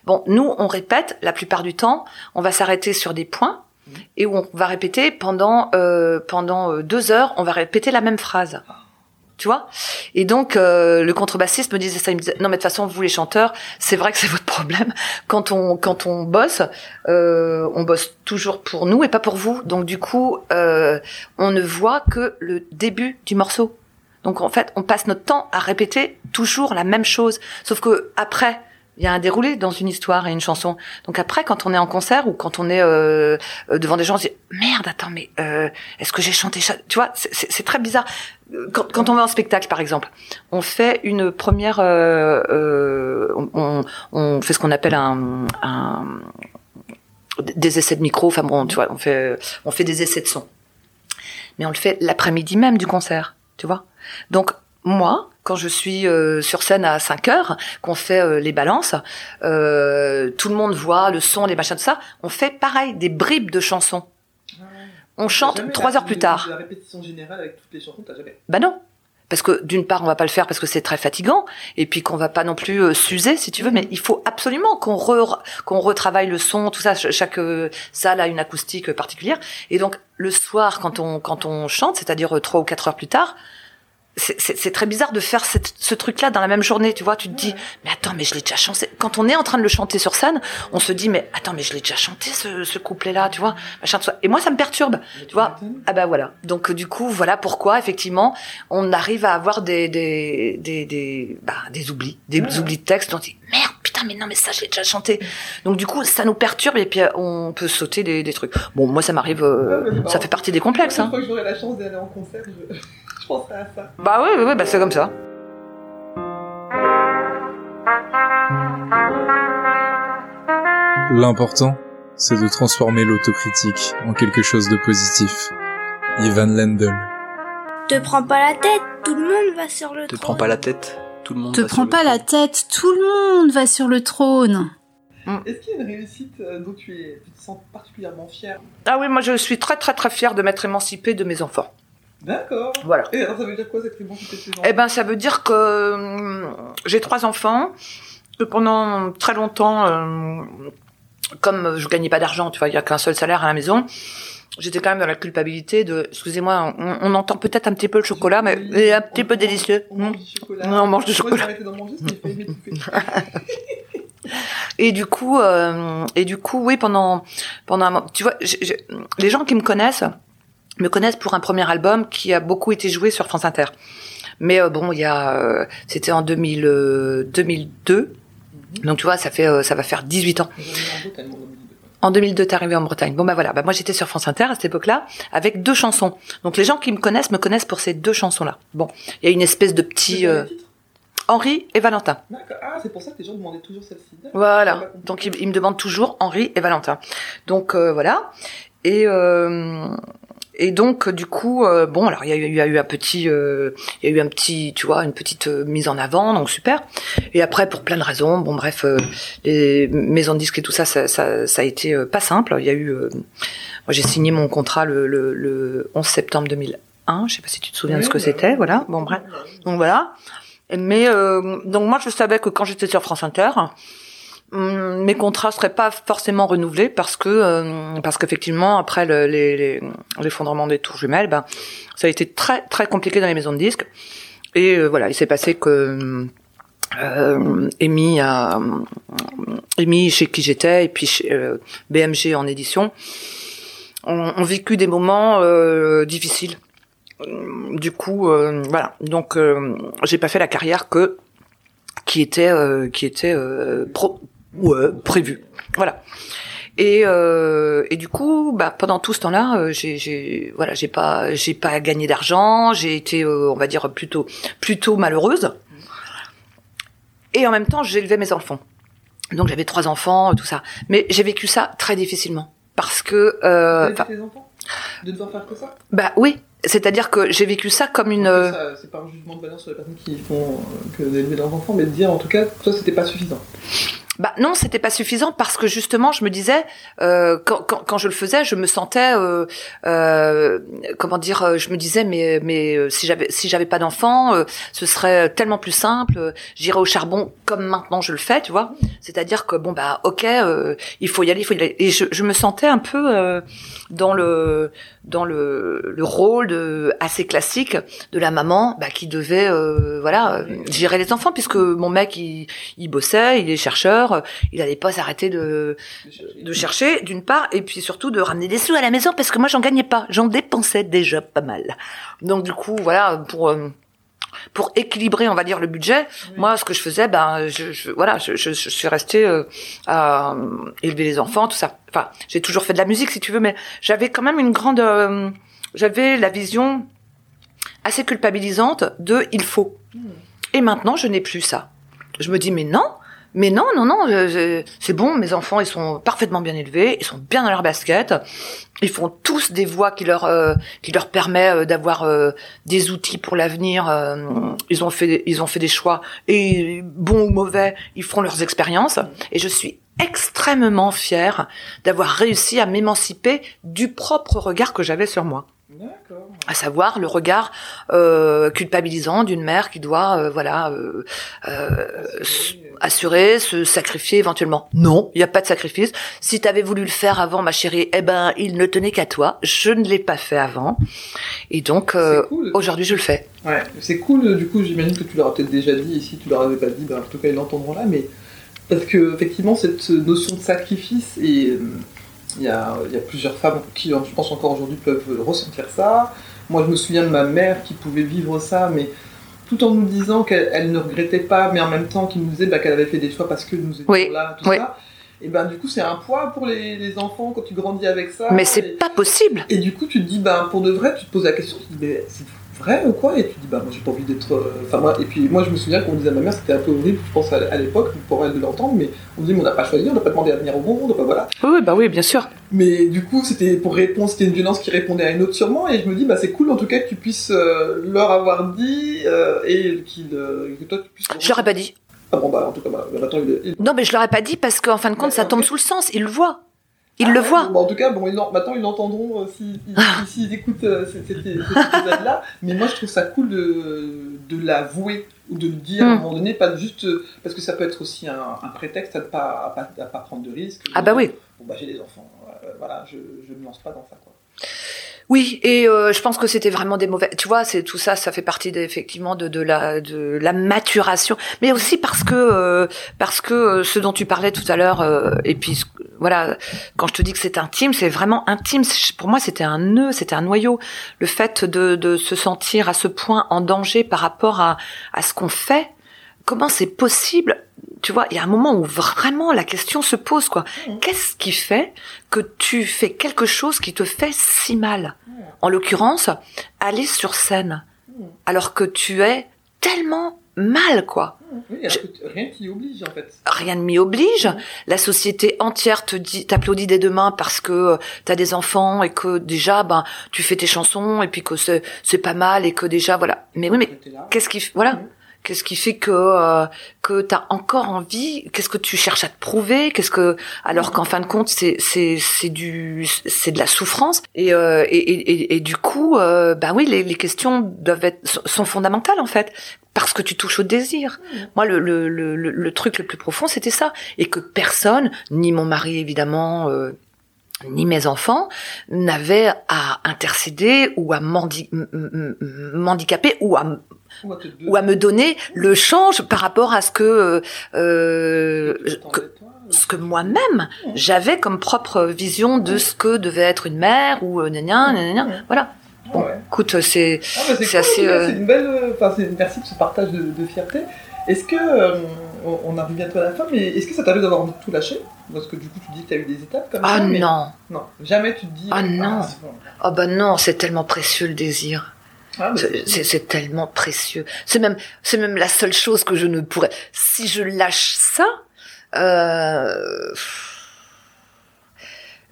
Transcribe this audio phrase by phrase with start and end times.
[0.06, 3.62] Bon, nous on répète la plupart du temps, on va s'arrêter sur des points
[4.18, 8.02] et où on va répéter pendant euh, pendant euh, deux heures, on va répéter la
[8.02, 8.62] même phrase.
[9.40, 9.70] Tu vois
[10.16, 12.64] Et donc euh, le contrebassiste me disait ça, il me disait non mais de toute
[12.64, 14.94] façon vous les chanteurs, c'est vrai que c'est votre problème.
[15.28, 16.62] Quand on quand on bosse,
[17.08, 19.64] euh, on bosse toujours pour nous et pas pour vous.
[19.64, 21.00] Donc du coup, euh,
[21.38, 23.78] on ne voit que le début du morceau.
[24.26, 28.12] Donc en fait, on passe notre temps à répéter toujours la même chose, sauf que
[28.18, 28.60] après
[29.00, 30.76] il y a un déroulé dans une histoire et une chanson.
[31.06, 33.38] Donc après, quand on est en concert ou quand on est euh,
[33.72, 35.70] devant des gens, on se dit merde, attends, mais euh,
[36.00, 36.76] est-ce que j'ai chanté ça?
[36.90, 38.06] Tu vois, c'est- très bizarre.
[38.74, 40.10] Quand, on va en spectacle, par exemple,
[40.52, 43.32] on fait une première, euh,
[44.12, 45.48] on, fait ce qu'on appelle un
[47.42, 48.28] des essais de micro.
[48.28, 50.48] Enfin bon, tu vois, on fait on fait des essais de son,
[51.58, 53.86] mais on le fait l'après-midi même du concert, tu vois?
[54.32, 54.52] Donc
[54.84, 58.94] moi, quand je suis euh, sur scène à 5 heures, qu'on fait euh, les balances,
[59.44, 63.10] euh, tout le monde voit le son, les machins, tout ça, on fait pareil, des
[63.10, 64.04] bribes de chansons.
[65.18, 66.46] On chante trois heures plus tard.
[66.52, 68.38] La répétition générale avec toutes les chansons, t'as jamais.
[68.48, 68.80] Bah non.
[69.28, 71.46] Parce que d'une part, on va pas le faire parce que c'est très fatigant,
[71.78, 73.72] et puis qu'on va pas non plus euh, s'user, si tu veux.
[73.72, 76.94] Mais il faut absolument qu'on re- qu'on retravaille le son, tout ça.
[76.94, 79.40] Ch- Chaque euh, salle a une acoustique particulière.
[79.72, 82.96] Et donc le soir, quand on quand on chante, c'est-à-dire euh, trois ou quatre heures
[82.96, 83.36] plus tard,
[84.20, 86.94] c'est- très bizarre de faire cette- ce truc-là dans la même journée.
[86.94, 88.90] Tu vois, tu te dis, mais attends, mais je l'ai déjà chanté.
[89.00, 90.42] Quand on est en train de le chanter sur scène,
[90.72, 93.56] on se dit, mais attends, mais je l'ai déjà chanté ce, ce couplet-là, tu vois,
[93.82, 94.00] machin.
[94.24, 95.00] Et moi, ça me perturbe.
[95.28, 95.56] Tu vois
[95.88, 96.34] Ah bah voilà.
[96.44, 98.36] Donc du coup, voilà pourquoi effectivement
[98.70, 103.14] on arrive à avoir des des des des, bah, des oublis, des oublis de texte.
[103.14, 105.20] On dit merde, putain, mais non, mais ça je l'ai déjà chanté.
[105.66, 108.54] Donc du coup, ça nous perturbe et puis euh, on peut sauter des, des trucs.
[108.76, 111.00] Bon, moi ça m'arrive, euh, Ouais, ça fait partie des complexes.
[111.00, 111.10] Hein.
[111.10, 112.76] fois que j'aurai la chance d'aller en concert, je,
[113.38, 113.92] à ça.
[113.98, 115.10] Bah oui, oui, oui, bah c'est comme ça.
[121.12, 121.76] L'important,
[122.16, 125.50] c'est de transformer l'autocritique en quelque chose de positif.
[126.20, 126.94] Ivan Lendl.
[127.88, 130.20] Te prends pas la tête, tout le monde va sur le Te trône.
[130.22, 132.12] prends pas la tête, tout le monde Te va sur prends le pas trône.
[132.12, 134.70] la tête, tout le monde va sur le trône.
[135.46, 138.60] Est-ce qu'il y a une réussite euh, dont tu, es, tu te sens particulièrement fier
[138.88, 141.72] Ah oui, moi je suis très très très fière de m'être émancipée de mes enfants.
[142.22, 142.74] D'accord.
[142.84, 143.04] Voilà.
[143.14, 144.08] Et alors ça veut dire quoi cette de
[144.68, 146.56] Eh ben, ça veut dire que hum,
[146.86, 147.72] j'ai trois enfants,
[148.38, 150.42] que pendant très longtemps, euh,
[151.42, 153.54] comme je gagnais pas d'argent, tu vois, il y a qu'un seul salaire à la
[153.54, 153.86] maison,
[154.58, 158.00] j'étais quand même dans la culpabilité de, excusez-moi, on, on entend peut-être un petit peu
[158.00, 159.86] le chocolat, mais il est un petit peu délicieux.
[159.90, 160.68] On mange du chocolat.
[160.68, 161.48] Non, on mange du chocolat.
[164.78, 167.24] Et du coup, euh, et du coup, oui, pendant,
[167.66, 168.76] pendant un moment, tu vois, j'- j'-
[169.18, 170.04] les gens qui me connaissent
[170.80, 173.66] me connaissent pour un premier album qui a beaucoup été joué sur France Inter.
[174.40, 178.14] Mais euh, bon, il y a, euh, c'était en 2000, euh, 2002.
[178.84, 180.50] Donc tu vois, ça fait, euh, ça va faire 18 ans.
[182.02, 183.14] En 2002, t'es arrivé en Bretagne.
[183.14, 186.16] Bon bah voilà, bah moi j'étais sur France Inter à cette époque-là avec deux chansons.
[186.44, 188.58] Donc les gens qui me connaissent me connaissent pour ces deux chansons-là.
[188.74, 188.88] Bon,
[189.22, 190.46] il y a une espèce de petit euh,
[191.28, 192.18] Henri et Valentin.
[192.30, 192.58] D'accord.
[192.62, 194.16] Ah, c'est pour ça que les gens demandaient toujours celle-ci.
[194.34, 194.92] Voilà.
[195.04, 197.00] Donc ils, ils me demandent toujours Henri et Valentin.
[197.48, 198.32] Donc euh, voilà.
[198.86, 199.90] Et euh,
[200.60, 202.78] et donc du coup euh, bon alors il y a eu, il y a eu
[202.78, 203.72] un petit euh,
[204.04, 206.50] il y a eu un petit tu vois une petite euh, mise en avant donc
[206.50, 206.84] super.
[207.34, 208.98] Et après pour plein de raisons bon bref euh,
[209.44, 212.58] les maisons de disques et tout ça ça ça, ça a été pas simple.
[212.60, 216.48] Il y a eu euh, moi j'ai signé mon contrat le, le, le 11 septembre
[216.48, 217.28] 2001.
[217.28, 218.56] Je sais pas si tu te souviens de ce que c'était.
[218.56, 218.86] Voilà.
[218.90, 219.22] Bon bref.
[219.66, 220.14] Donc voilà.
[220.78, 223.50] Mais euh, donc moi je savais que quand j'étais sur France Inter,
[224.52, 229.82] mes contrats seraient pas forcément renouvelés parce que euh, parce qu'effectivement après le- les- les-
[230.22, 231.46] l'effondrement des tours jumelles, ben
[231.96, 233.86] ça a été très très compliqué dans les maisons de disques.
[234.56, 236.26] Et euh, voilà, il s'est passé que
[237.00, 238.60] euh, Amy a
[239.78, 241.58] Amy chez qui j'étais et puis chez euh,
[241.92, 242.92] BMG en édition
[244.06, 246.58] ont, ont vécu des moments euh, difficiles
[247.72, 248.96] du coup, euh, voilà.
[249.02, 251.18] Donc, euh, j'ai pas fait la carrière que
[252.06, 254.22] qui était euh, qui était euh, pro,
[254.54, 255.44] ouais, prévue.
[255.76, 256.02] Voilà.
[256.78, 260.88] Et, euh, et du coup, bah, pendant tout ce temps-là, euh, j'ai, j'ai, voilà, j'ai
[260.88, 262.74] pas, j'ai pas gagné d'argent.
[262.74, 264.26] J'ai été, euh, on va dire, plutôt,
[264.62, 265.54] plutôt malheureuse.
[267.34, 268.60] Et en même temps, j'élevais mes enfants.
[269.34, 270.64] Donc j'avais trois enfants, tout ça.
[270.88, 274.50] Mais j'ai vécu ça très difficilement parce que, euh, des enfants?
[275.04, 275.76] De devoir faire que ça?
[275.92, 278.26] Bah oui, c'est-à-dire que j'ai vécu ça comme une.
[278.26, 281.36] euh, C'est pas un jugement de valeur sur les personnes qui font euh, que d'élever
[281.36, 283.40] leurs enfants, mais de dire en tout cas, toi c'était pas suffisant.
[284.20, 286.66] Bah non, c'était pas suffisant parce que justement, je me disais
[287.02, 289.46] euh, quand, quand, quand je le faisais, je me sentais euh,
[289.86, 290.60] euh,
[290.98, 294.36] comment dire, euh, je me disais mais mais euh, si j'avais si j'avais pas d'enfant,
[294.36, 294.44] euh,
[294.74, 296.34] ce serait tellement plus simple.
[296.56, 298.74] J'irais au charbon comme maintenant je le fais, tu vois.
[299.00, 300.26] C'est-à-dire que bon bah ok,
[301.00, 301.78] il faut y aller, il faut y aller.
[301.80, 303.42] Et je, je me sentais un peu
[303.90, 304.72] dans le
[305.06, 307.78] dans le, le rôle de, assez classique
[308.12, 309.50] de la maman bah, qui devait
[310.02, 312.48] voilà gérer les enfants puisque mon mec il,
[312.78, 315.78] il bossait, il est chercheur, euh, il allait pas s'arrêter de
[316.42, 319.32] de chercher d'une part et puis surtout de ramener des sous à la maison parce
[319.32, 321.78] que moi j'en gagnais pas, j'en dépensais déjà pas mal.
[322.22, 323.70] Donc du coup voilà pour euh,
[324.54, 326.08] pour équilibrer, on va dire, le budget,
[326.38, 329.44] moi, ce que je faisais, ben, je, je- voilà, je, je, je suis restée euh,
[329.88, 330.36] à
[330.84, 331.80] élever les enfants, tout ça.
[331.90, 334.52] Enfin, j'ai toujours fait de la musique, si tu veux, mais j'avais quand même une
[334.52, 335.32] grande, euh,
[335.74, 336.86] j'avais la vision
[337.84, 339.76] assez culpabilisante de il faut.
[340.54, 341.72] Et maintenant, je n'ai plus ça.
[342.20, 342.86] Je me dis mais non,
[343.34, 344.08] mais non, non, non,
[344.80, 348.14] c'est bon, mes enfants, ils sont parfaitement bien élevés, ils sont bien dans leur basket,
[348.82, 352.32] ils font tous des voies qui leur euh, qui leur permet euh, d'avoir euh,
[352.66, 353.88] des outils pour l'avenir.
[353.90, 354.18] euh,
[354.70, 358.42] ils ont fait ils ont fait des choix et bons ou mauvais, ils feront leurs
[358.42, 359.00] expériences.
[359.32, 361.48] Et je suis extrêmement fière
[361.84, 365.46] d'avoir réussi à m'émanciper du propre regard que j'avais sur moi.
[366.48, 367.52] À savoir le regard
[367.92, 371.06] euh, culpabilisant d'une mère qui doit euh, voilà euh,
[371.48, 372.08] euh,
[372.82, 374.70] assurer, se sacrifier éventuellement.
[374.74, 375.92] Non, il n'y a pas de sacrifice.
[376.22, 379.06] Si tu avais voulu le faire avant, ma chérie, eh ben il ne tenait qu'à
[379.06, 379.38] toi.
[379.44, 380.78] Je ne l'ai pas fait avant,
[381.52, 382.52] et donc euh, cool.
[382.54, 383.28] aujourd'hui je le fais.
[383.46, 386.30] Ouais, c'est cool, du coup, j'imagine que tu leur as peut-être déjà dit, si tu
[386.30, 388.06] leur avais pas dit, ben, en tout cas, ils l'entendront là, mais
[388.68, 391.60] parce que, effectivement, cette notion de sacrifice, et euh,
[392.38, 395.66] il y, a, il y a plusieurs femmes qui, je pense, encore aujourd'hui peuvent ressentir
[395.76, 396.14] ça.
[396.50, 398.90] Moi, je me souviens de ma mère qui pouvait vivre ça, mais
[399.48, 402.30] tout en nous disant qu'elle elle ne regrettait pas, mais en même temps qui nous
[402.30, 404.58] disait bah, qu'elle avait fait des choix parce que nous étions Oui, là, tout oui.
[404.58, 404.78] ça.
[405.22, 408.12] Et ben du coup, c'est un poids pour les, les enfants quand tu grandis avec
[408.12, 408.30] ça.
[408.32, 409.44] Mais Et- c'est pas possible.
[409.50, 411.58] et du coup, tu te dis, ben, pour de vrai, tu te poses la question,
[411.60, 412.24] tu te dis, mais c'est
[412.60, 414.32] vrai ou quoi Et tu dis, bah, moi, j'ai pas envie d'être.
[414.34, 416.54] euh, Enfin, moi, et puis, moi, je me souviens qu'on disait à ma mère, c'était
[416.54, 419.40] un peu horrible, je pense, à, l'époque, pour elle de l'entendre, mais on dit, mais
[419.42, 421.28] on n'a pas choisi, on n'a pas demandé à venir au monde, enfin, voilà.
[421.44, 422.28] Oui, bah oui, bien sûr.
[422.52, 425.68] Mais du coup, c'était pour répondre, c'était une violence qui répondait à une autre sûrement,
[425.68, 428.12] et je me dis, bah, c'est cool en tout cas que tu puisses euh, leur
[428.12, 429.84] avoir dit, euh, et
[430.14, 431.08] euh, que toi, tu puisses.
[431.20, 431.76] Je l'aurais pas dit.
[432.12, 434.22] Ah bon, bah, en tout cas, bah, maintenant, il, il- Non, mais je l'aurais pas
[434.22, 435.90] dit parce qu'en fin de compte, ça tombe sous le sens.
[435.94, 436.40] Ils le voient.
[437.02, 437.48] Ils Ah le ouais, voient.
[437.48, 439.60] bon, en tout cas, bon, ils maintenant ils l'entendront euh, s'ils
[440.06, 442.24] si, écoutent euh, cet, cet- cet épisode-là.
[442.42, 445.96] Mais moi, je trouve ça cool de, de l'avouer ou de le dire à un
[445.96, 446.00] Mm.
[446.02, 449.00] moment donné, pas juste euh, parce que ça peut être aussi un, un prétexte à
[449.00, 450.66] ne pas, à pas, à pas prendre de risques.
[450.76, 451.12] Ah bah oui.
[451.40, 452.10] Bon, bah, j'ai des enfants,
[452.44, 452.98] euh, voilà, je,
[453.28, 453.96] je me lance pas dans ça.
[454.04, 454.12] Quoi.
[455.10, 457.10] Oui, et euh, je pense que c'était vraiment des mauvais.
[457.18, 461.18] Tu vois, c'est tout ça, ça fait partie effectivement de, de la de la maturation,
[461.42, 462.68] mais aussi parce que euh,
[463.00, 465.64] parce que euh, ce dont tu parlais tout à l'heure, euh, et puis
[466.00, 466.38] voilà,
[466.78, 468.62] quand je te dis que c'est intime, c'est vraiment intime.
[469.00, 470.60] Pour moi, c'était un nœud, c'était un noyau.
[471.00, 474.58] Le fait de, de se sentir à ce point en danger par rapport à
[474.94, 475.70] à ce qu'on fait,
[476.26, 477.44] comment c'est possible
[477.82, 480.44] tu vois, il y a un moment où vraiment la question se pose, quoi.
[480.68, 480.80] Mmh.
[480.80, 481.74] Qu'est-ce qui fait
[482.10, 485.12] que tu fais quelque chose qui te fait si mal mmh.
[485.42, 486.10] En l'occurrence,
[486.60, 488.04] aller sur scène, mmh.
[488.26, 489.28] alors que tu es
[489.62, 491.18] tellement mal, quoi.
[491.50, 491.60] Oui,
[492.14, 493.14] rien qui oblige, en fait.
[493.26, 494.30] Rien ne m'y oblige.
[494.68, 498.82] La société entière te dit, t'applaudit des deux mains parce que euh, t'as des enfants
[498.82, 502.46] et que déjà, ben, tu fais tes chansons et puis que c'est, c'est pas mal
[502.46, 503.28] et que déjà, voilà.
[503.36, 504.80] Mais oui, mais qu'est-ce qui, voilà.
[505.30, 506.48] Qu'est-ce qui fait que euh,
[506.82, 510.86] que t'as encore envie Qu'est-ce que tu cherches à te prouver Qu'est-ce que alors qu'en
[510.86, 515.36] fin de compte c'est c'est c'est du c'est de la souffrance et euh, et, et,
[515.36, 519.32] et, du coup euh, bah oui les, les questions doivent être sont fondamentales en fait
[519.76, 521.00] parce que tu touches au désir.
[521.00, 521.18] Mmh.
[521.36, 523.72] Moi, le, le, le, le, truc le plus profond, c'était ça.
[524.00, 526.72] Et que personne, ni mon mari évidemment, euh,
[527.48, 528.30] ni mes enfants,
[528.70, 533.60] n'avaient à intercéder ou à m'handicaper ou à
[534.48, 537.22] ou à, me donner le change par rapport à ce que,
[537.56, 538.54] euh,
[539.50, 544.22] ce que moi-même j'avais comme propre vision de ce que devait être une mère ou
[544.22, 544.30] euh,
[545.28, 545.50] voilà.
[545.92, 547.88] Bon, écoute, c'est ah, c'est assez.
[547.88, 548.74] Euh, c'est une belle.
[548.74, 550.60] Enfin, merci de ce partage de, fierté.
[551.08, 551.80] Est-ce que euh,
[552.24, 554.80] on arrive bientôt à la fin, mais est-ce que ça t'arrive d'avoir tout lâché
[555.12, 556.84] Parce que du coup, tu dis que tu as eu des étapes comme ah, ça.
[556.84, 557.26] non.
[557.50, 558.50] Non, jamais tu te dis.
[558.52, 559.02] Ah non.
[559.62, 561.74] Ah bah non, c'est tellement précieux le désir.
[562.18, 562.34] Ah,
[562.66, 564.06] c'est tellement précieux.
[564.26, 566.50] C'est même, c'est même la seule chose que je ne pourrais.
[566.72, 568.08] Si je lâche ça,
[568.76, 569.94] euh,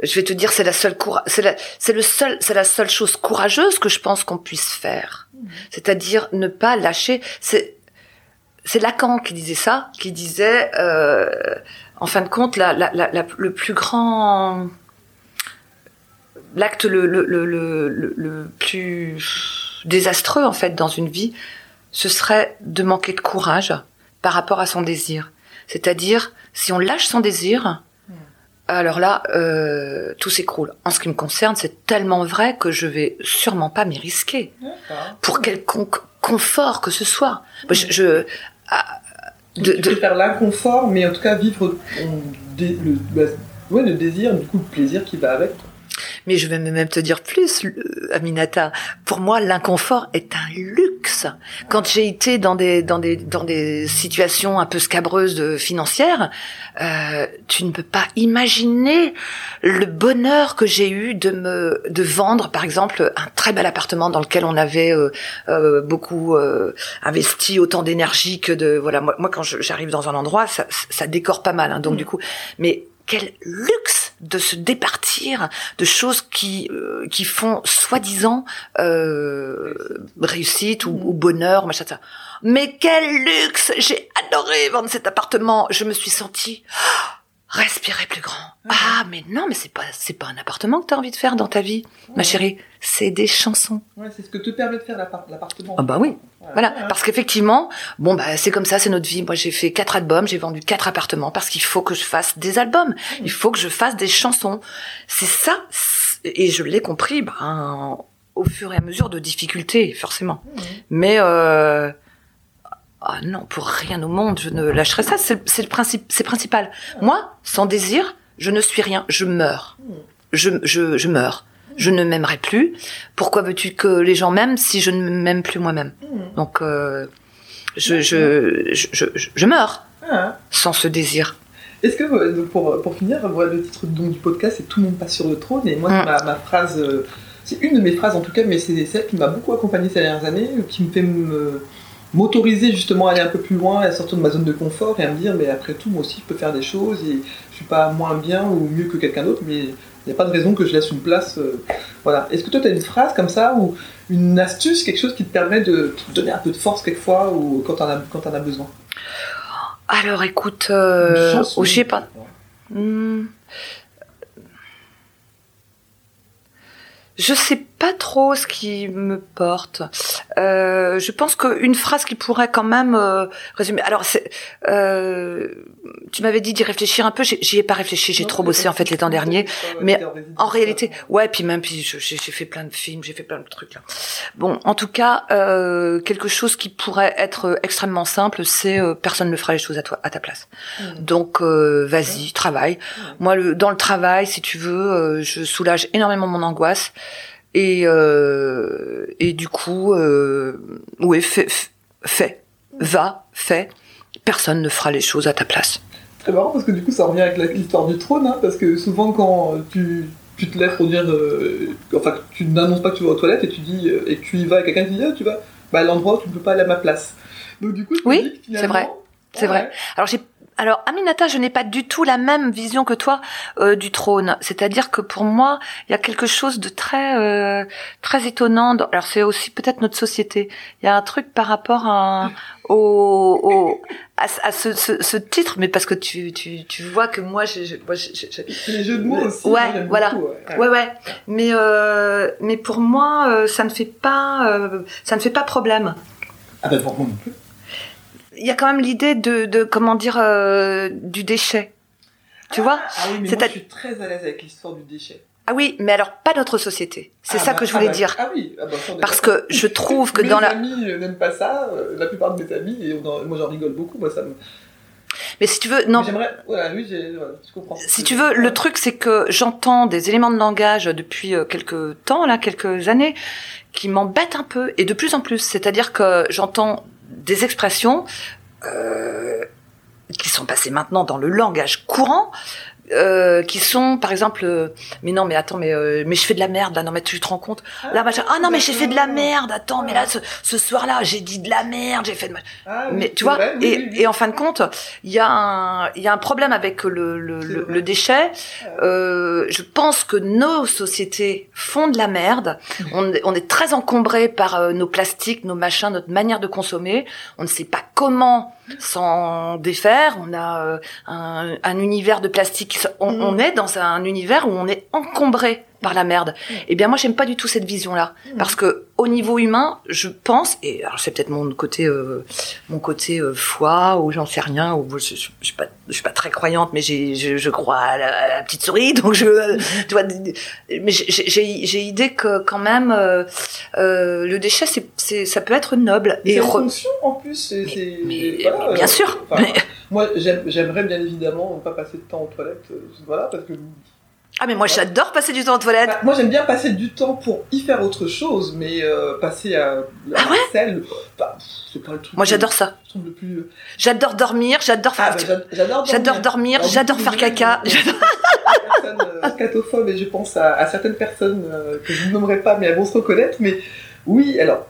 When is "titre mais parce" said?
235.15-235.85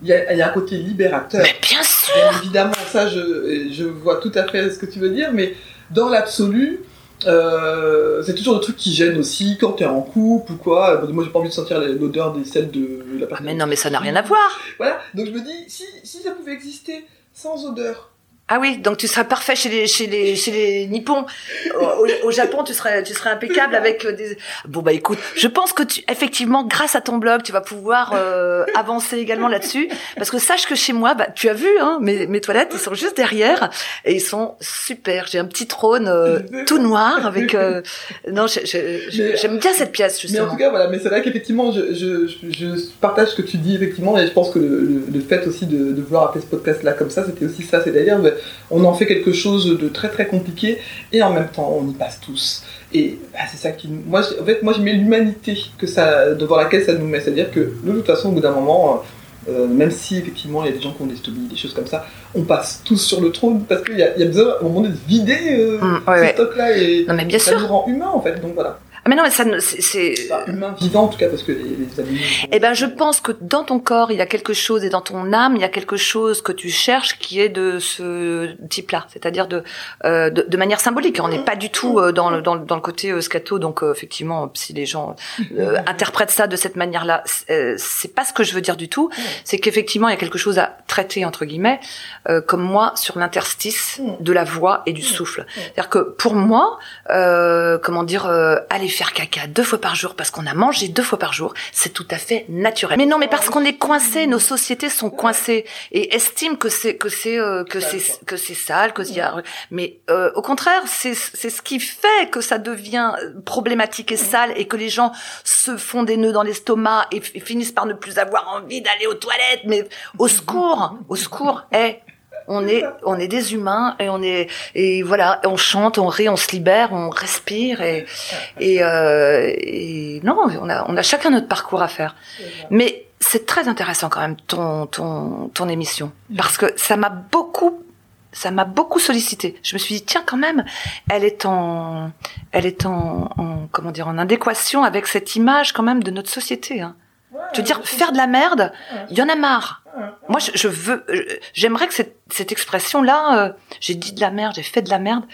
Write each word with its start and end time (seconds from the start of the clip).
il 0.00 0.08
y, 0.08 0.12
a, 0.12 0.32
y 0.32 0.42
a 0.42 0.46
un 0.46 0.52
côté 0.52 0.76
libérateur. 0.76 1.42
Mais 1.42 1.56
bien 1.60 1.82
sûr. 1.82 2.14
Bien 2.14 2.40
évidemment, 2.40 2.72
ça 2.92 3.08
je 3.08 3.68
je 3.72 3.84
vois 3.84 4.20
tout 4.20 4.32
à 4.36 4.46
fait 4.46 4.70
ce 4.70 4.78
que 4.78 4.86
tu 4.86 5.00
veux 5.00 5.10
dire, 5.10 5.30
mais 5.32 5.54
dans 5.90 6.08
l'absolu 6.08 6.82
euh, 7.26 8.22
c'est 8.22 8.34
toujours 8.34 8.54
le 8.54 8.60
truc 8.60 8.76
qui 8.76 8.92
gêne 8.92 9.18
aussi 9.18 9.56
quand 9.60 9.72
t'es 9.72 9.84
en 9.84 10.02
couple 10.02 10.52
ou 10.52 10.56
quoi. 10.56 11.02
Moi 11.08 11.24
j'ai 11.24 11.30
pas 11.30 11.38
envie 11.38 11.48
de 11.48 11.54
sentir 11.54 11.80
l'odeur 11.80 12.32
des 12.32 12.44
selles 12.44 12.70
de 12.70 13.04
la 13.18 13.26
personne. 13.26 13.46
Ah 13.48 13.52
mais 13.52 13.54
non 13.54 13.66
mais 13.66 13.76
ça 13.76 13.90
n'a 13.90 13.98
rien 13.98 14.16
à 14.16 14.22
voir. 14.22 14.58
Voilà, 14.78 15.00
donc 15.14 15.26
je 15.26 15.32
me 15.32 15.40
dis 15.40 15.64
si, 15.68 15.84
si 16.04 16.18
ça 16.18 16.32
pouvait 16.32 16.52
exister 16.52 17.04
sans 17.32 17.66
odeur, 17.66 18.10
ah 18.50 18.58
oui, 18.58 18.78
donc 18.78 18.96
tu 18.96 19.06
serais 19.08 19.24
parfait 19.24 19.54
chez 19.54 19.68
les 19.68 19.86
chez 19.86 20.06
les 20.06 20.34
chez 20.34 20.50
les 20.50 20.86
nippons. 20.86 21.26
Au, 22.24 22.30
Japon, 22.30 22.64
tu 22.64 22.72
serais 22.72 23.02
tu 23.02 23.12
serais 23.12 23.28
impeccable 23.30 23.74
avec 23.74 24.06
euh, 24.06 24.12
des. 24.12 24.38
Bon 24.66 24.80
bah 24.80 24.92
écoute, 24.92 25.18
je 25.36 25.48
pense 25.48 25.74
que 25.74 25.82
tu 25.82 26.02
effectivement 26.10 26.64
grâce 26.64 26.96
à 26.96 27.02
ton 27.02 27.18
blog, 27.18 27.42
tu 27.42 27.52
vas 27.52 27.60
pouvoir 27.60 28.12
euh, 28.14 28.64
avancer 28.74 29.18
également 29.18 29.48
là-dessus 29.48 29.90
parce 30.16 30.30
que 30.30 30.38
sache 30.38 30.66
que 30.66 30.74
chez 30.74 30.94
moi, 30.94 31.12
bah 31.12 31.26
tu 31.34 31.50
as 31.50 31.52
vu 31.52 31.68
hein, 31.78 31.98
mes 32.00 32.26
mes 32.26 32.40
toilettes, 32.40 32.70
ils 32.72 32.78
sont 32.78 32.94
juste 32.94 33.18
derrière 33.18 33.68
et 34.06 34.14
ils 34.14 34.20
sont 34.20 34.54
super. 34.60 35.26
J'ai 35.26 35.38
un 35.38 35.44
petit 35.44 35.66
trône 35.66 36.08
euh, 36.08 36.38
tout 36.66 36.78
noir 36.78 37.26
avec. 37.26 37.54
Non, 38.32 38.46
j'aime 38.46 39.58
bien 39.58 39.72
cette 39.74 39.92
pièce 39.92 40.20
justement. 40.20 40.44
Mais 40.44 40.48
en 40.48 40.52
tout 40.52 40.58
cas 40.58 40.70
voilà, 40.70 40.88
mais 40.88 40.98
c'est 40.98 41.10
vrai 41.10 41.20
qu'effectivement, 41.20 41.70
je, 41.70 41.92
je, 41.92 42.26
je 42.26 42.66
partage 43.00 43.28
ce 43.28 43.36
que 43.36 43.42
tu 43.42 43.58
dis 43.58 43.74
effectivement 43.74 44.18
et 44.18 44.26
je 44.26 44.32
pense 44.32 44.50
que 44.50 44.58
le, 44.58 45.04
le, 45.12 45.20
fait 45.20 45.46
aussi 45.46 45.66
de, 45.66 45.92
de 45.92 46.00
vouloir 46.00 46.30
appeler 46.30 46.40
ce 46.40 46.46
podcast 46.46 46.82
là 46.82 46.94
comme 46.94 47.10
ça, 47.10 47.26
c'était 47.26 47.44
aussi 47.44 47.62
ça, 47.62 47.82
c'est 47.84 47.92
d'ailleurs 47.92 48.18
on 48.70 48.84
en 48.84 48.94
fait 48.94 49.06
quelque 49.06 49.32
chose 49.32 49.78
de 49.78 49.88
très 49.88 50.08
très 50.08 50.26
compliqué 50.26 50.78
et 51.12 51.22
en 51.22 51.32
même 51.32 51.48
temps 51.48 51.76
on 51.80 51.88
y 51.88 51.94
passe 51.94 52.20
tous. 52.20 52.64
Et 52.92 53.18
bah, 53.32 53.40
c'est 53.50 53.58
ça 53.58 53.72
qui, 53.72 53.88
moi, 53.88 54.22
en 54.40 54.44
fait, 54.44 54.62
moi 54.62 54.72
j'aimais 54.74 54.94
l'humanité 54.94 55.58
que 55.76 55.86
ça, 55.86 56.34
devant 56.34 56.56
laquelle 56.56 56.84
ça 56.84 56.94
nous 56.94 57.06
met, 57.06 57.20
c'est-à-dire 57.20 57.50
que 57.50 57.72
de 57.82 57.92
toute 57.92 58.06
façon 58.06 58.30
au 58.30 58.32
bout 58.32 58.40
d'un 58.40 58.52
moment, 58.52 59.02
euh, 59.48 59.66
même 59.66 59.90
si 59.90 60.18
effectivement 60.18 60.64
il 60.64 60.70
y 60.70 60.74
a 60.74 60.76
des 60.76 60.82
gens 60.82 60.92
qui 60.92 61.02
ont 61.02 61.06
des 61.06 61.16
stomies, 61.16 61.48
des 61.48 61.56
choses 61.56 61.74
comme 61.74 61.86
ça, 61.86 62.06
on 62.34 62.42
passe 62.42 62.82
tous 62.84 62.98
sur 62.98 63.20
le 63.20 63.30
trône 63.30 63.64
parce 63.68 63.82
qu'il 63.82 63.98
y, 63.98 64.02
a 64.02 64.26
besoin 64.26 64.54
au 64.60 64.64
moment 64.64 64.80
de 64.82 64.92
vider 65.06 65.56
euh, 65.58 65.78
mmh, 65.78 66.00
ce 66.06 66.32
stock-là 66.32 66.76
et 66.76 67.04
non, 67.06 67.14
mais 67.14 67.24
bien 67.24 67.38
ça 67.38 67.52
sûr. 67.52 67.60
nous 67.60 67.66
rend 67.66 67.86
humains 67.86 68.10
en 68.12 68.20
fait. 68.20 68.40
Donc 68.40 68.54
voilà. 68.54 68.78
Ah, 69.08 69.10
mais 69.10 69.16
non, 69.16 69.22
mais 69.22 69.30
ça, 69.30 69.44
c'est 69.60 70.14
humain 70.46 70.74
vivant 70.78 71.04
en 71.04 71.08
tout 71.08 71.16
cas 71.16 71.28
parce 71.30 71.42
que 71.42 71.52
les, 71.52 71.62
les 71.62 72.00
animaux. 72.00 72.18
Eh 72.52 72.58
ben, 72.58 72.74
je 72.74 72.84
pense 72.84 73.20
que 73.20 73.32
dans 73.40 73.64
ton 73.64 73.78
corps, 73.78 74.12
il 74.12 74.18
y 74.18 74.20
a 74.20 74.26
quelque 74.26 74.52
chose 74.52 74.84
et 74.84 74.90
dans 74.90 75.00
ton 75.00 75.32
âme, 75.32 75.56
il 75.56 75.62
y 75.62 75.64
a 75.64 75.68
quelque 75.68 75.96
chose 75.96 76.42
que 76.42 76.52
tu 76.52 76.68
cherches 76.68 77.18
qui 77.18 77.40
est 77.40 77.48
de 77.48 77.78
ce 77.78 78.54
type-là, 78.68 79.06
c'est-à-dire 79.10 79.48
de, 79.48 79.62
euh, 80.04 80.28
de, 80.28 80.44
de 80.46 80.56
manière 80.58 80.80
symbolique. 80.80 81.20
On 81.22 81.28
n'est 81.28 81.38
pas 81.38 81.56
du 81.56 81.70
tout 81.70 81.98
euh, 81.98 82.12
dans 82.12 82.28
le 82.28 82.42
dans 82.42 82.54
le, 82.54 82.66
dans 82.66 82.74
le 82.74 82.82
côté 82.82 83.10
euh, 83.10 83.22
scato, 83.22 83.58
donc 83.58 83.82
euh, 83.82 83.92
effectivement, 83.92 84.50
si 84.52 84.74
les 84.74 84.84
gens 84.84 85.16
interprètent 85.86 86.30
ça 86.30 86.46
de 86.46 86.56
cette 86.56 86.76
manière-là, 86.76 87.22
c'est 87.78 88.14
pas 88.14 88.26
ce 88.26 88.34
que 88.34 88.44
je 88.44 88.52
veux 88.52 88.60
dire 88.60 88.76
du 88.76 88.90
tout. 88.90 89.08
C'est 89.44 89.58
qu'effectivement, 89.58 90.08
il 90.08 90.12
y 90.12 90.14
a 90.14 90.18
quelque 90.18 90.38
chose 90.38 90.58
à 90.58 90.76
traité 90.86 91.24
entre 91.24 91.46
guillemets 91.46 91.80
euh, 92.28 92.40
comme 92.40 92.62
moi 92.62 92.92
sur 92.96 93.18
l'interstice 93.18 94.00
de 94.20 94.32
la 94.32 94.44
voix 94.44 94.82
et 94.84 94.92
du 94.92 95.02
souffle. 95.02 95.46
C'est-à-dire 95.54 95.88
que 95.88 95.98
pour 95.98 96.34
moi, 96.34 96.78
euh, 97.10 97.78
comment 97.82 98.02
dire, 98.02 98.26
euh, 98.26 98.56
aller 98.68 98.88
faire 98.98 99.12
caca 99.12 99.46
deux 99.46 99.62
fois 99.62 99.80
par 99.80 99.94
jour 99.94 100.16
parce 100.16 100.30
qu'on 100.32 100.46
a 100.46 100.54
mangé 100.54 100.88
deux 100.88 101.04
fois 101.04 101.20
par 101.20 101.32
jour, 101.32 101.54
c'est 101.72 101.92
tout 101.92 102.06
à 102.10 102.16
fait 102.16 102.44
naturel. 102.48 102.98
Mais 102.98 103.06
non, 103.06 103.18
mais 103.18 103.28
parce 103.28 103.48
qu'on 103.48 103.64
est 103.64 103.78
coincé, 103.78 104.26
nos 104.26 104.40
sociétés 104.40 104.88
sont 104.88 105.10
coincées 105.10 105.64
et 105.92 106.14
estiment 106.16 106.56
que 106.56 106.68
c'est 106.68 106.96
que 106.96 107.08
c'est 107.08 107.38
euh, 107.38 107.64
que 107.64 107.78
c'est 107.78 108.02
que 108.26 108.36
c'est 108.36 108.54
sale, 108.54 108.92
que 108.92 109.02
a. 109.20 109.42
Mais 109.70 110.00
euh, 110.10 110.32
au 110.34 110.42
contraire, 110.42 110.82
c'est 110.86 111.14
c'est 111.14 111.50
ce 111.50 111.62
qui 111.62 111.78
fait 111.78 112.30
que 112.30 112.40
ça 112.40 112.58
devient 112.58 113.12
problématique 113.44 114.10
et 114.10 114.16
sale 114.16 114.52
et 114.56 114.66
que 114.66 114.76
les 114.76 114.88
gens 114.88 115.12
se 115.44 115.76
font 115.76 116.02
des 116.02 116.16
nœuds 116.16 116.32
dans 116.32 116.42
l'estomac 116.42 117.06
et, 117.12 117.22
et 117.34 117.40
finissent 117.40 117.72
par 117.72 117.86
ne 117.86 117.94
plus 117.94 118.18
avoir 118.18 118.48
envie 118.48 118.82
d'aller 118.82 119.06
aux 119.06 119.14
toilettes. 119.14 119.62
Mais 119.64 119.88
au 120.18 120.26
secours, 120.26 120.98
au 121.08 121.14
secours, 121.14 121.62
eh, 121.72 121.98
on 122.48 122.66
est, 122.66 122.84
on 123.04 123.18
est 123.18 123.28
des 123.28 123.54
humains 123.54 123.94
et 124.00 124.08
on 124.08 124.22
est, 124.22 124.48
et 124.74 125.02
voilà, 125.02 125.40
on 125.44 125.56
chante, 125.56 125.98
on 125.98 126.06
rit, 126.06 126.28
on 126.28 126.36
se 126.36 126.50
libère, 126.50 126.92
on 126.92 127.10
respire 127.10 127.82
et, 127.82 128.06
et, 128.58 128.82
euh, 128.82 129.52
et 129.58 130.20
non, 130.24 130.36
on 130.60 130.68
a, 130.68 130.84
on 130.88 130.96
a 130.96 131.02
chacun 131.02 131.30
notre 131.30 131.48
parcours 131.48 131.82
à 131.82 131.88
faire. 131.88 132.16
Mais 132.70 133.06
c'est 133.20 133.46
très 133.46 133.68
intéressant 133.68 134.08
quand 134.08 134.20
même 134.20 134.36
ton, 134.46 134.86
ton, 134.86 135.50
ton 135.52 135.68
émission 135.68 136.12
parce 136.36 136.56
que 136.56 136.66
ça 136.76 136.96
m'a 136.96 137.10
beaucoup 137.10 137.82
ça 138.30 138.50
m'a 138.50 138.64
beaucoup 138.64 138.98
sollicité. 138.98 139.58
Je 139.62 139.74
me 139.74 139.78
suis 139.78 139.94
dit 139.96 140.02
tiens 140.02 140.22
quand 140.24 140.36
même, 140.36 140.64
elle 141.10 141.24
est 141.24 141.46
en, 141.46 142.12
elle 142.52 142.66
est 142.66 142.84
en, 142.84 143.30
en 143.36 143.66
comment 143.72 143.90
dire, 143.90 144.06
en 144.06 144.18
adéquation 144.18 144.84
avec 144.84 145.06
cette 145.06 145.34
image 145.34 145.72
quand 145.72 145.82
même 145.82 146.02
de 146.02 146.10
notre 146.10 146.30
société. 146.30 146.82
Hein. 146.82 146.94
Veux 147.56 147.62
dire, 147.62 147.80
faire 147.84 148.12
de 148.12 148.16
la 148.16 148.26
merde, 148.26 148.72
il 149.10 149.18
y 149.18 149.22
en 149.22 149.28
a 149.28 149.34
marre. 149.36 149.82
Moi, 150.28 150.38
je, 150.38 150.50
je 150.54 150.68
veux, 150.68 151.04
j'aimerais 151.54 151.88
que 151.88 151.94
cette, 151.94 152.14
cette 152.30 152.52
expression-là, 152.52 153.46
euh, 153.46 153.52
j'ai 153.80 153.94
dit 153.94 154.12
de 154.12 154.20
la 154.20 154.30
merde, 154.30 154.52
j'ai 154.54 154.62
fait 154.62 154.82
de 154.82 154.90
la 154.90 154.98
merde, 155.00 155.24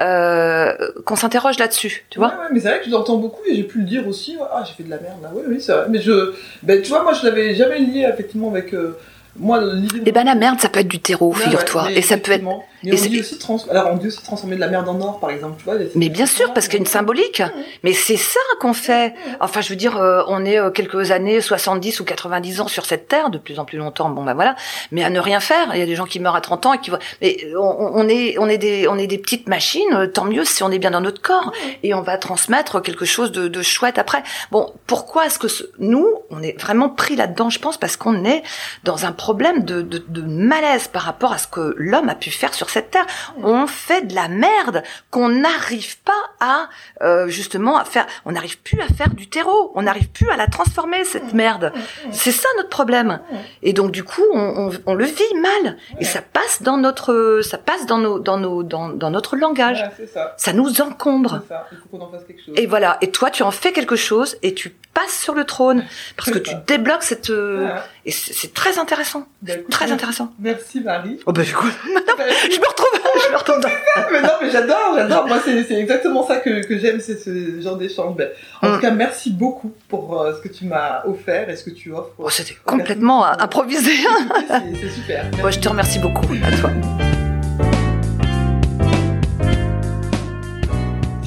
euh, 0.00 0.74
qu'on 1.06 1.16
s'interroge 1.16 1.58
là-dessus, 1.58 2.04
tu 2.10 2.18
vois. 2.18 2.28
Ouais, 2.28 2.34
ouais, 2.34 2.46
mais 2.52 2.60
c'est 2.60 2.68
vrai 2.68 2.80
que 2.80 2.86
je 2.86 2.90
l'entends 2.90 3.16
beaucoup 3.16 3.42
et 3.48 3.54
j'ai 3.54 3.62
pu 3.62 3.78
le 3.78 3.84
dire 3.84 4.06
aussi. 4.06 4.36
ouais, 4.36 4.42
Ah, 4.52 4.62
j'ai 4.66 4.74
fait 4.74 4.82
de 4.82 4.90
la 4.90 4.98
merde 4.98 5.22
là. 5.22 5.30
Oui, 5.32 5.42
oui, 5.48 5.60
c'est 5.60 5.72
vrai. 5.72 5.86
Mais 5.88 6.00
je, 6.00 6.34
ben, 6.62 6.82
tu 6.82 6.88
vois, 6.88 7.02
moi, 7.02 7.12
je 7.14 7.24
l'avais 7.24 7.54
jamais 7.54 7.78
lié 7.78 8.06
effectivement 8.12 8.50
avec 8.50 8.74
euh, 8.74 8.98
moi 9.38 9.60
l'idée. 9.60 10.02
Eh 10.06 10.12
ben 10.12 10.24
la 10.24 10.34
merde, 10.34 10.60
ça 10.60 10.68
peut 10.68 10.80
être 10.80 10.88
du 10.88 11.00
terreau, 11.00 11.32
figure-toi, 11.32 11.84
ouais, 11.84 11.94
et 11.98 12.02
ça 12.02 12.16
peut 12.16 12.32
être. 12.32 12.42
Mais 12.82 12.90
et 12.92 12.92
on 12.94 12.96
dit 13.08 13.20
aussi 13.20 13.38
trans... 13.38 13.58
Alors 13.70 13.90
on 13.92 13.96
dit 13.98 14.06
aussi 14.06 14.22
transformer 14.22 14.54
de 14.56 14.60
la 14.60 14.68
merde 14.68 14.88
en 14.88 14.98
or, 15.02 15.20
par 15.20 15.28
exemple, 15.30 15.56
tu 15.58 15.64
vois. 15.64 15.74
Mais 15.96 16.08
bien 16.08 16.24
sûr, 16.24 16.54
parce 16.54 16.66
qu'il 16.66 16.74
y 16.74 16.76
a 16.78 16.80
une 16.80 16.86
symbolique. 16.86 17.42
Mais 17.84 17.92
c'est 17.92 18.16
ça 18.16 18.40
qu'on 18.58 18.72
fait. 18.72 19.14
Enfin, 19.40 19.60
je 19.60 19.68
veux 19.68 19.76
dire, 19.76 19.98
euh, 19.98 20.22
on 20.28 20.46
est 20.46 20.58
euh, 20.58 20.70
quelques 20.70 21.10
années, 21.10 21.42
70 21.42 22.00
ou 22.00 22.04
90 22.04 22.62
ans 22.62 22.68
sur 22.68 22.86
cette 22.86 23.06
terre, 23.06 23.28
de 23.28 23.36
plus 23.36 23.58
en 23.58 23.66
plus 23.66 23.76
longtemps. 23.76 24.08
Bon, 24.08 24.24
ben 24.24 24.32
voilà. 24.32 24.56
Mais 24.92 25.04
à 25.04 25.10
ne 25.10 25.20
rien 25.20 25.40
faire. 25.40 25.74
Il 25.74 25.78
y 25.78 25.82
a 25.82 25.86
des 25.86 25.94
gens 25.94 26.06
qui 26.06 26.20
meurent 26.20 26.36
à 26.36 26.40
30 26.40 26.64
ans 26.66 26.72
et 26.72 26.78
qui 26.78 26.88
voient. 26.88 27.00
Mais 27.20 27.36
euh, 27.44 27.58
on, 27.60 27.92
on 27.96 28.08
est, 28.08 28.38
on 28.38 28.48
est 28.48 28.56
des, 28.58 28.88
on 28.88 28.96
est 28.96 29.06
des 29.06 29.18
petites 29.18 29.46
machines. 29.46 29.82
euh, 29.92 30.06
Tant 30.06 30.24
mieux 30.24 30.46
si 30.46 30.62
on 30.62 30.70
est 30.70 30.78
bien 30.78 30.90
dans 30.92 31.02
notre 31.02 31.20
corps 31.20 31.52
et 31.82 31.92
on 31.92 32.00
va 32.00 32.16
transmettre 32.16 32.80
quelque 32.80 33.04
chose 33.04 33.30
de, 33.30 33.46
de 33.48 33.60
chouette 33.62 33.98
après. 33.98 34.22
Bon, 34.52 34.72
pourquoi 34.86 35.26
est-ce 35.26 35.38
que 35.38 35.48
ce- 35.48 35.64
nous, 35.78 36.06
on 36.30 36.42
est 36.42 36.58
vraiment 36.58 36.88
pris 36.88 37.14
là-dedans 37.14 37.50
Je 37.50 37.58
pense 37.58 37.76
parce 37.76 37.98
qu'on 37.98 38.24
est 38.24 38.42
dans 38.84 39.04
un 39.04 39.12
problème 39.20 39.64
de, 39.64 39.82
de, 39.82 39.98
de 39.98 40.22
malaise 40.22 40.88
par 40.88 41.02
rapport 41.02 41.32
à 41.32 41.38
ce 41.38 41.46
que 41.46 41.74
l'homme 41.76 42.08
a 42.08 42.14
pu 42.14 42.30
faire 42.30 42.54
sur 42.54 42.70
cette 42.70 42.90
terre. 42.90 43.06
On 43.42 43.66
fait 43.66 44.02
de 44.06 44.14
la 44.14 44.28
merde 44.28 44.82
qu'on 45.10 45.28
n'arrive 45.28 45.98
pas 46.10 46.22
à 46.40 46.68
euh, 47.02 47.28
justement 47.28 47.76
à 47.76 47.84
faire. 47.84 48.06
On 48.24 48.32
n'arrive 48.32 48.58
plus 48.62 48.80
à 48.80 48.88
faire 48.98 49.10
du 49.10 49.28
terreau. 49.28 49.72
On 49.74 49.82
n'arrive 49.82 50.08
plus 50.08 50.30
à 50.30 50.36
la 50.36 50.46
transformer 50.46 51.04
cette 51.04 51.34
merde. 51.34 51.72
C'est 52.12 52.32
ça 52.32 52.48
notre 52.56 52.70
problème. 52.70 53.20
Et 53.62 53.74
donc 53.74 53.90
du 53.90 54.04
coup, 54.04 54.24
on, 54.32 54.68
on, 54.68 54.70
on 54.86 54.94
le 54.94 55.04
vit 55.04 55.34
mal. 55.50 55.76
Et 56.00 56.06
ça 56.06 56.22
passe 56.22 56.62
dans 56.62 56.78
notre, 56.78 57.40
ça 57.42 57.58
passe 57.58 57.84
dans 57.84 57.98
nos, 57.98 58.18
dans 58.18 58.38
nos, 58.38 58.62
dans, 58.62 58.88
dans 58.88 59.10
notre 59.10 59.36
langage. 59.36 59.84
Ça. 60.14 60.34
Ça 60.38 60.52
nous 60.54 60.80
encombre. 60.80 61.42
C'est 61.42 61.48
ça. 61.54 61.66
Il 61.72 61.78
faut 61.78 61.88
qu'on 61.90 62.00
en 62.06 62.10
fasse 62.10 62.24
quelque 62.26 62.42
chose. 62.44 62.54
Et 62.56 62.66
voilà. 62.66 62.96
Et 63.02 63.10
toi, 63.10 63.28
tu 63.30 63.42
en 63.42 63.50
fais 63.50 63.72
quelque 63.72 63.96
chose 63.96 64.38
et 64.42 64.54
tu 64.54 64.70
sur 65.08 65.34
le 65.34 65.44
trône 65.44 65.84
parce 66.16 66.30
que 66.30 66.38
tu 66.38 66.54
débloques 66.66 67.02
cette. 67.02 67.30
euh, 67.30 67.58
Voilà. 67.60 67.84
Et 68.06 68.12
c'est 68.12 68.54
très 68.54 68.78
intéressant. 68.78 69.26
Bah, 69.42 69.52
écoute, 69.54 69.70
Très 69.70 69.92
intéressant. 69.92 70.32
Merci 70.38 70.80
Marie. 70.80 71.18
Oh 71.26 71.32
bah 71.32 71.42
écoute, 71.42 71.72
je 71.86 72.58
me 72.60 72.66
retrouve, 72.66 72.88
je 73.26 73.32
me 73.32 73.36
retrouve 73.36 73.60
dans. 73.60 73.68
mais 74.12 74.22
non, 74.22 74.28
mais 74.40 74.50
j'adore, 74.50 74.94
j'adore. 74.96 75.26
Moi, 75.26 75.38
c'est 75.44 75.72
exactement 75.74 76.26
ça 76.26 76.36
que, 76.38 76.66
que 76.66 76.78
j'aime, 76.78 77.00
c'est 77.00 77.16
ce 77.18 77.60
genre 77.60 77.76
d'échange. 77.76 78.16
En 78.62 78.68
Mm. 78.70 78.74
tout 78.74 78.80
cas, 78.80 78.90
merci 78.90 79.30
beaucoup 79.30 79.72
pour 79.88 80.20
euh, 80.20 80.34
ce 80.36 80.40
que 80.40 80.52
tu 80.52 80.64
m'as 80.64 81.04
offert 81.06 81.48
et 81.50 81.56
ce 81.56 81.64
que 81.64 81.70
tu 81.70 81.92
offres. 81.92 82.10
Oh, 82.18 82.30
c'était 82.30 82.56
complètement 82.64 83.24
improvisé. 83.24 83.92
C'est 84.48 84.62
c'est 84.80 84.88
super. 84.90 85.24
Moi, 85.40 85.50
je 85.50 85.58
te 85.58 85.68
remercie 85.68 85.98
beaucoup 85.98 86.26
à 86.42 86.50
toi. 86.56 86.70